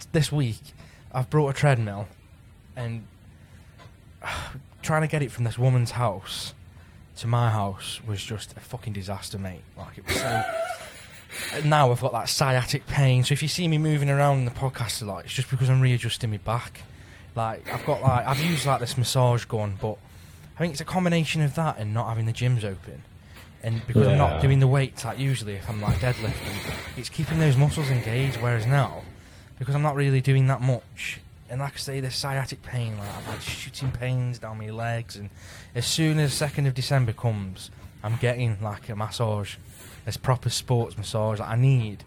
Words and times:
fact, 0.00 0.12
this 0.12 0.32
week 0.32 0.60
I've 1.12 1.30
brought 1.30 1.48
a 1.48 1.52
treadmill, 1.52 2.08
and 2.76 3.06
trying 4.82 5.02
to 5.02 5.08
get 5.08 5.22
it 5.22 5.30
from 5.30 5.44
this 5.44 5.58
woman's 5.58 5.92
house 5.92 6.54
to 7.16 7.26
my 7.26 7.50
house 7.50 8.00
was 8.06 8.22
just 8.24 8.56
a 8.56 8.60
fucking 8.60 8.92
disaster, 8.92 9.38
mate. 9.38 9.62
Like 9.76 9.98
it 9.98 10.06
was 10.06 10.16
so. 10.16 10.42
And 11.54 11.70
now 11.70 11.92
I've 11.92 12.00
got 12.00 12.10
that 12.10 12.28
sciatic 12.28 12.88
pain. 12.88 13.22
So 13.22 13.34
if 13.34 13.40
you 13.40 13.46
see 13.46 13.68
me 13.68 13.78
moving 13.78 14.10
around 14.10 14.38
in 14.38 14.44
the 14.46 14.50
podcast 14.50 15.00
a 15.00 15.04
lot, 15.04 15.24
it's 15.24 15.32
just 15.32 15.48
because 15.48 15.70
I'm 15.70 15.80
readjusting 15.80 16.28
my 16.28 16.38
back. 16.38 16.80
Like 17.36 17.72
I've 17.72 17.86
got 17.86 18.02
like 18.02 18.26
I've 18.26 18.40
used 18.40 18.66
like 18.66 18.80
this 18.80 18.98
massage 18.98 19.44
gun, 19.44 19.78
but 19.80 19.96
I 20.56 20.58
think 20.58 20.72
it's 20.72 20.80
a 20.80 20.84
combination 20.84 21.40
of 21.42 21.54
that 21.54 21.78
and 21.78 21.94
not 21.94 22.08
having 22.08 22.26
the 22.26 22.32
gyms 22.32 22.64
open. 22.64 23.04
And 23.62 23.86
because 23.86 24.08
I'm 24.08 24.18
not 24.18 24.42
doing 24.42 24.58
the 24.58 24.66
weights 24.66 25.04
like 25.04 25.20
usually 25.20 25.54
if 25.54 25.70
I'm 25.70 25.80
like 25.80 25.98
deadlifting, 25.98 26.74
it's 26.96 27.08
keeping 27.08 27.38
those 27.38 27.56
muscles 27.56 27.90
engaged. 27.90 28.38
Whereas 28.38 28.66
now, 28.66 29.02
because 29.60 29.74
I'm 29.74 29.82
not 29.82 29.94
really 29.94 30.22
doing 30.22 30.46
that 30.46 30.62
much, 30.62 31.20
and 31.50 31.60
like 31.60 31.74
I 31.74 31.76
say, 31.76 32.00
the 32.00 32.10
sciatic 32.10 32.62
pain, 32.62 32.96
like 32.98 33.08
I've 33.08 33.24
had 33.24 33.42
shooting 33.42 33.92
pains 33.92 34.38
down 34.38 34.58
my 34.58 34.70
legs, 34.70 35.16
and 35.16 35.28
as 35.74 35.86
soon 35.86 36.18
as 36.18 36.32
second 36.32 36.66
of 36.66 36.74
December 36.74 37.12
comes, 37.12 37.70
I'm 38.02 38.16
getting 38.16 38.56
like 38.62 38.88
a 38.88 38.96
massage, 38.96 39.56
this 40.06 40.16
proper 40.16 40.48
sports 40.48 40.96
massage. 40.96 41.40
Like 41.40 41.50
I 41.50 41.56
need, 41.56 42.04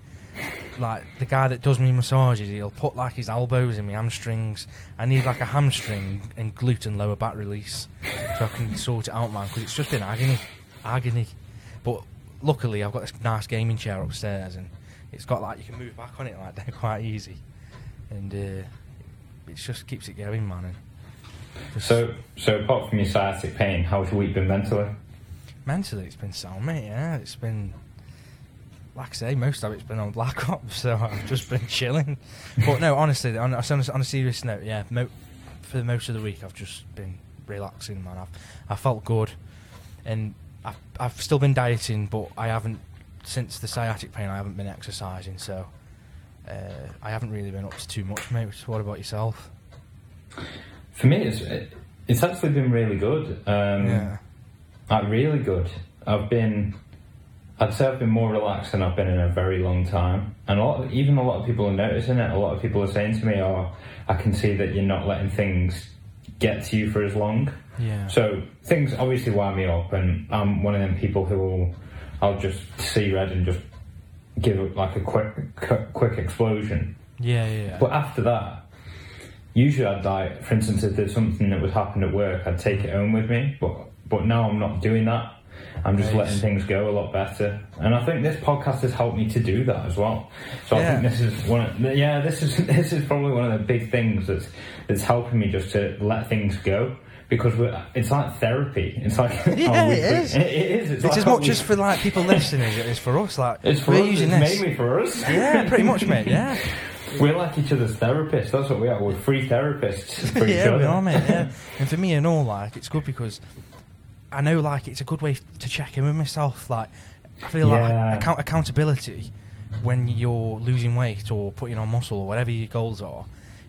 like 0.80 1.04
the 1.20 1.26
guy 1.26 1.48
that 1.48 1.62
does 1.62 1.80
me 1.80 1.92
massages, 1.92 2.50
he'll 2.50 2.72
put 2.72 2.96
like 2.96 3.14
his 3.14 3.30
elbows 3.30 3.78
in 3.78 3.86
my 3.86 3.94
hamstrings. 3.94 4.66
I 4.98 5.06
need 5.06 5.24
like 5.24 5.40
a 5.40 5.46
hamstring 5.46 6.24
and 6.36 6.56
glute 6.56 6.88
and 6.88 6.98
lower 6.98 7.16
back 7.16 7.36
release, 7.36 7.88
so 8.40 8.46
I 8.46 8.48
can 8.48 8.76
sort 8.76 9.10
it 9.10 9.14
out, 9.14 9.32
man. 9.32 9.48
Because 9.48 9.64
it's 9.64 9.76
just 9.76 9.92
been 9.92 10.02
agony, 10.02 10.40
agony. 10.84 11.28
But 11.84 12.02
luckily, 12.42 12.84
I've 12.84 12.94
got 12.94 13.04
this 13.04 13.14
nice 13.24 13.46
gaming 13.46 13.78
chair 13.78 14.02
upstairs, 14.02 14.56
and 14.56 14.70
it's 15.14 15.26
got 15.26 15.42
like 15.42 15.58
you 15.60 15.64
can 15.64 15.78
move 15.78 15.96
back 15.96 16.20
on 16.20 16.28
it 16.28 16.38
like 16.40 16.56
that 16.66 16.74
quite 16.74 17.04
easy, 17.04 17.38
and 18.10 18.34
uh, 18.34 18.68
it 19.48 19.56
just 19.56 19.88
keeps 19.88 20.08
it 20.08 20.14
going, 20.14 20.48
man. 20.48 20.76
So, 21.80 22.14
so 22.36 22.60
apart 22.60 22.90
from 22.90 22.98
your 23.00 23.08
sciatic 23.08 23.56
pain, 23.56 23.84
how's 23.84 24.10
your 24.10 24.20
week 24.20 24.34
been 24.34 24.48
mentally? 24.48 24.90
mentally, 25.66 26.06
it's 26.06 26.16
been 26.16 26.34
sound, 26.34 26.66
mate. 26.66 26.86
Yeah, 26.86 27.16
it's 27.18 27.36
been 27.36 27.74
like 28.96 29.10
I 29.10 29.14
say, 29.14 29.36
most 29.36 29.64
of 29.64 29.72
it's 29.74 29.84
been 29.84 30.00
on 30.00 30.12
Black 30.12 30.50
Ops, 30.50 30.82
so 30.82 30.96
I've 30.96 31.26
just 31.28 31.50
been 31.50 31.66
chilling. 31.68 32.18
But 32.66 32.80
no, 32.80 32.96
honestly, 32.96 33.38
on, 33.38 33.54
on 33.54 33.62
a 33.80 34.04
serious 34.04 34.44
note, 34.44 34.64
yeah, 34.64 34.84
mo- 34.90 35.10
for 35.62 35.84
most 35.84 36.10
of 36.10 36.16
the 36.16 36.22
week, 36.22 36.44
I've 36.44 36.54
just 36.54 36.94
been 36.96 37.18
relaxing, 37.48 38.04
man. 38.04 38.18
I've 38.18 38.30
I 38.70 38.76
felt 38.76 39.04
good, 39.04 39.32
and 40.06 40.36
I've 40.64 40.78
I've 41.00 41.22
still 41.22 41.40
been 41.40 41.54
dieting, 41.54 42.08
but 42.08 42.30
I 42.38 42.48
haven't 42.48 42.80
since 43.24 43.60
the 43.60 43.68
sciatic 43.68 44.12
pain. 44.12 44.30
I 44.30 44.38
haven't 44.38 44.58
been 44.58 44.68
exercising, 44.68 45.38
so 45.38 45.66
uh, 46.48 46.54
I 47.02 47.10
haven't 47.10 47.32
really 47.32 47.52
been 47.52 47.66
up 47.66 47.76
to 47.78 47.88
too 47.88 48.04
much, 48.06 48.30
mate. 48.32 48.50
What 48.68 48.82
about 48.82 48.98
yourself? 48.98 49.50
For 50.92 51.08
me, 51.08 51.18
it's 51.24 51.42
it's 52.08 52.24
actually 52.24 52.50
been 52.50 52.72
really 52.72 52.98
good. 52.98 53.42
Um, 53.48 53.88
yeah, 53.88 54.18
Like 54.90 55.08
really 55.10 55.40
good. 55.40 55.70
I've 56.06 56.30
been, 56.30 56.76
I'd 57.60 57.74
say 57.74 57.88
I've 57.88 58.00
been 58.00 58.10
more 58.10 58.32
relaxed 58.32 58.74
than 58.74 58.82
I've 58.82 58.96
been 58.96 59.08
in 59.08 59.20
a 59.20 59.30
very 59.30 59.60
long 59.60 59.88
time. 59.88 60.36
And 60.48 60.60
a 60.60 60.64
lot, 60.64 60.84
of, 60.84 60.92
even 60.92 61.18
a 61.18 61.24
lot 61.24 61.40
of 61.40 61.46
people 61.46 61.68
are 61.68 61.72
noticing 61.74 62.18
it. 62.18 62.30
A 62.32 62.38
lot 62.38 62.56
of 62.56 62.62
people 62.62 62.84
are 62.84 62.92
saying 62.92 63.20
to 63.20 63.26
me, 63.26 63.42
"Oh, 63.42 63.72
I 64.08 64.16
can 64.16 64.34
see 64.34 64.56
that 64.58 64.74
you're 64.76 64.84
not 64.84 65.08
letting 65.08 65.30
things 65.30 65.90
get 66.40 66.66
to 66.66 66.78
you 66.78 66.92
for 66.92 67.04
as 67.04 67.16
long." 67.16 67.52
yeah, 67.80 68.08
So 68.08 68.44
things 68.64 68.94
obviously 68.94 69.32
wind 69.32 69.56
me 69.58 69.66
up, 69.66 69.94
and 69.94 70.28
I'm 70.32 70.62
one 70.62 70.76
of 70.76 70.82
them 70.82 70.96
people 71.00 71.26
who 71.26 71.38
will, 71.40 71.76
I'll 72.24 72.40
just 72.40 72.62
see 72.80 73.12
red 73.14 73.34
and 73.34 73.46
just 73.46 73.60
give 74.40 74.58
it 74.58 74.76
like 74.78 74.96
a 74.96 75.02
quick, 75.02 75.56
quick, 75.58 75.92
quick 75.94 76.18
explosion. 76.18 76.96
yeah, 77.20 77.46
yeah. 77.48 77.78
But 77.80 77.92
after 77.92 78.22
that, 78.22 78.66
usually 79.54 79.86
I'd 79.86 80.06
like, 80.06 80.44
for 80.46 80.54
instance, 80.56 80.84
if 80.84 80.96
there's 80.96 81.14
something 81.14 81.50
that 81.50 81.62
would 81.62 81.72
happen 81.72 82.02
at 82.02 82.14
work, 82.14 82.48
I'd 82.48 82.60
take 82.60 82.80
it 82.86 82.92
home 82.92 83.12
with 83.12 83.30
me. 83.30 83.58
But 83.60 83.76
but 84.08 84.26
now 84.26 84.50
I'm 84.50 84.58
not 84.58 84.82
doing 84.82 85.06
that. 85.06 85.34
I'm 85.86 85.98
just 85.98 86.14
Nice. 86.14 86.18
letting 86.18 86.40
things 86.40 86.64
go 86.66 86.90
a 86.90 86.94
lot 86.94 87.12
better, 87.12 87.60
and 87.80 87.94
I 87.94 88.06
think 88.06 88.24
this 88.24 88.40
podcast 88.42 88.82
has 88.82 88.94
helped 88.94 89.18
me 89.18 89.28
to 89.30 89.40
do 89.40 89.66
that 89.66 89.86
as 89.86 89.98
well. 89.98 90.32
So 90.68 90.78
I 90.78 90.86
think 90.86 91.02
this 91.04 91.20
is 91.20 91.44
one. 91.46 91.62
Of, 91.62 91.80
yeah, 91.98 92.22
this 92.22 92.42
is 92.42 92.56
this 92.68 92.94
is 92.94 93.04
probably 93.06 93.34
one 93.34 93.52
of 93.52 93.60
the 93.60 93.66
big 93.66 93.92
things 93.92 94.28
that's 94.28 94.48
that's 94.88 95.02
helping 95.04 95.40
me 95.40 95.50
just 95.52 95.72
to 95.72 95.98
let 96.00 96.30
things 96.30 96.56
go 96.58 96.96
because 97.38 97.56
we're, 97.56 97.86
it's 97.96 98.12
like 98.12 98.38
therapy. 98.40 99.00
It's 99.04 99.18
like 99.18 99.32
Yeah, 99.58 99.70
oh, 99.70 99.74
our 99.74 99.86
it 99.86 99.90
weekly- 99.90 100.02
is. 100.04 100.36
It, 100.36 100.42
it 100.42 100.72
is. 100.82 100.92
It's, 100.92 100.92
It's 100.92 101.04
like 101.04 101.18
as 101.18 101.26
our 101.26 101.40
much 101.40 101.50
as 101.50 101.62
for 101.62 101.76
like 101.76 102.00
people 102.00 102.24
listening 102.24 102.74
it 102.74 102.86
is 102.86 103.00
for 103.00 103.18
us. 103.20 103.38
Like 103.38 103.60
it's 103.64 103.82
for 103.82 103.92
we're 103.92 104.04
us. 104.04 104.10
using 104.12 104.32
it's 104.32 104.50
this. 104.52 104.60
mainly 104.62 104.76
for 104.76 105.00
us. 105.00 105.22
Yeah, 105.22 105.68
pretty 105.68 105.84
much, 105.84 106.06
mate. 106.06 106.28
Yeah. 106.28 106.58
We're 107.20 107.38
like 107.38 107.56
each 107.60 107.72
other's 107.72 107.96
therapists. 107.98 108.50
That's 108.50 108.70
what 108.72 108.80
we 108.80 108.88
are. 108.88 109.00
We're 109.04 109.14
free 109.16 109.48
therapists 109.48 110.30
for 110.32 110.46
each 110.46 110.56
yeah, 110.56 110.64
other. 110.70 110.78
we 110.80 110.84
are, 110.86 111.00
mate. 111.00 111.22
Yeah, 111.30 111.52
and 111.78 111.88
for 111.88 111.96
me 111.98 112.14
and 112.14 112.26
all, 112.26 112.44
like, 112.44 112.76
it's 112.76 112.90
good 112.90 113.06
because 113.06 113.40
I 114.32 114.42
know, 114.42 114.62
like, 114.62 114.88
it's 114.88 115.00
a 115.00 115.04
good 115.04 115.22
way 115.22 115.38
to 115.60 115.70
check 115.70 115.96
in 115.96 116.06
with 116.06 116.16
myself. 116.16 116.72
Like, 116.72 116.90
I 117.44 117.50
feel 117.50 117.70
Yeah. 117.70 118.10
like 118.14 118.20
account- 118.20 118.40
accountability 118.40 119.32
when 119.84 120.08
you're 120.08 120.58
losing 120.60 120.96
weight 120.96 121.30
or 121.30 121.52
putting 121.52 121.78
on 121.78 121.90
muscle 121.90 122.18
or 122.18 122.28
whatever 122.28 122.50
your 122.50 122.66
goals 122.68 123.00
are 123.00 123.26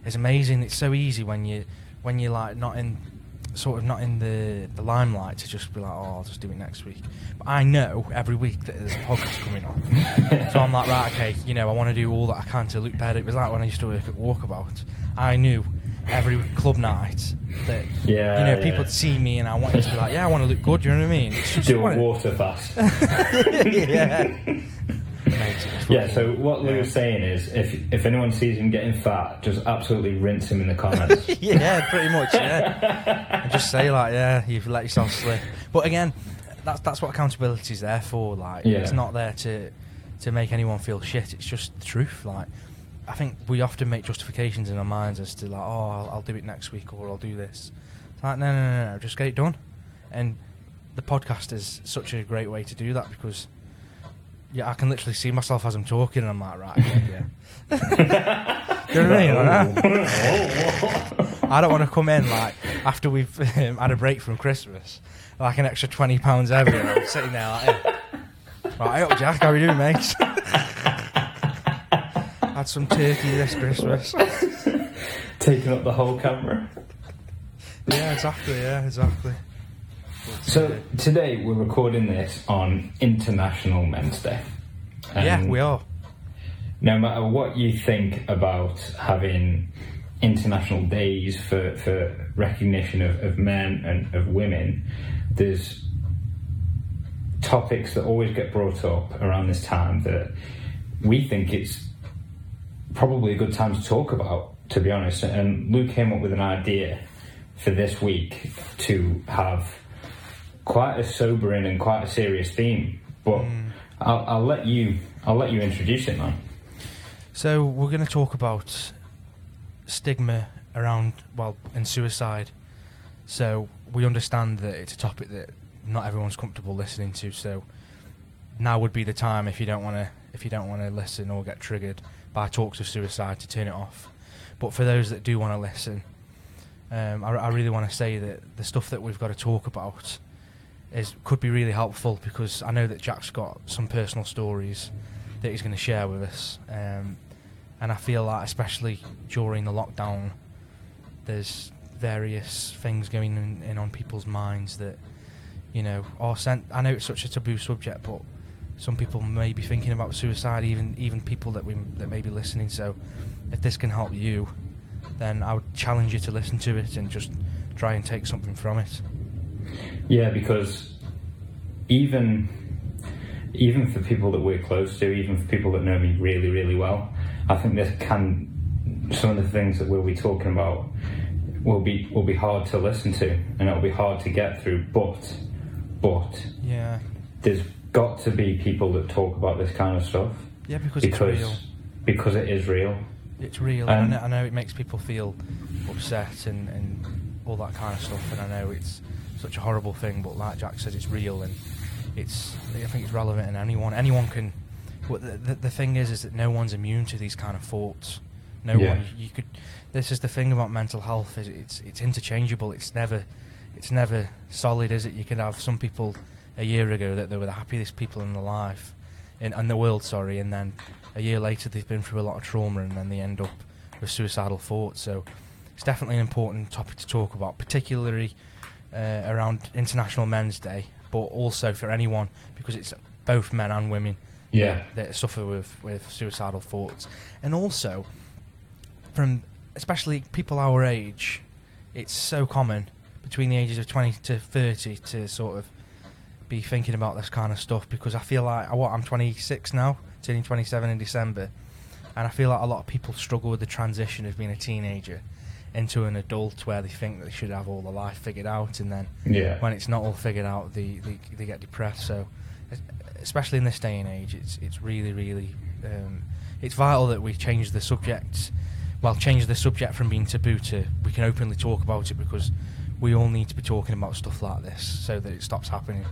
is 0.06 0.14
amazing. 0.14 0.62
It's 0.62 0.74
so 0.76 0.94
easy 0.94 1.22
when 1.22 1.44
you 1.44 1.66
when 2.00 2.18
you're 2.18 2.32
like 2.32 2.56
not 2.56 2.78
in 2.78 2.96
sort 3.54 3.78
of 3.78 3.84
not 3.84 4.02
in 4.02 4.18
the 4.18 4.68
the 4.74 4.82
limelight 4.82 5.38
to 5.38 5.48
just 5.48 5.72
be 5.72 5.80
like, 5.80 5.90
oh, 5.92 6.16
I'll 6.18 6.24
just 6.24 6.40
do 6.40 6.50
it 6.50 6.56
next 6.56 6.84
week. 6.84 7.02
But 7.38 7.48
I 7.48 7.62
know 7.64 8.06
every 8.12 8.34
week 8.34 8.64
that 8.64 8.78
there's 8.78 8.92
a 8.92 8.98
podcast 8.98 9.40
coming 9.44 9.64
on, 9.64 10.50
so 10.52 10.58
I'm 10.60 10.72
like, 10.72 10.88
right, 10.88 11.12
okay, 11.12 11.36
you 11.46 11.54
know, 11.54 11.68
I 11.68 11.72
want 11.72 11.88
to 11.90 11.94
do 11.94 12.10
all 12.12 12.26
that 12.28 12.36
I 12.36 12.42
can 12.42 12.66
to 12.68 12.80
look 12.80 12.96
better. 12.98 13.18
It 13.18 13.24
was 13.24 13.34
like 13.34 13.50
when 13.52 13.62
I 13.62 13.66
used 13.66 13.80
to 13.80 13.86
work 13.88 14.06
at 14.08 14.14
Walkabout. 14.14 14.84
I 15.16 15.36
knew 15.36 15.64
every 16.08 16.38
club 16.56 16.76
night 16.76 17.34
that 17.66 17.84
Yeah, 18.04 18.38
you 18.40 18.44
know 18.44 18.58
yeah. 18.58 18.62
people 18.62 18.78
would 18.80 18.90
see 18.90 19.16
me 19.18 19.38
and 19.38 19.48
I 19.48 19.54
wanted 19.54 19.84
to 19.84 19.90
be 19.90 19.96
like, 19.96 20.12
yeah, 20.12 20.24
I 20.26 20.30
want 20.30 20.42
to 20.42 20.48
look 20.48 20.60
good. 20.62 20.84
You 20.84 20.90
know 20.90 20.98
what 20.98 21.04
I 21.04 21.08
mean? 21.08 21.32
It's 21.32 21.54
just 21.54 21.68
Do 21.68 21.86
a 21.86 21.96
water 21.96 22.34
fast. 22.34 22.76
yeah. 22.76 24.36
Mate, 25.38 25.56
it's 25.80 25.90
yeah. 25.90 26.08
So 26.08 26.32
what 26.32 26.62
Lou 26.62 26.72
yeah. 26.72 26.78
was 26.78 26.92
saying 26.92 27.22
is, 27.22 27.48
if 27.52 27.74
if 27.92 28.06
anyone 28.06 28.32
sees 28.32 28.58
him 28.58 28.70
getting 28.70 28.94
fat, 29.00 29.42
just 29.42 29.64
absolutely 29.66 30.14
rinse 30.14 30.48
him 30.48 30.60
in 30.60 30.68
the 30.68 30.74
comments. 30.74 31.28
yeah, 31.40 31.88
pretty 31.90 32.12
much. 32.12 32.32
Yeah, 32.34 33.42
and 33.42 33.52
just 33.52 33.70
say 33.70 33.90
like, 33.90 34.12
yeah, 34.12 34.44
you've 34.46 34.66
let 34.66 34.82
yourself 34.84 35.10
slip. 35.12 35.40
But 35.72 35.86
again, 35.86 36.12
that's 36.64 36.80
that's 36.80 37.02
what 37.02 37.10
accountability 37.10 37.74
is 37.74 37.80
there 37.80 38.00
for. 38.00 38.36
Like, 38.36 38.64
Yeah. 38.64 38.78
it's 38.78 38.92
not 38.92 39.12
there 39.12 39.32
to 39.34 39.70
to 40.20 40.32
make 40.32 40.52
anyone 40.52 40.78
feel 40.78 41.00
shit. 41.00 41.34
It's 41.34 41.46
just 41.46 41.78
the 41.78 41.84
truth. 41.84 42.24
Like, 42.24 42.48
I 43.06 43.12
think 43.12 43.36
we 43.48 43.60
often 43.60 43.90
make 43.90 44.04
justifications 44.04 44.70
in 44.70 44.78
our 44.78 44.84
minds 44.84 45.20
as 45.20 45.34
to 45.36 45.46
like, 45.46 45.60
oh, 45.60 45.90
I'll, 45.90 46.10
I'll 46.12 46.22
do 46.22 46.34
it 46.36 46.44
next 46.44 46.72
week 46.72 46.92
or 46.94 47.08
I'll 47.08 47.16
do 47.18 47.36
this. 47.36 47.70
It's 48.14 48.22
like, 48.22 48.38
no, 48.38 48.46
no, 48.46 48.84
no, 48.86 48.92
no, 48.92 48.98
just 48.98 49.16
get 49.16 49.26
it 49.26 49.34
done. 49.34 49.56
And 50.10 50.38
the 50.96 51.02
podcast 51.02 51.52
is 51.52 51.80
such 51.84 52.14
a 52.14 52.22
great 52.22 52.50
way 52.50 52.62
to 52.64 52.74
do 52.74 52.92
that 52.94 53.10
because. 53.10 53.48
Yeah, 54.54 54.70
I 54.70 54.74
can 54.74 54.88
literally 54.88 55.14
see 55.14 55.32
myself 55.32 55.66
as 55.66 55.74
I'm 55.74 55.84
talking, 55.84 56.22
and 56.22 56.30
I'm 56.30 56.38
like, 56.38 56.56
right, 56.56 56.78
okay, 56.78 57.02
yeah. 57.10 57.24
Do 58.86 58.92
you 58.94 59.02
know 59.02 59.10
what 59.10 59.18
I 59.18 59.64
mean? 59.66 59.82
Like? 59.84 61.50
I 61.50 61.60
don't 61.60 61.72
want 61.72 61.82
to 61.82 61.90
come 61.90 62.08
in 62.08 62.30
like 62.30 62.54
after 62.84 63.10
we've 63.10 63.40
um, 63.58 63.78
had 63.78 63.90
a 63.90 63.96
break 63.96 64.20
from 64.20 64.36
Christmas, 64.36 65.00
like 65.40 65.58
an 65.58 65.66
extra 65.66 65.88
twenty 65.88 66.20
pounds 66.20 66.52
and 66.52 66.68
I'm 66.68 67.04
sitting 67.04 67.32
there 67.32 67.48
like, 67.48 67.82
hey. 67.82 67.94
right 68.78 69.02
up, 69.02 69.18
Jack, 69.18 69.42
how 69.42 69.48
are 69.48 69.56
you 69.56 69.66
doing, 69.66 69.76
mate? 69.76 69.96
Had 72.54 72.68
some 72.68 72.86
turkey 72.86 73.30
this 73.32 73.56
Christmas. 73.56 74.14
Taking 75.40 75.72
up 75.72 75.82
the 75.82 75.92
whole 75.92 76.16
camera. 76.20 76.70
Yeah, 77.88 78.12
exactly. 78.12 78.54
Yeah, 78.54 78.84
exactly. 78.84 79.34
So 80.42 80.80
today 80.96 81.44
we're 81.44 81.52
recording 81.52 82.06
this 82.06 82.42
on 82.48 82.92
International 83.00 83.84
Men's 83.84 84.22
Day. 84.22 84.40
yeah, 85.14 85.36
um, 85.36 85.48
we 85.48 85.60
are. 85.60 85.82
No 86.80 86.98
matter 86.98 87.22
what 87.26 87.58
you 87.58 87.76
think 87.76 88.26
about 88.28 88.78
having 88.98 89.70
international 90.22 90.84
days 90.84 91.38
for, 91.38 91.76
for 91.76 92.32
recognition 92.36 93.02
of, 93.02 93.22
of 93.22 93.36
men 93.36 93.84
and 93.84 94.14
of 94.14 94.28
women, 94.28 94.90
there's 95.30 95.84
topics 97.42 97.92
that 97.92 98.04
always 98.04 98.34
get 98.34 98.50
brought 98.50 98.82
up 98.82 99.20
around 99.20 99.48
this 99.48 99.62
time 99.62 100.04
that 100.04 100.32
we 101.02 101.28
think 101.28 101.52
it's 101.52 101.86
probably 102.94 103.32
a 103.32 103.36
good 103.36 103.52
time 103.52 103.74
to 103.74 103.82
talk 103.82 104.10
about, 104.12 104.54
to 104.70 104.80
be 104.80 104.90
honest. 104.90 105.22
And 105.22 105.70
Luke 105.70 105.90
came 105.90 106.14
up 106.14 106.20
with 106.20 106.32
an 106.32 106.40
idea 106.40 106.98
for 107.56 107.72
this 107.72 108.00
week 108.00 108.50
to 108.78 109.22
have 109.28 109.70
quite 110.64 110.98
a 110.98 111.04
sobering 111.04 111.66
and 111.66 111.78
quite 111.78 112.04
a 112.04 112.06
serious 112.06 112.50
theme. 112.50 113.00
But 113.24 113.44
I'll, 114.00 114.24
I'll 114.26 114.44
let 114.44 114.66
you 114.66 114.98
I'll 115.26 115.36
let 115.36 115.52
you 115.52 115.60
introduce 115.60 116.08
it, 116.08 116.18
man. 116.18 116.38
So 117.32 117.64
we're 117.64 117.90
going 117.90 118.04
to 118.04 118.10
talk 118.10 118.34
about 118.34 118.92
stigma 119.86 120.48
around 120.74 121.14
well 121.36 121.56
and 121.74 121.86
suicide. 121.86 122.50
So 123.26 123.68
we 123.92 124.04
understand 124.04 124.58
that 124.60 124.74
it's 124.74 124.94
a 124.94 124.98
topic 124.98 125.28
that 125.30 125.50
not 125.86 126.06
everyone's 126.06 126.36
comfortable 126.36 126.74
listening 126.74 127.12
to. 127.14 127.32
So 127.32 127.64
now 128.58 128.78
would 128.78 128.92
be 128.92 129.04
the 129.04 129.12
time 129.12 129.48
if 129.48 129.60
you 129.60 129.66
don't 129.66 129.82
want 129.82 129.96
to 129.96 130.08
if 130.32 130.44
you 130.44 130.50
don't 130.50 130.68
want 130.68 130.82
to 130.82 130.90
listen 130.90 131.30
or 131.30 131.44
get 131.44 131.60
triggered 131.60 132.02
by 132.32 132.48
talks 132.48 132.80
of 132.80 132.88
suicide 132.88 133.38
to 133.40 133.48
turn 133.48 133.68
it 133.68 133.74
off. 133.74 134.08
But 134.58 134.72
for 134.72 134.84
those 134.84 135.10
that 135.10 135.22
do 135.22 135.38
want 135.38 135.52
to 135.52 135.58
listen, 135.58 136.02
um, 136.90 137.24
I, 137.24 137.30
I 137.36 137.48
really 137.48 137.70
want 137.70 137.88
to 137.88 137.94
say 137.94 138.18
that 138.18 138.56
the 138.56 138.64
stuff 138.64 138.90
that 138.90 139.02
we've 139.02 139.18
got 139.18 139.28
to 139.28 139.34
talk 139.34 139.66
about 139.66 140.18
is 140.94 141.14
could 141.24 141.40
be 141.40 141.50
really 141.50 141.72
helpful 141.72 142.20
because 142.24 142.62
I 142.62 142.70
know 142.70 142.86
that 142.86 143.00
Jack's 143.00 143.30
got 143.30 143.60
some 143.66 143.88
personal 143.88 144.24
stories 144.24 144.90
that 145.42 145.50
he's 145.50 145.60
going 145.60 145.72
to 145.74 145.78
share 145.78 146.08
with 146.08 146.22
us, 146.22 146.58
um, 146.70 147.16
and 147.80 147.92
I 147.92 147.96
feel 147.96 148.24
like 148.24 148.44
especially 148.44 149.00
during 149.28 149.64
the 149.64 149.72
lockdown, 149.72 150.30
there's 151.26 151.72
various 151.98 152.72
things 152.80 153.08
going 153.08 153.36
in, 153.36 153.62
in 153.68 153.78
on 153.78 153.90
people's 153.90 154.26
minds 154.26 154.78
that 154.78 154.96
you 155.72 155.82
know 155.82 156.06
are 156.20 156.36
sent. 156.36 156.64
I 156.72 156.80
know 156.80 156.90
it's 156.90 157.04
such 157.04 157.24
a 157.24 157.28
taboo 157.28 157.58
subject, 157.58 158.04
but 158.04 158.20
some 158.76 158.96
people 158.96 159.20
may 159.20 159.52
be 159.52 159.62
thinking 159.62 159.92
about 159.92 160.14
suicide, 160.14 160.64
even 160.64 160.94
even 160.96 161.20
people 161.20 161.52
that 161.52 161.64
we 161.64 161.74
that 161.96 162.08
may 162.08 162.20
be 162.20 162.30
listening. 162.30 162.68
So, 162.68 162.94
if 163.50 163.60
this 163.60 163.76
can 163.76 163.90
help 163.90 164.14
you, 164.14 164.48
then 165.18 165.42
I 165.42 165.54
would 165.54 165.74
challenge 165.74 166.12
you 166.12 166.20
to 166.20 166.30
listen 166.30 166.58
to 166.60 166.76
it 166.76 166.96
and 166.96 167.10
just 167.10 167.32
try 167.74 167.94
and 167.94 168.04
take 168.04 168.26
something 168.26 168.54
from 168.54 168.78
it. 168.78 169.00
Yeah, 170.08 170.30
because 170.30 170.92
even 171.88 172.48
even 173.54 173.92
for 173.92 174.00
people 174.00 174.32
that 174.32 174.40
we're 174.40 174.62
close 174.62 174.98
to, 174.98 175.10
even 175.10 175.38
for 175.38 175.46
people 175.46 175.72
that 175.72 175.82
know 175.82 175.98
me 175.98 176.16
really, 176.18 176.50
really 176.50 176.74
well, 176.74 177.12
I 177.48 177.56
think 177.56 177.76
this 177.76 177.92
can 178.00 178.50
some 179.12 179.30
of 179.30 179.36
the 179.36 179.48
things 179.48 179.78
that 179.78 179.88
we'll 179.88 180.02
be 180.02 180.14
talking 180.14 180.52
about 180.52 180.88
will 181.62 181.80
be 181.80 182.08
will 182.12 182.22
be 182.22 182.34
hard 182.34 182.66
to 182.66 182.78
listen 182.78 183.12
to 183.12 183.30
and 183.58 183.62
it'll 183.62 183.82
be 183.82 183.90
hard 183.90 184.20
to 184.20 184.30
get 184.30 184.62
through. 184.62 184.84
But 184.92 185.36
but 186.00 186.46
Yeah, 186.62 186.98
there's 187.42 187.62
got 187.92 188.18
to 188.20 188.30
be 188.30 188.58
people 188.58 188.92
that 188.92 189.08
talk 189.08 189.36
about 189.36 189.56
this 189.56 189.70
kind 189.70 189.96
of 189.96 190.04
stuff 190.04 190.32
yeah, 190.66 190.78
because, 190.78 191.02
because 191.02 191.40
it's 191.40 191.40
real. 191.40 191.56
because 192.04 192.34
it 192.34 192.48
is 192.48 192.66
real. 192.66 192.98
It's 193.40 193.60
real. 193.60 193.88
Um, 193.88 194.04
I, 194.04 194.06
know, 194.06 194.18
I 194.18 194.26
know 194.28 194.44
it 194.44 194.52
makes 194.52 194.72
people 194.72 194.98
feel 194.98 195.34
upset 195.88 196.46
and, 196.46 196.68
and 196.68 197.40
all 197.44 197.56
that 197.56 197.74
kind 197.74 197.94
of 197.94 198.00
stuff, 198.02 198.32
and 198.32 198.40
I 198.40 198.48
know 198.48 198.70
it's 198.70 199.00
such 199.44 199.56
a 199.58 199.60
horrible 199.60 199.92
thing. 199.94 200.22
But 200.22 200.36
like 200.36 200.58
Jack 200.58 200.78
said, 200.80 200.94
it's 200.94 201.08
real, 201.08 201.42
and 201.42 201.54
it's. 202.16 202.54
I 202.74 202.86
think 202.86 203.04
it's 203.04 203.12
relevant, 203.12 203.48
and 203.48 203.56
anyone 203.56 203.94
anyone 203.94 204.26
can. 204.28 204.52
What 205.08 205.20
the, 205.20 205.36
the, 205.36 205.54
the 205.54 205.70
thing 205.70 205.96
is, 205.96 206.10
is 206.10 206.22
that 206.22 206.34
no 206.34 206.50
one's 206.50 206.72
immune 206.72 207.04
to 207.06 207.16
these 207.18 207.36
kind 207.36 207.54
of 207.56 207.62
thoughts. 207.62 208.20
No 208.64 208.74
Yeah. 208.78 208.90
one. 208.94 209.04
You 209.18 209.28
could. 209.28 209.44
This 209.92 210.10
is 210.10 210.20
the 210.20 210.28
thing 210.28 210.50
about 210.52 210.70
mental 210.70 211.00
health. 211.02 211.36
Is 211.38 211.48
it's 211.48 211.80
it's 211.80 212.00
interchangeable. 212.00 212.72
It's 212.72 212.94
never. 212.94 213.24
It's 213.76 213.90
never 213.90 214.30
solid, 214.50 214.92
is 214.92 215.04
it? 215.04 215.14
You 215.14 215.24
could 215.24 215.38
have 215.38 215.60
some 215.60 215.78
people 215.78 216.14
a 216.56 216.62
year 216.64 216.92
ago 216.92 217.16
that 217.16 217.28
they 217.28 217.36
were 217.36 217.44
the 217.46 217.52
happiest 217.52 217.96
people 217.96 218.22
in 218.22 218.32
their 218.32 218.42
life, 218.42 218.94
in, 219.40 219.52
in 219.52 219.66
the 219.66 219.76
world, 219.76 220.04
sorry, 220.04 220.38
and 220.38 220.52
then 220.52 220.72
a 221.16 221.20
year 221.20 221.40
later 221.40 221.68
they've 221.68 221.88
been 221.88 222.00
through 222.00 222.20
a 222.20 222.22
lot 222.22 222.36
of 222.36 222.44
trauma 222.44 222.80
and 222.82 222.92
then 222.92 223.08
they 223.08 223.18
end 223.18 223.40
up 223.40 223.50
with 224.00 224.10
suicidal 224.10 224.58
thoughts. 224.58 225.00
So 225.00 225.24
it's 225.74 225.82
definitely 225.82 226.14
an 226.14 226.20
important 226.20 226.70
topic 226.70 226.94
to 226.98 227.06
talk 227.06 227.34
about, 227.34 227.58
particularly 227.58 228.36
uh, 228.94 229.22
around 229.26 229.70
International 229.74 230.26
Men's 230.26 230.58
Day, 230.58 230.86
but 231.10 231.18
also 231.18 231.72
for 231.74 231.90
anyone 231.90 232.28
because 232.54 232.74
it's 232.76 232.94
both 233.24 233.52
men 233.52 233.70
and 233.70 233.90
women 233.90 234.16
Yeah. 234.52 234.82
that 234.94 235.14
suffer 235.16 235.44
with, 235.44 235.82
with 235.82 236.10
suicidal 236.10 236.60
thoughts. 236.60 237.08
And 237.42 237.54
also, 237.54 238.06
from 239.12 239.42
especially 239.76 240.24
people 240.32 240.58
our 240.58 240.84
age, 240.84 241.42
it's 241.94 242.12
so 242.12 242.46
common 242.46 242.88
between 243.22 243.50
the 243.50 243.56
ages 243.56 243.78
of 243.78 243.86
20 243.86 244.12
to 244.24 244.38
30 244.38 244.96
to 244.96 245.28
sort 245.28 245.58
of 245.58 245.66
be 246.48 246.60
thinking 246.60 246.94
about 246.94 247.16
this 247.16 247.28
kind 247.30 247.52
of 247.52 247.58
stuff 247.58 247.88
because 247.88 248.14
I 248.14 248.18
feel 248.20 248.42
like 248.42 248.70
I 248.70 248.74
what 248.74 248.90
I'm 248.92 249.02
26 249.02 249.72
now, 249.72 249.96
turning 250.22 250.42
27 250.42 250.90
in 250.90 250.98
December, 250.98 251.50
and 252.16 252.26
I 252.26 252.30
feel 252.30 252.50
like 252.50 252.60
a 252.60 252.66
lot 252.66 252.80
of 252.80 252.86
people 252.86 253.14
struggle 253.14 253.50
with 253.50 253.60
the 253.60 253.66
transition 253.66 254.26
of 254.26 254.36
being 254.36 254.50
a 254.50 254.56
teenager 254.56 255.22
into 255.74 256.04
an 256.04 256.16
adult 256.16 256.66
where 256.66 256.80
they 256.82 256.88
think 256.88 257.18
that 257.18 257.24
they 257.26 257.30
should 257.30 257.50
have 257.50 257.68
all 257.68 257.82
the 257.82 257.90
life 257.90 258.18
figured 258.18 258.46
out 258.46 258.78
and 258.80 258.92
then 258.92 259.08
Yeah. 259.26 259.58
when 259.60 259.72
it's 259.72 259.88
not 259.88 260.02
all 260.02 260.12
figured 260.12 260.46
out, 260.46 260.72
they, 260.74 261.00
they, 261.04 261.18
they 261.36 261.46
get 261.46 261.60
depressed. 261.60 262.06
So, 262.06 262.28
especially 263.20 263.58
in 263.58 263.64
this 263.64 263.78
day 263.80 263.98
and 263.98 264.08
age, 264.08 264.34
it's 264.34 264.58
it's 264.62 264.80
really 264.82 265.12
really 265.12 265.50
um, 265.84 266.22
it's 266.62 266.74
vital 266.74 267.08
that 267.08 267.22
we 267.22 267.32
change 267.34 267.72
the 267.72 267.80
subject. 267.80 268.52
Well, 269.02 269.14
change 269.16 269.46
the 269.46 269.54
subject 269.54 269.94
from 269.94 270.08
being 270.08 270.26
taboo 270.26 270.58
to 270.60 270.84
we 271.04 271.12
can 271.12 271.24
openly 271.24 271.56
talk 271.56 271.82
about 271.82 272.10
it 272.10 272.14
because 272.14 272.50
we 273.00 273.14
all 273.14 273.28
need 273.28 273.48
to 273.48 273.54
be 273.56 273.62
talking 273.62 273.94
about 273.94 274.16
stuff 274.16 274.40
like 274.42 274.62
this 274.62 274.82
so 275.04 275.20
that 275.20 275.32
it 275.32 275.42
stops 275.42 275.68
happening. 275.68 276.04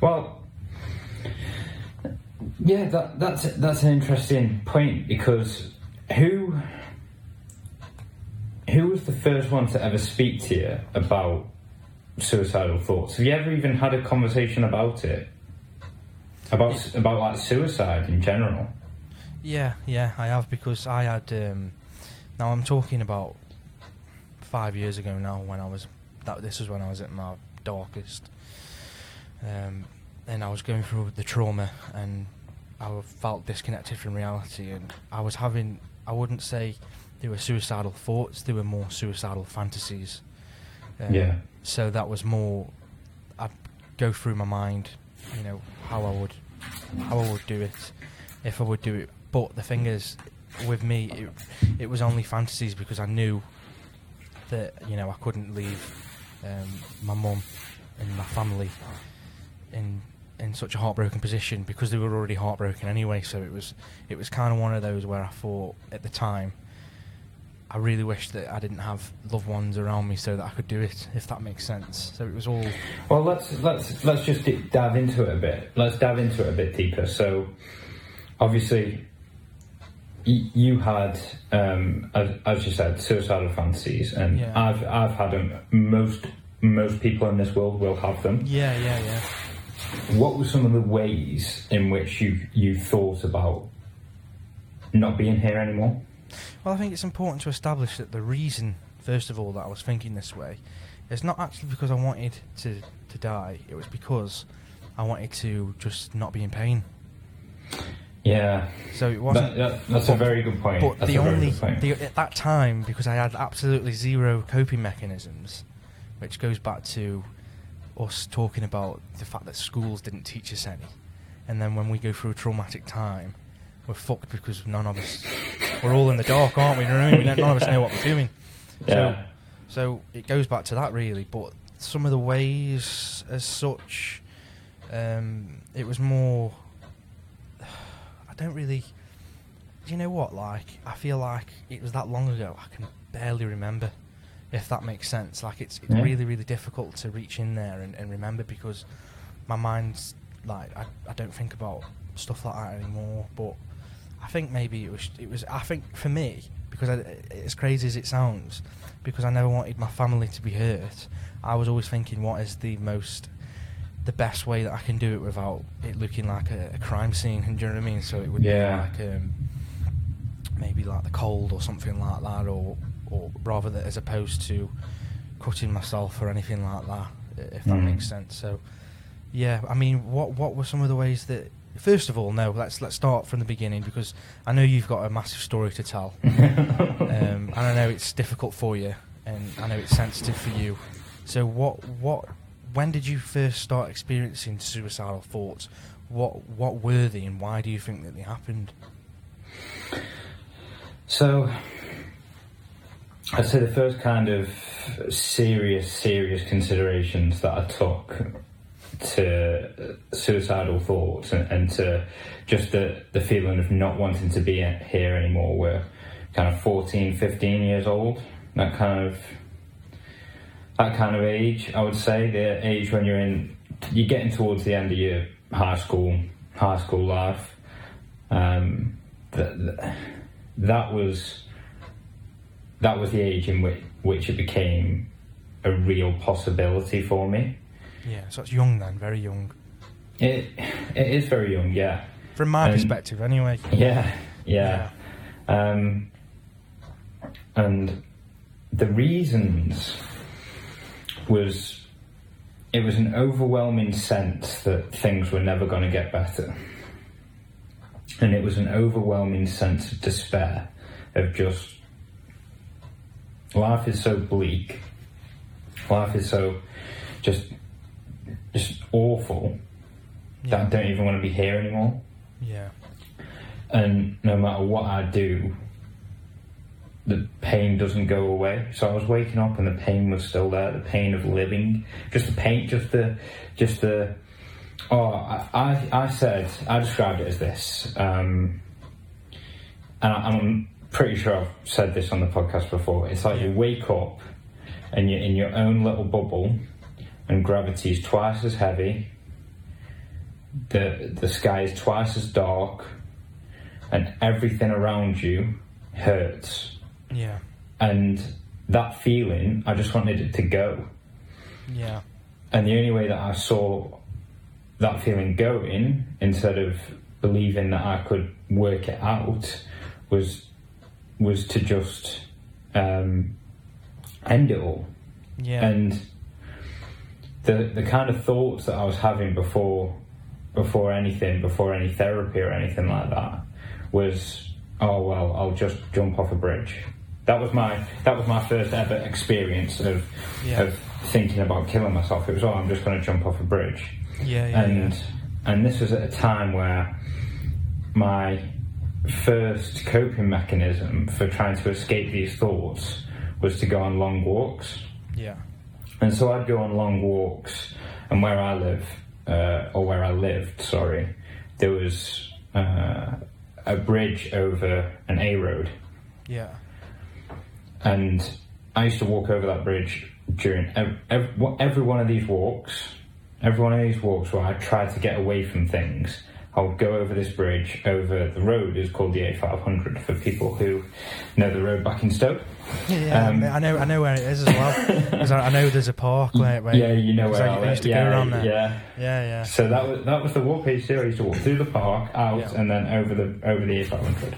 Well, 0.00 0.40
yeah, 2.64 2.88
that, 2.88 3.18
that's 3.18 3.44
that's 3.56 3.82
an 3.82 3.92
interesting 3.92 4.60
point 4.64 5.08
because 5.08 5.72
who 6.16 6.54
who 8.70 8.88
was 8.88 9.04
the 9.04 9.12
first 9.12 9.50
one 9.50 9.66
to 9.68 9.82
ever 9.82 9.98
speak 9.98 10.40
to 10.42 10.54
you 10.54 10.78
about 10.94 11.46
suicidal 12.18 12.78
thoughts? 12.78 13.16
Have 13.16 13.26
you 13.26 13.32
ever 13.32 13.52
even 13.52 13.76
had 13.76 13.94
a 13.94 14.02
conversation 14.02 14.64
about 14.64 15.04
it? 15.04 15.28
About 16.50 16.94
about 16.94 17.18
like 17.18 17.38
suicide 17.38 18.08
in 18.08 18.20
general? 18.20 18.68
Yeah, 19.42 19.74
yeah, 19.86 20.12
I 20.18 20.26
have 20.26 20.50
because 20.50 20.86
I 20.86 21.04
had. 21.04 21.32
Um, 21.32 21.72
now 22.38 22.52
I'm 22.52 22.62
talking 22.62 23.00
about 23.00 23.36
five 24.40 24.76
years 24.76 24.98
ago 24.98 25.18
now 25.18 25.40
when 25.40 25.60
I 25.60 25.66
was 25.66 25.86
that 26.26 26.42
this 26.42 26.60
was 26.60 26.68
when 26.68 26.82
I 26.82 26.90
was 26.90 27.00
at 27.00 27.10
my 27.10 27.34
darkest, 27.64 28.28
um, 29.42 29.84
and 30.26 30.44
I 30.44 30.50
was 30.50 30.62
going 30.62 30.82
through 30.82 31.12
the 31.16 31.24
trauma 31.24 31.70
and 31.94 32.26
I 32.80 33.00
felt 33.00 33.46
disconnected 33.46 33.98
from 33.98 34.14
reality 34.14 34.70
and 34.70 34.92
I 35.10 35.22
was 35.22 35.36
having. 35.36 35.80
I 36.06 36.12
wouldn't 36.12 36.42
say 36.42 36.74
they 37.22 37.28
were 37.28 37.38
suicidal 37.38 37.92
thoughts; 37.92 38.42
they 38.42 38.52
were 38.52 38.64
more 38.64 38.90
suicidal 38.90 39.44
fantasies. 39.44 40.20
Um, 41.00 41.14
Yeah. 41.14 41.34
So 41.62 41.90
that 41.90 42.08
was 42.08 42.24
more. 42.24 42.68
I'd 43.38 43.50
go 43.96 44.12
through 44.12 44.34
my 44.34 44.44
mind, 44.44 44.90
you 45.36 45.44
know, 45.44 45.62
how 45.88 46.04
I 46.04 46.10
would, 46.10 46.34
how 47.08 47.20
I 47.20 47.30
would 47.32 47.46
do 47.46 47.60
it, 47.60 47.92
if 48.44 48.60
I 48.60 48.64
would 48.64 48.82
do 48.82 48.94
it. 48.96 49.10
But 49.30 49.54
the 49.54 49.62
thing 49.62 49.86
is, 49.86 50.16
with 50.66 50.82
me, 50.82 51.10
it, 51.12 51.28
it 51.78 51.86
was 51.88 52.02
only 52.02 52.24
fantasies 52.24 52.74
because 52.74 52.98
I 52.98 53.06
knew 53.06 53.42
that 54.50 54.74
you 54.88 54.96
know 54.96 55.08
I 55.08 55.14
couldn't 55.22 55.54
leave 55.54 55.80
um, 56.44 56.68
my 57.02 57.14
mum 57.14 57.42
and 58.00 58.16
my 58.16 58.24
family 58.24 58.68
in 59.72 60.02
in 60.40 60.54
such 60.54 60.74
a 60.74 60.78
heartbroken 60.78 61.20
position 61.20 61.62
because 61.62 61.92
they 61.92 61.98
were 61.98 62.12
already 62.12 62.34
heartbroken 62.34 62.88
anyway. 62.88 63.20
So 63.22 63.40
it 63.40 63.52
was 63.52 63.74
it 64.08 64.18
was 64.18 64.28
kind 64.28 64.52
of 64.52 64.58
one 64.58 64.74
of 64.74 64.82
those 64.82 65.06
where 65.06 65.22
I 65.22 65.28
thought 65.28 65.76
at 65.92 66.02
the 66.02 66.08
time. 66.08 66.52
I 67.74 67.78
really 67.78 68.04
wish 68.04 68.30
that 68.30 68.52
I 68.52 68.58
didn't 68.58 68.78
have 68.78 69.10
loved 69.30 69.46
ones 69.46 69.78
around 69.78 70.06
me 70.06 70.16
so 70.16 70.36
that 70.36 70.44
I 70.44 70.50
could 70.50 70.68
do 70.68 70.80
it, 70.82 71.08
if 71.14 71.26
that 71.28 71.40
makes 71.40 71.64
sense. 71.64 72.12
So 72.16 72.24
it 72.26 72.34
was 72.34 72.46
all 72.46 72.64
Well, 73.08 73.22
let's 73.22 73.58
let's 73.60 74.04
let's 74.04 74.24
just 74.26 74.44
dive 74.70 74.96
into 74.96 75.22
it 75.22 75.34
a 75.34 75.38
bit. 75.38 75.70
Let's 75.74 75.98
dive 75.98 76.18
into 76.18 76.42
it 76.46 76.50
a 76.50 76.52
bit 76.52 76.76
deeper. 76.76 77.06
So, 77.06 77.48
obviously, 78.40 79.04
y- 80.26 80.50
you 80.54 80.78
had, 80.80 81.18
um, 81.50 82.10
as, 82.14 82.30
as 82.44 82.66
you 82.66 82.72
said, 82.72 83.00
suicidal 83.00 83.48
fantasies, 83.50 84.12
and 84.12 84.38
Yeah. 84.38 84.52
I've 84.54 84.84
I've 84.84 85.12
had 85.12 85.30
them. 85.30 85.52
Most 85.70 86.26
most 86.60 87.00
people 87.00 87.28
in 87.30 87.38
this 87.38 87.54
world 87.54 87.80
will 87.80 87.96
have 87.96 88.22
them. 88.22 88.42
yeah, 88.44 88.76
yeah, 88.78 88.98
yeah. 89.00 89.20
What 90.18 90.38
were 90.38 90.44
some 90.44 90.64
of 90.66 90.72
the 90.72 90.80
ways 90.80 91.66
in 91.70 91.90
which 91.90 92.20
you 92.20 92.38
you 92.52 92.76
thought 92.78 93.24
about 93.24 93.66
not 94.92 95.16
being 95.16 95.40
here 95.40 95.56
anymore? 95.58 96.00
Well, 96.64 96.74
I 96.74 96.76
think 96.78 96.92
it's 96.92 97.04
important 97.04 97.42
to 97.42 97.48
establish 97.48 97.96
that 97.96 98.12
the 98.12 98.22
reason, 98.22 98.76
first 98.98 99.30
of 99.30 99.38
all, 99.38 99.52
that 99.52 99.60
I 99.60 99.66
was 99.66 99.82
thinking 99.82 100.14
this 100.14 100.36
way 100.36 100.58
is 101.10 101.24
not 101.24 101.38
actually 101.38 101.70
because 101.70 101.90
I 101.90 101.94
wanted 101.94 102.34
to, 102.58 102.80
to 103.08 103.18
die. 103.18 103.58
It 103.68 103.74
was 103.74 103.86
because 103.86 104.44
I 104.96 105.02
wanted 105.02 105.32
to 105.32 105.74
just 105.78 106.14
not 106.14 106.32
be 106.32 106.42
in 106.44 106.50
pain. 106.50 106.84
Yeah, 108.24 108.68
So 108.94 109.10
it 109.10 109.20
wasn't. 109.20 109.56
that, 109.56 109.70
that, 109.72 109.88
that's 109.88 110.08
a 110.08 110.14
very 110.14 110.42
good 110.42 110.60
point. 110.60 110.80
But 110.80 111.00
that's 111.00 111.10
the 111.10 111.18
only 111.18 111.50
the, 111.50 111.96
at 112.00 112.14
that 112.14 112.36
time, 112.36 112.82
because 112.82 113.08
I 113.08 113.14
had 113.14 113.34
absolutely 113.34 113.90
zero 113.90 114.44
coping 114.46 114.80
mechanisms, 114.80 115.64
which 116.20 116.38
goes 116.38 116.60
back 116.60 116.84
to 116.84 117.24
us 117.98 118.28
talking 118.30 118.62
about 118.62 119.00
the 119.18 119.24
fact 119.24 119.44
that 119.46 119.56
schools 119.56 120.00
didn't 120.00 120.22
teach 120.22 120.52
us 120.52 120.68
any, 120.68 120.86
and 121.48 121.60
then 121.60 121.74
when 121.74 121.88
we 121.88 121.98
go 121.98 122.12
through 122.12 122.30
a 122.30 122.34
traumatic 122.34 122.86
time, 122.86 123.34
we're 123.86 123.94
fucked 123.94 124.30
because 124.30 124.66
none 124.66 124.86
of 124.86 124.96
us 124.98 125.24
we're 125.82 125.94
all 125.94 126.10
in 126.10 126.16
the 126.16 126.22
dark, 126.22 126.56
aren't 126.56 126.78
we? 126.78 126.84
You 126.84 126.90
know 126.90 127.04
what 127.10 127.14
I 127.14 127.16
mean? 127.18 127.26
None 127.36 127.56
of 127.56 127.62
us 127.62 127.66
know 127.68 127.80
what 127.80 127.90
we're 127.92 128.02
doing. 128.04 128.28
So, 128.86 128.94
Yeah. 128.94 129.26
so 129.68 130.00
it 130.14 130.26
goes 130.28 130.46
back 130.46 130.64
to 130.66 130.76
that 130.76 130.92
really. 130.92 131.26
But 131.30 131.52
some 131.78 132.04
of 132.04 132.12
the 132.12 132.18
ways, 132.18 133.24
as 133.28 133.44
such, 133.44 134.22
um, 134.92 135.62
it 135.74 135.84
was 135.86 135.98
more. 135.98 136.52
I 137.60 138.34
don't 138.36 138.54
really. 138.54 138.84
Do 139.84 139.90
you 139.92 139.96
know 139.98 140.10
what? 140.10 140.32
Like, 140.34 140.66
I 140.86 140.92
feel 140.92 141.18
like 141.18 141.48
it 141.68 141.82
was 141.82 141.90
that 141.92 142.06
long 142.08 142.28
ago. 142.28 142.56
I 142.56 142.72
can 142.74 142.86
barely 143.10 143.44
remember, 143.44 143.90
if 144.52 144.68
that 144.68 144.84
makes 144.84 145.08
sense. 145.08 145.42
Like, 145.42 145.60
it's, 145.60 145.80
it's 145.82 145.92
Yeah. 145.92 146.02
really, 146.02 146.24
really 146.24 146.44
difficult 146.44 146.94
to 146.98 147.10
reach 147.10 147.40
in 147.40 147.56
there 147.56 147.80
and, 147.80 147.96
and 147.96 148.08
remember 148.10 148.44
because 148.44 148.84
my 149.48 149.56
mind's 149.56 150.14
like 150.44 150.76
I, 150.76 150.84
I 151.08 151.12
don't 151.14 151.34
think 151.34 151.52
about 151.54 151.82
stuff 152.14 152.44
like 152.44 152.54
that 152.54 152.74
anymore. 152.76 153.26
But 153.34 153.54
I 154.22 154.28
think 154.28 154.50
maybe 154.50 154.84
it 154.84 154.92
was 154.92 155.10
it 155.18 155.28
was. 155.28 155.44
I 155.44 155.58
think 155.60 155.96
for 155.96 156.08
me, 156.08 156.44
because 156.70 156.88
I, 156.88 156.94
as 157.44 157.54
crazy 157.54 157.86
as 157.88 157.96
it 157.96 158.06
sounds, 158.06 158.62
because 159.02 159.24
I 159.24 159.30
never 159.30 159.48
wanted 159.48 159.78
my 159.78 159.88
family 159.88 160.28
to 160.28 160.42
be 160.42 160.52
hurt. 160.52 161.08
I 161.44 161.56
was 161.56 161.68
always 161.68 161.88
thinking, 161.88 162.22
what 162.22 162.40
is 162.40 162.56
the 162.56 162.76
most, 162.76 163.28
the 164.04 164.12
best 164.12 164.46
way 164.46 164.62
that 164.62 164.72
I 164.72 164.78
can 164.78 164.96
do 164.96 165.14
it 165.14 165.20
without 165.20 165.64
it 165.82 165.98
looking 165.98 166.28
like 166.28 166.50
a, 166.52 166.70
a 166.74 166.78
crime 166.78 167.12
scene? 167.12 167.42
Do 167.44 167.50
you 167.50 167.56
know 167.72 167.74
what 167.74 167.76
I 167.78 167.80
mean? 167.80 168.00
So 168.02 168.20
it 168.20 168.28
would 168.28 168.44
Yeah. 168.44 168.86
be 168.86 169.00
like 169.00 169.08
um, 169.16 169.34
maybe 170.58 170.84
like 170.84 171.02
the 171.02 171.10
cold 171.10 171.52
or 171.52 171.60
something 171.60 171.98
like 172.00 172.22
that, 172.22 172.46
or 172.46 172.76
or 173.10 173.30
rather 173.44 173.70
that 173.70 173.84
as 173.84 173.96
opposed 173.96 174.42
to 174.48 174.70
cutting 175.40 175.72
myself 175.72 176.22
or 176.22 176.28
anything 176.30 176.64
like 176.64 176.86
that, 176.86 177.08
if 177.36 177.64
that 177.64 177.74
Mm. 177.74 177.84
makes 177.84 178.08
sense. 178.08 178.36
So 178.36 178.60
yeah, 179.32 179.60
I 179.68 179.74
mean, 179.74 180.10
what 180.10 180.30
what 180.38 180.54
were 180.54 180.64
some 180.64 180.80
of 180.82 180.88
the 180.88 180.96
ways 180.96 181.26
that? 181.26 181.50
First 181.76 182.08
of 182.08 182.18
all, 182.18 182.32
no, 182.32 182.50
let's 182.50 182.80
let's 182.82 182.94
start 182.94 183.26
from 183.26 183.38
the 183.38 183.44
beginning 183.44 183.82
because 183.82 184.14
I 184.46 184.52
know 184.52 184.62
you've 184.62 184.88
got 184.88 185.04
a 185.04 185.10
massive 185.10 185.40
story 185.40 185.70
to 185.72 185.82
tell, 185.82 186.14
um, 186.24 186.30
and 187.00 187.54
I 187.54 187.74
know 187.74 187.88
it's 187.88 188.12
difficult 188.12 188.54
for 188.54 188.76
you, 188.76 188.94
and 189.26 189.50
I 189.58 189.68
know 189.68 189.76
it's 189.76 189.96
sensitive 189.96 190.36
for 190.36 190.50
you. 190.50 190.78
So 191.24 191.46
what 191.46 191.82
what 191.88 192.26
when 192.74 192.90
did 192.90 193.06
you 193.06 193.18
first 193.18 193.60
start 193.60 193.90
experiencing 193.90 194.58
suicidal 194.58 195.22
thoughts? 195.22 195.68
What 196.08 196.48
what 196.50 196.82
were 196.82 197.08
they, 197.08 197.24
and 197.24 197.40
why 197.40 197.62
do 197.62 197.70
you 197.70 197.78
think 197.78 198.04
that 198.04 198.14
they 198.14 198.22
happened? 198.22 198.72
So, 201.06 201.50
I'd 203.34 203.46
say 203.46 203.58
the 203.58 203.68
first 203.68 204.00
kind 204.00 204.28
of 204.28 204.48
serious, 205.10 205.92
serious 205.92 206.42
considerations 206.48 207.40
that 207.42 207.52
I 207.52 207.64
took 207.64 208.16
to 209.02 209.96
suicidal 210.12 210.78
thoughts 210.78 211.32
and, 211.32 211.50
and 211.50 211.70
to 211.70 212.06
just 212.46 212.72
the, 212.72 213.02
the 213.12 213.20
feeling 213.20 213.58
of 213.58 213.70
not 213.70 213.98
wanting 213.98 214.30
to 214.30 214.40
be 214.40 214.56
here 214.86 215.16
anymore 215.16 215.56
were 215.56 215.82
kind 216.34 216.54
of 216.54 216.60
14, 216.62 217.16
15 217.16 217.62
years 217.62 217.86
old. 217.86 218.20
That 218.56 218.76
kind 218.76 219.06
of 219.06 219.18
that 220.78 220.96
kind 220.96 221.14
of 221.14 221.22
age, 221.22 221.72
I 221.74 221.82
would 221.82 221.94
say, 221.94 222.30
the 222.30 222.66
age 222.66 222.90
when 222.90 223.04
you're 223.04 223.20
in, 223.20 223.56
you're 223.92 224.08
getting 224.08 224.32
towards 224.32 224.64
the 224.64 224.74
end 224.74 224.90
of 224.90 224.98
your 224.98 225.26
high 225.52 225.76
school, 225.76 226.18
high 226.54 226.78
school 226.78 227.06
life. 227.06 227.56
Um, 228.30 228.98
that 229.32 229.96
that 230.58 230.92
was 230.92 231.42
that 232.80 232.98
was 232.98 233.12
the 233.12 233.20
age 233.20 233.48
in 233.48 233.62
which 233.62 233.82
which 234.02 234.28
it 234.28 234.36
became 234.36 235.10
a 235.64 235.72
real 235.72 236.12
possibility 236.14 237.02
for 237.02 237.28
me. 237.28 237.58
Yeah, 238.08 238.22
so 238.30 238.42
it's 238.42 238.52
young 238.52 238.78
then, 238.78 238.98
very 238.98 239.20
young. 239.20 239.52
It 240.18 240.46
it 240.94 241.06
is 241.06 241.26
very 241.28 241.52
young, 241.52 241.72
yeah, 241.72 242.04
From 242.34 242.48
my 242.50 242.66
Um, 242.68 242.72
perspective, 242.72 243.20
anyway. 243.20 243.58
yeah, 243.72 244.10
yeah. 244.44 244.90
Um, 245.48 246.10
and 247.56 248.02
the 248.72 248.86
reasons 248.86 249.96
was 251.28 251.84
it 252.72 252.80
was 252.84 252.96
an 252.96 253.14
overwhelming 253.14 253.92
sense 253.92 254.62
that 254.62 254.92
things 254.94 255.30
were 255.30 255.40
never 255.40 255.66
going 255.66 255.82
to 255.82 255.90
get 255.90 256.10
better. 256.10 256.54
And 258.20 258.32
it 258.34 258.42
was 258.42 258.56
an 258.58 258.68
overwhelming 258.68 259.46
sense 259.46 259.92
of 259.92 260.00
despair, 260.00 260.68
of 261.14 261.34
just 261.34 261.68
life 263.54 263.86
is 263.88 264.02
so 264.02 264.16
bleak, 264.16 264.78
life 265.90 266.14
is 266.14 266.28
so 266.30 266.56
just 267.20 267.44
just 268.52 268.82
awful 268.92 269.58
that 270.44 270.60
I 270.60 270.64
don't 270.68 270.86
even 270.86 271.04
want 271.04 271.16
to 271.18 271.22
be 271.22 271.32
here 271.32 271.56
anymore 271.56 272.00
Yeah. 272.40 272.68
and 273.70 274.16
no 274.24 274.36
matter 274.36 274.62
what 274.64 274.84
I 274.84 275.02
do, 275.04 275.54
the 277.06 277.26
pain 277.40 277.78
doesn't 277.78 278.06
go 278.06 278.26
away. 278.26 278.68
So 278.74 278.88
I 278.88 278.92
was 278.92 279.04
waking 279.06 279.38
up 279.38 279.58
and 279.58 279.66
the 279.66 279.80
pain 279.82 280.10
was 280.10 280.24
still 280.28 280.50
there, 280.50 280.70
the 280.72 280.78
pain 280.80 281.14
of 281.14 281.24
living, 281.24 281.84
just 282.12 282.26
the 282.26 282.32
pain, 282.32 282.68
just 282.68 282.92
the, 282.92 283.18
just 283.56 283.80
the. 283.80 284.14
Oh, 284.90 285.06
I, 285.12 285.48
I, 285.54 285.88
I 286.04 286.08
said 286.10 286.50
I 286.68 286.78
described 286.80 287.20
it 287.20 287.26
as 287.28 287.38
this, 287.38 287.92
um, 287.96 288.60
and 290.00 290.12
I, 290.12 290.16
I'm 290.28 290.68
pretty 290.90 291.16
sure 291.16 291.36
I've 291.36 291.48
said 291.64 291.94
this 291.94 292.12
on 292.12 292.20
the 292.20 292.26
podcast 292.26 292.68
before. 292.70 293.08
It's 293.08 293.24
like 293.24 293.40
you 293.40 293.50
wake 293.52 293.88
up 293.90 294.20
and 294.92 295.10
you're 295.10 295.20
in 295.20 295.34
your 295.36 295.54
own 295.54 295.82
little 295.84 296.04
bubble, 296.04 296.56
and 297.28 297.44
gravity 297.44 297.92
is 297.92 298.02
twice 298.02 298.44
as 298.44 298.54
heavy. 298.54 299.08
The 300.68 301.10
the 301.12 301.28
sky 301.28 301.62
is 301.62 301.78
twice 301.78 302.16
as 302.16 302.30
dark 302.30 302.84
and 303.90 304.12
everything 304.20 304.70
around 304.70 305.22
you 305.22 305.54
hurts. 305.92 306.78
Yeah. 307.10 307.38
And 307.80 308.22
that 308.68 309.02
feeling, 309.02 309.62
I 309.66 309.74
just 309.74 309.94
wanted 309.94 310.20
it 310.20 310.34
to 310.34 310.42
go. 310.42 310.88
Yeah. 311.72 312.00
And 312.52 312.66
the 312.66 312.76
only 312.76 312.90
way 312.90 313.08
that 313.08 313.18
I 313.18 313.32
saw 313.32 313.98
that 314.78 315.02
feeling 315.02 315.36
going, 315.36 316.04
instead 316.20 316.58
of 316.58 316.76
believing 317.20 317.70
that 317.70 317.84
I 317.84 318.02
could 318.06 318.34
work 318.50 318.88
it 318.88 319.00
out, 319.00 319.62
was 320.10 320.46
was 321.18 321.46
to 321.48 321.60
just 321.60 322.22
um, 322.74 323.36
end 324.26 324.50
it 324.50 324.60
all. 324.60 324.86
Yeah. 325.38 325.66
And 325.66 326.00
the 327.44 327.70
the 327.74 327.82
kind 327.82 328.08
of 328.10 328.24
thoughts 328.24 328.66
that 328.66 328.74
I 328.74 328.84
was 328.84 328.96
having 328.96 329.34
before 329.34 329.94
before 330.54 330.92
anything, 330.92 331.40
before 331.40 331.72
any 331.74 331.88
therapy 331.92 332.40
or 332.40 332.50
anything 332.52 332.88
like 332.88 333.10
that, 333.10 333.40
was 333.90 334.48
oh 334.80 335.02
well, 335.02 335.34
I'll 335.36 335.52
just 335.52 335.78
jump 335.92 336.18
off 336.18 336.30
a 336.32 336.34
bridge. 336.34 336.76
That 337.26 337.40
was 337.40 337.52
my 337.52 337.84
that 338.04 338.16
was 338.16 338.26
my 338.26 338.40
first 338.46 338.72
ever 338.72 338.96
experience 338.96 339.80
of 339.80 340.04
Yeah. 340.44 340.62
of 340.62 340.78
thinking 341.04 341.40
about 341.40 341.68
killing 341.68 341.94
myself. 341.94 342.28
It 342.28 342.34
was 342.34 342.44
oh, 342.44 342.52
I'm 342.52 342.68
just 342.68 342.84
going 342.84 342.98
to 342.98 343.04
jump 343.04 343.26
off 343.26 343.38
a 343.40 343.44
bridge, 343.44 343.82
yeah. 344.24 344.46
Yeah. 344.48 344.62
and 344.62 344.96
and 345.46 345.64
this 345.66 345.80
was 345.80 345.92
at 345.92 346.02
a 346.02 346.12
time 346.12 346.52
where 346.52 346.98
my 347.94 348.40
first 349.24 349.84
coping 349.86 350.28
mechanism 350.28 351.08
for 351.08 351.26
trying 351.28 351.56
to 351.56 351.70
escape 351.70 352.12
these 352.12 352.36
thoughts 352.36 353.02
was 353.40 353.58
to 353.58 353.66
go 353.66 353.82
on 353.82 353.98
long 353.98 354.24
walks. 354.24 354.78
yeah. 355.16 355.34
And 356.02 356.12
so 356.12 356.32
I'd 356.32 356.46
go 356.48 356.58
on 356.58 356.74
long 356.76 357.00
walks, 357.00 357.74
and 358.10 358.20
where 358.22 358.38
I 358.38 358.54
live, 358.54 358.84
uh, 359.26 359.70
or 359.72 359.86
where 359.86 360.04
I 360.04 360.10
lived, 360.10 360.60
sorry, 360.60 361.14
there 361.58 361.70
was 361.70 362.28
uh, 362.54 363.12
a 363.64 363.76
bridge 363.76 364.32
over 364.34 364.92
an 365.08 365.18
A 365.20 365.36
road, 365.36 365.70
Yeah. 366.28 366.48
and 367.84 368.28
I 368.74 368.84
used 368.86 368.98
to 368.98 369.04
walk 369.04 369.30
over 369.30 369.46
that 369.46 369.62
bridge 369.64 370.12
during 370.34 370.72
every, 370.76 370.98
every, 371.08 371.56
every 371.60 371.82
one 371.82 372.00
of 372.00 372.08
these 372.08 372.26
walks. 372.26 372.88
Every 373.40 373.60
one 373.60 373.72
of 373.72 373.80
these 373.80 374.00
walks 374.00 374.32
where 374.32 374.44
I 374.44 374.52
tried 374.54 374.94
to 374.94 375.00
get 375.00 375.18
away 375.18 375.42
from 375.44 375.66
things, 375.66 376.22
I 376.54 376.60
would 376.60 376.76
go 376.76 376.96
over 376.96 377.14
this 377.14 377.30
bridge. 377.30 377.80
Over 377.86 378.28
the 378.28 378.40
road 378.42 378.76
is 378.76 378.90
called 378.90 379.14
the 379.14 379.20
A500 379.20 380.02
for 380.02 380.14
people 380.14 380.54
who 380.54 380.84
know 381.36 381.50
the 381.50 381.62
road 381.62 381.82
back 381.82 382.02
in 382.02 382.10
Stoke. 382.10 382.42
Yeah, 382.88 383.28
Um, 383.28 383.42
I 383.42 383.58
know. 383.58 383.78
I 383.78 383.84
know 383.86 384.02
where 384.02 384.12
it 384.14 384.20
is 384.20 384.42
as 384.46 384.54
well. 384.54 385.32
I, 385.32 385.46
I 385.46 385.50
know 385.50 385.70
there's 385.70 385.88
a 385.88 385.94
park 385.94 386.34
where. 386.34 386.60
where 386.62 386.74
yeah, 386.76 386.92
you 386.92 387.14
know 387.14 387.30
where 387.30 387.48
I, 387.48 387.56
I, 387.56 387.70
used 387.70 387.82
to 387.84 387.88
yeah, 387.88 388.04
go 388.04 388.10
around 388.10 388.30
there. 388.30 388.44
Yeah, 388.44 388.80
Yeah, 388.98 389.22
yeah. 389.24 389.42
So 389.44 389.66
that 389.68 389.88
was 389.88 390.04
that 390.04 390.22
was 390.22 390.34
the 390.34 390.42
walk 390.42 390.66
used 390.66 390.86
to. 390.88 391.00
I 391.00 391.04
used 391.04 391.18
to 391.18 391.24
walk 391.24 391.36
through 391.38 391.56
the 391.56 391.64
park, 391.64 392.10
out, 392.14 392.38
Yeah. 392.40 392.60
and 392.60 392.70
then 392.70 392.86
over 392.86 393.14
the 393.14 393.48
over 393.48 393.64
the 393.64 393.84
A500, 393.84 394.34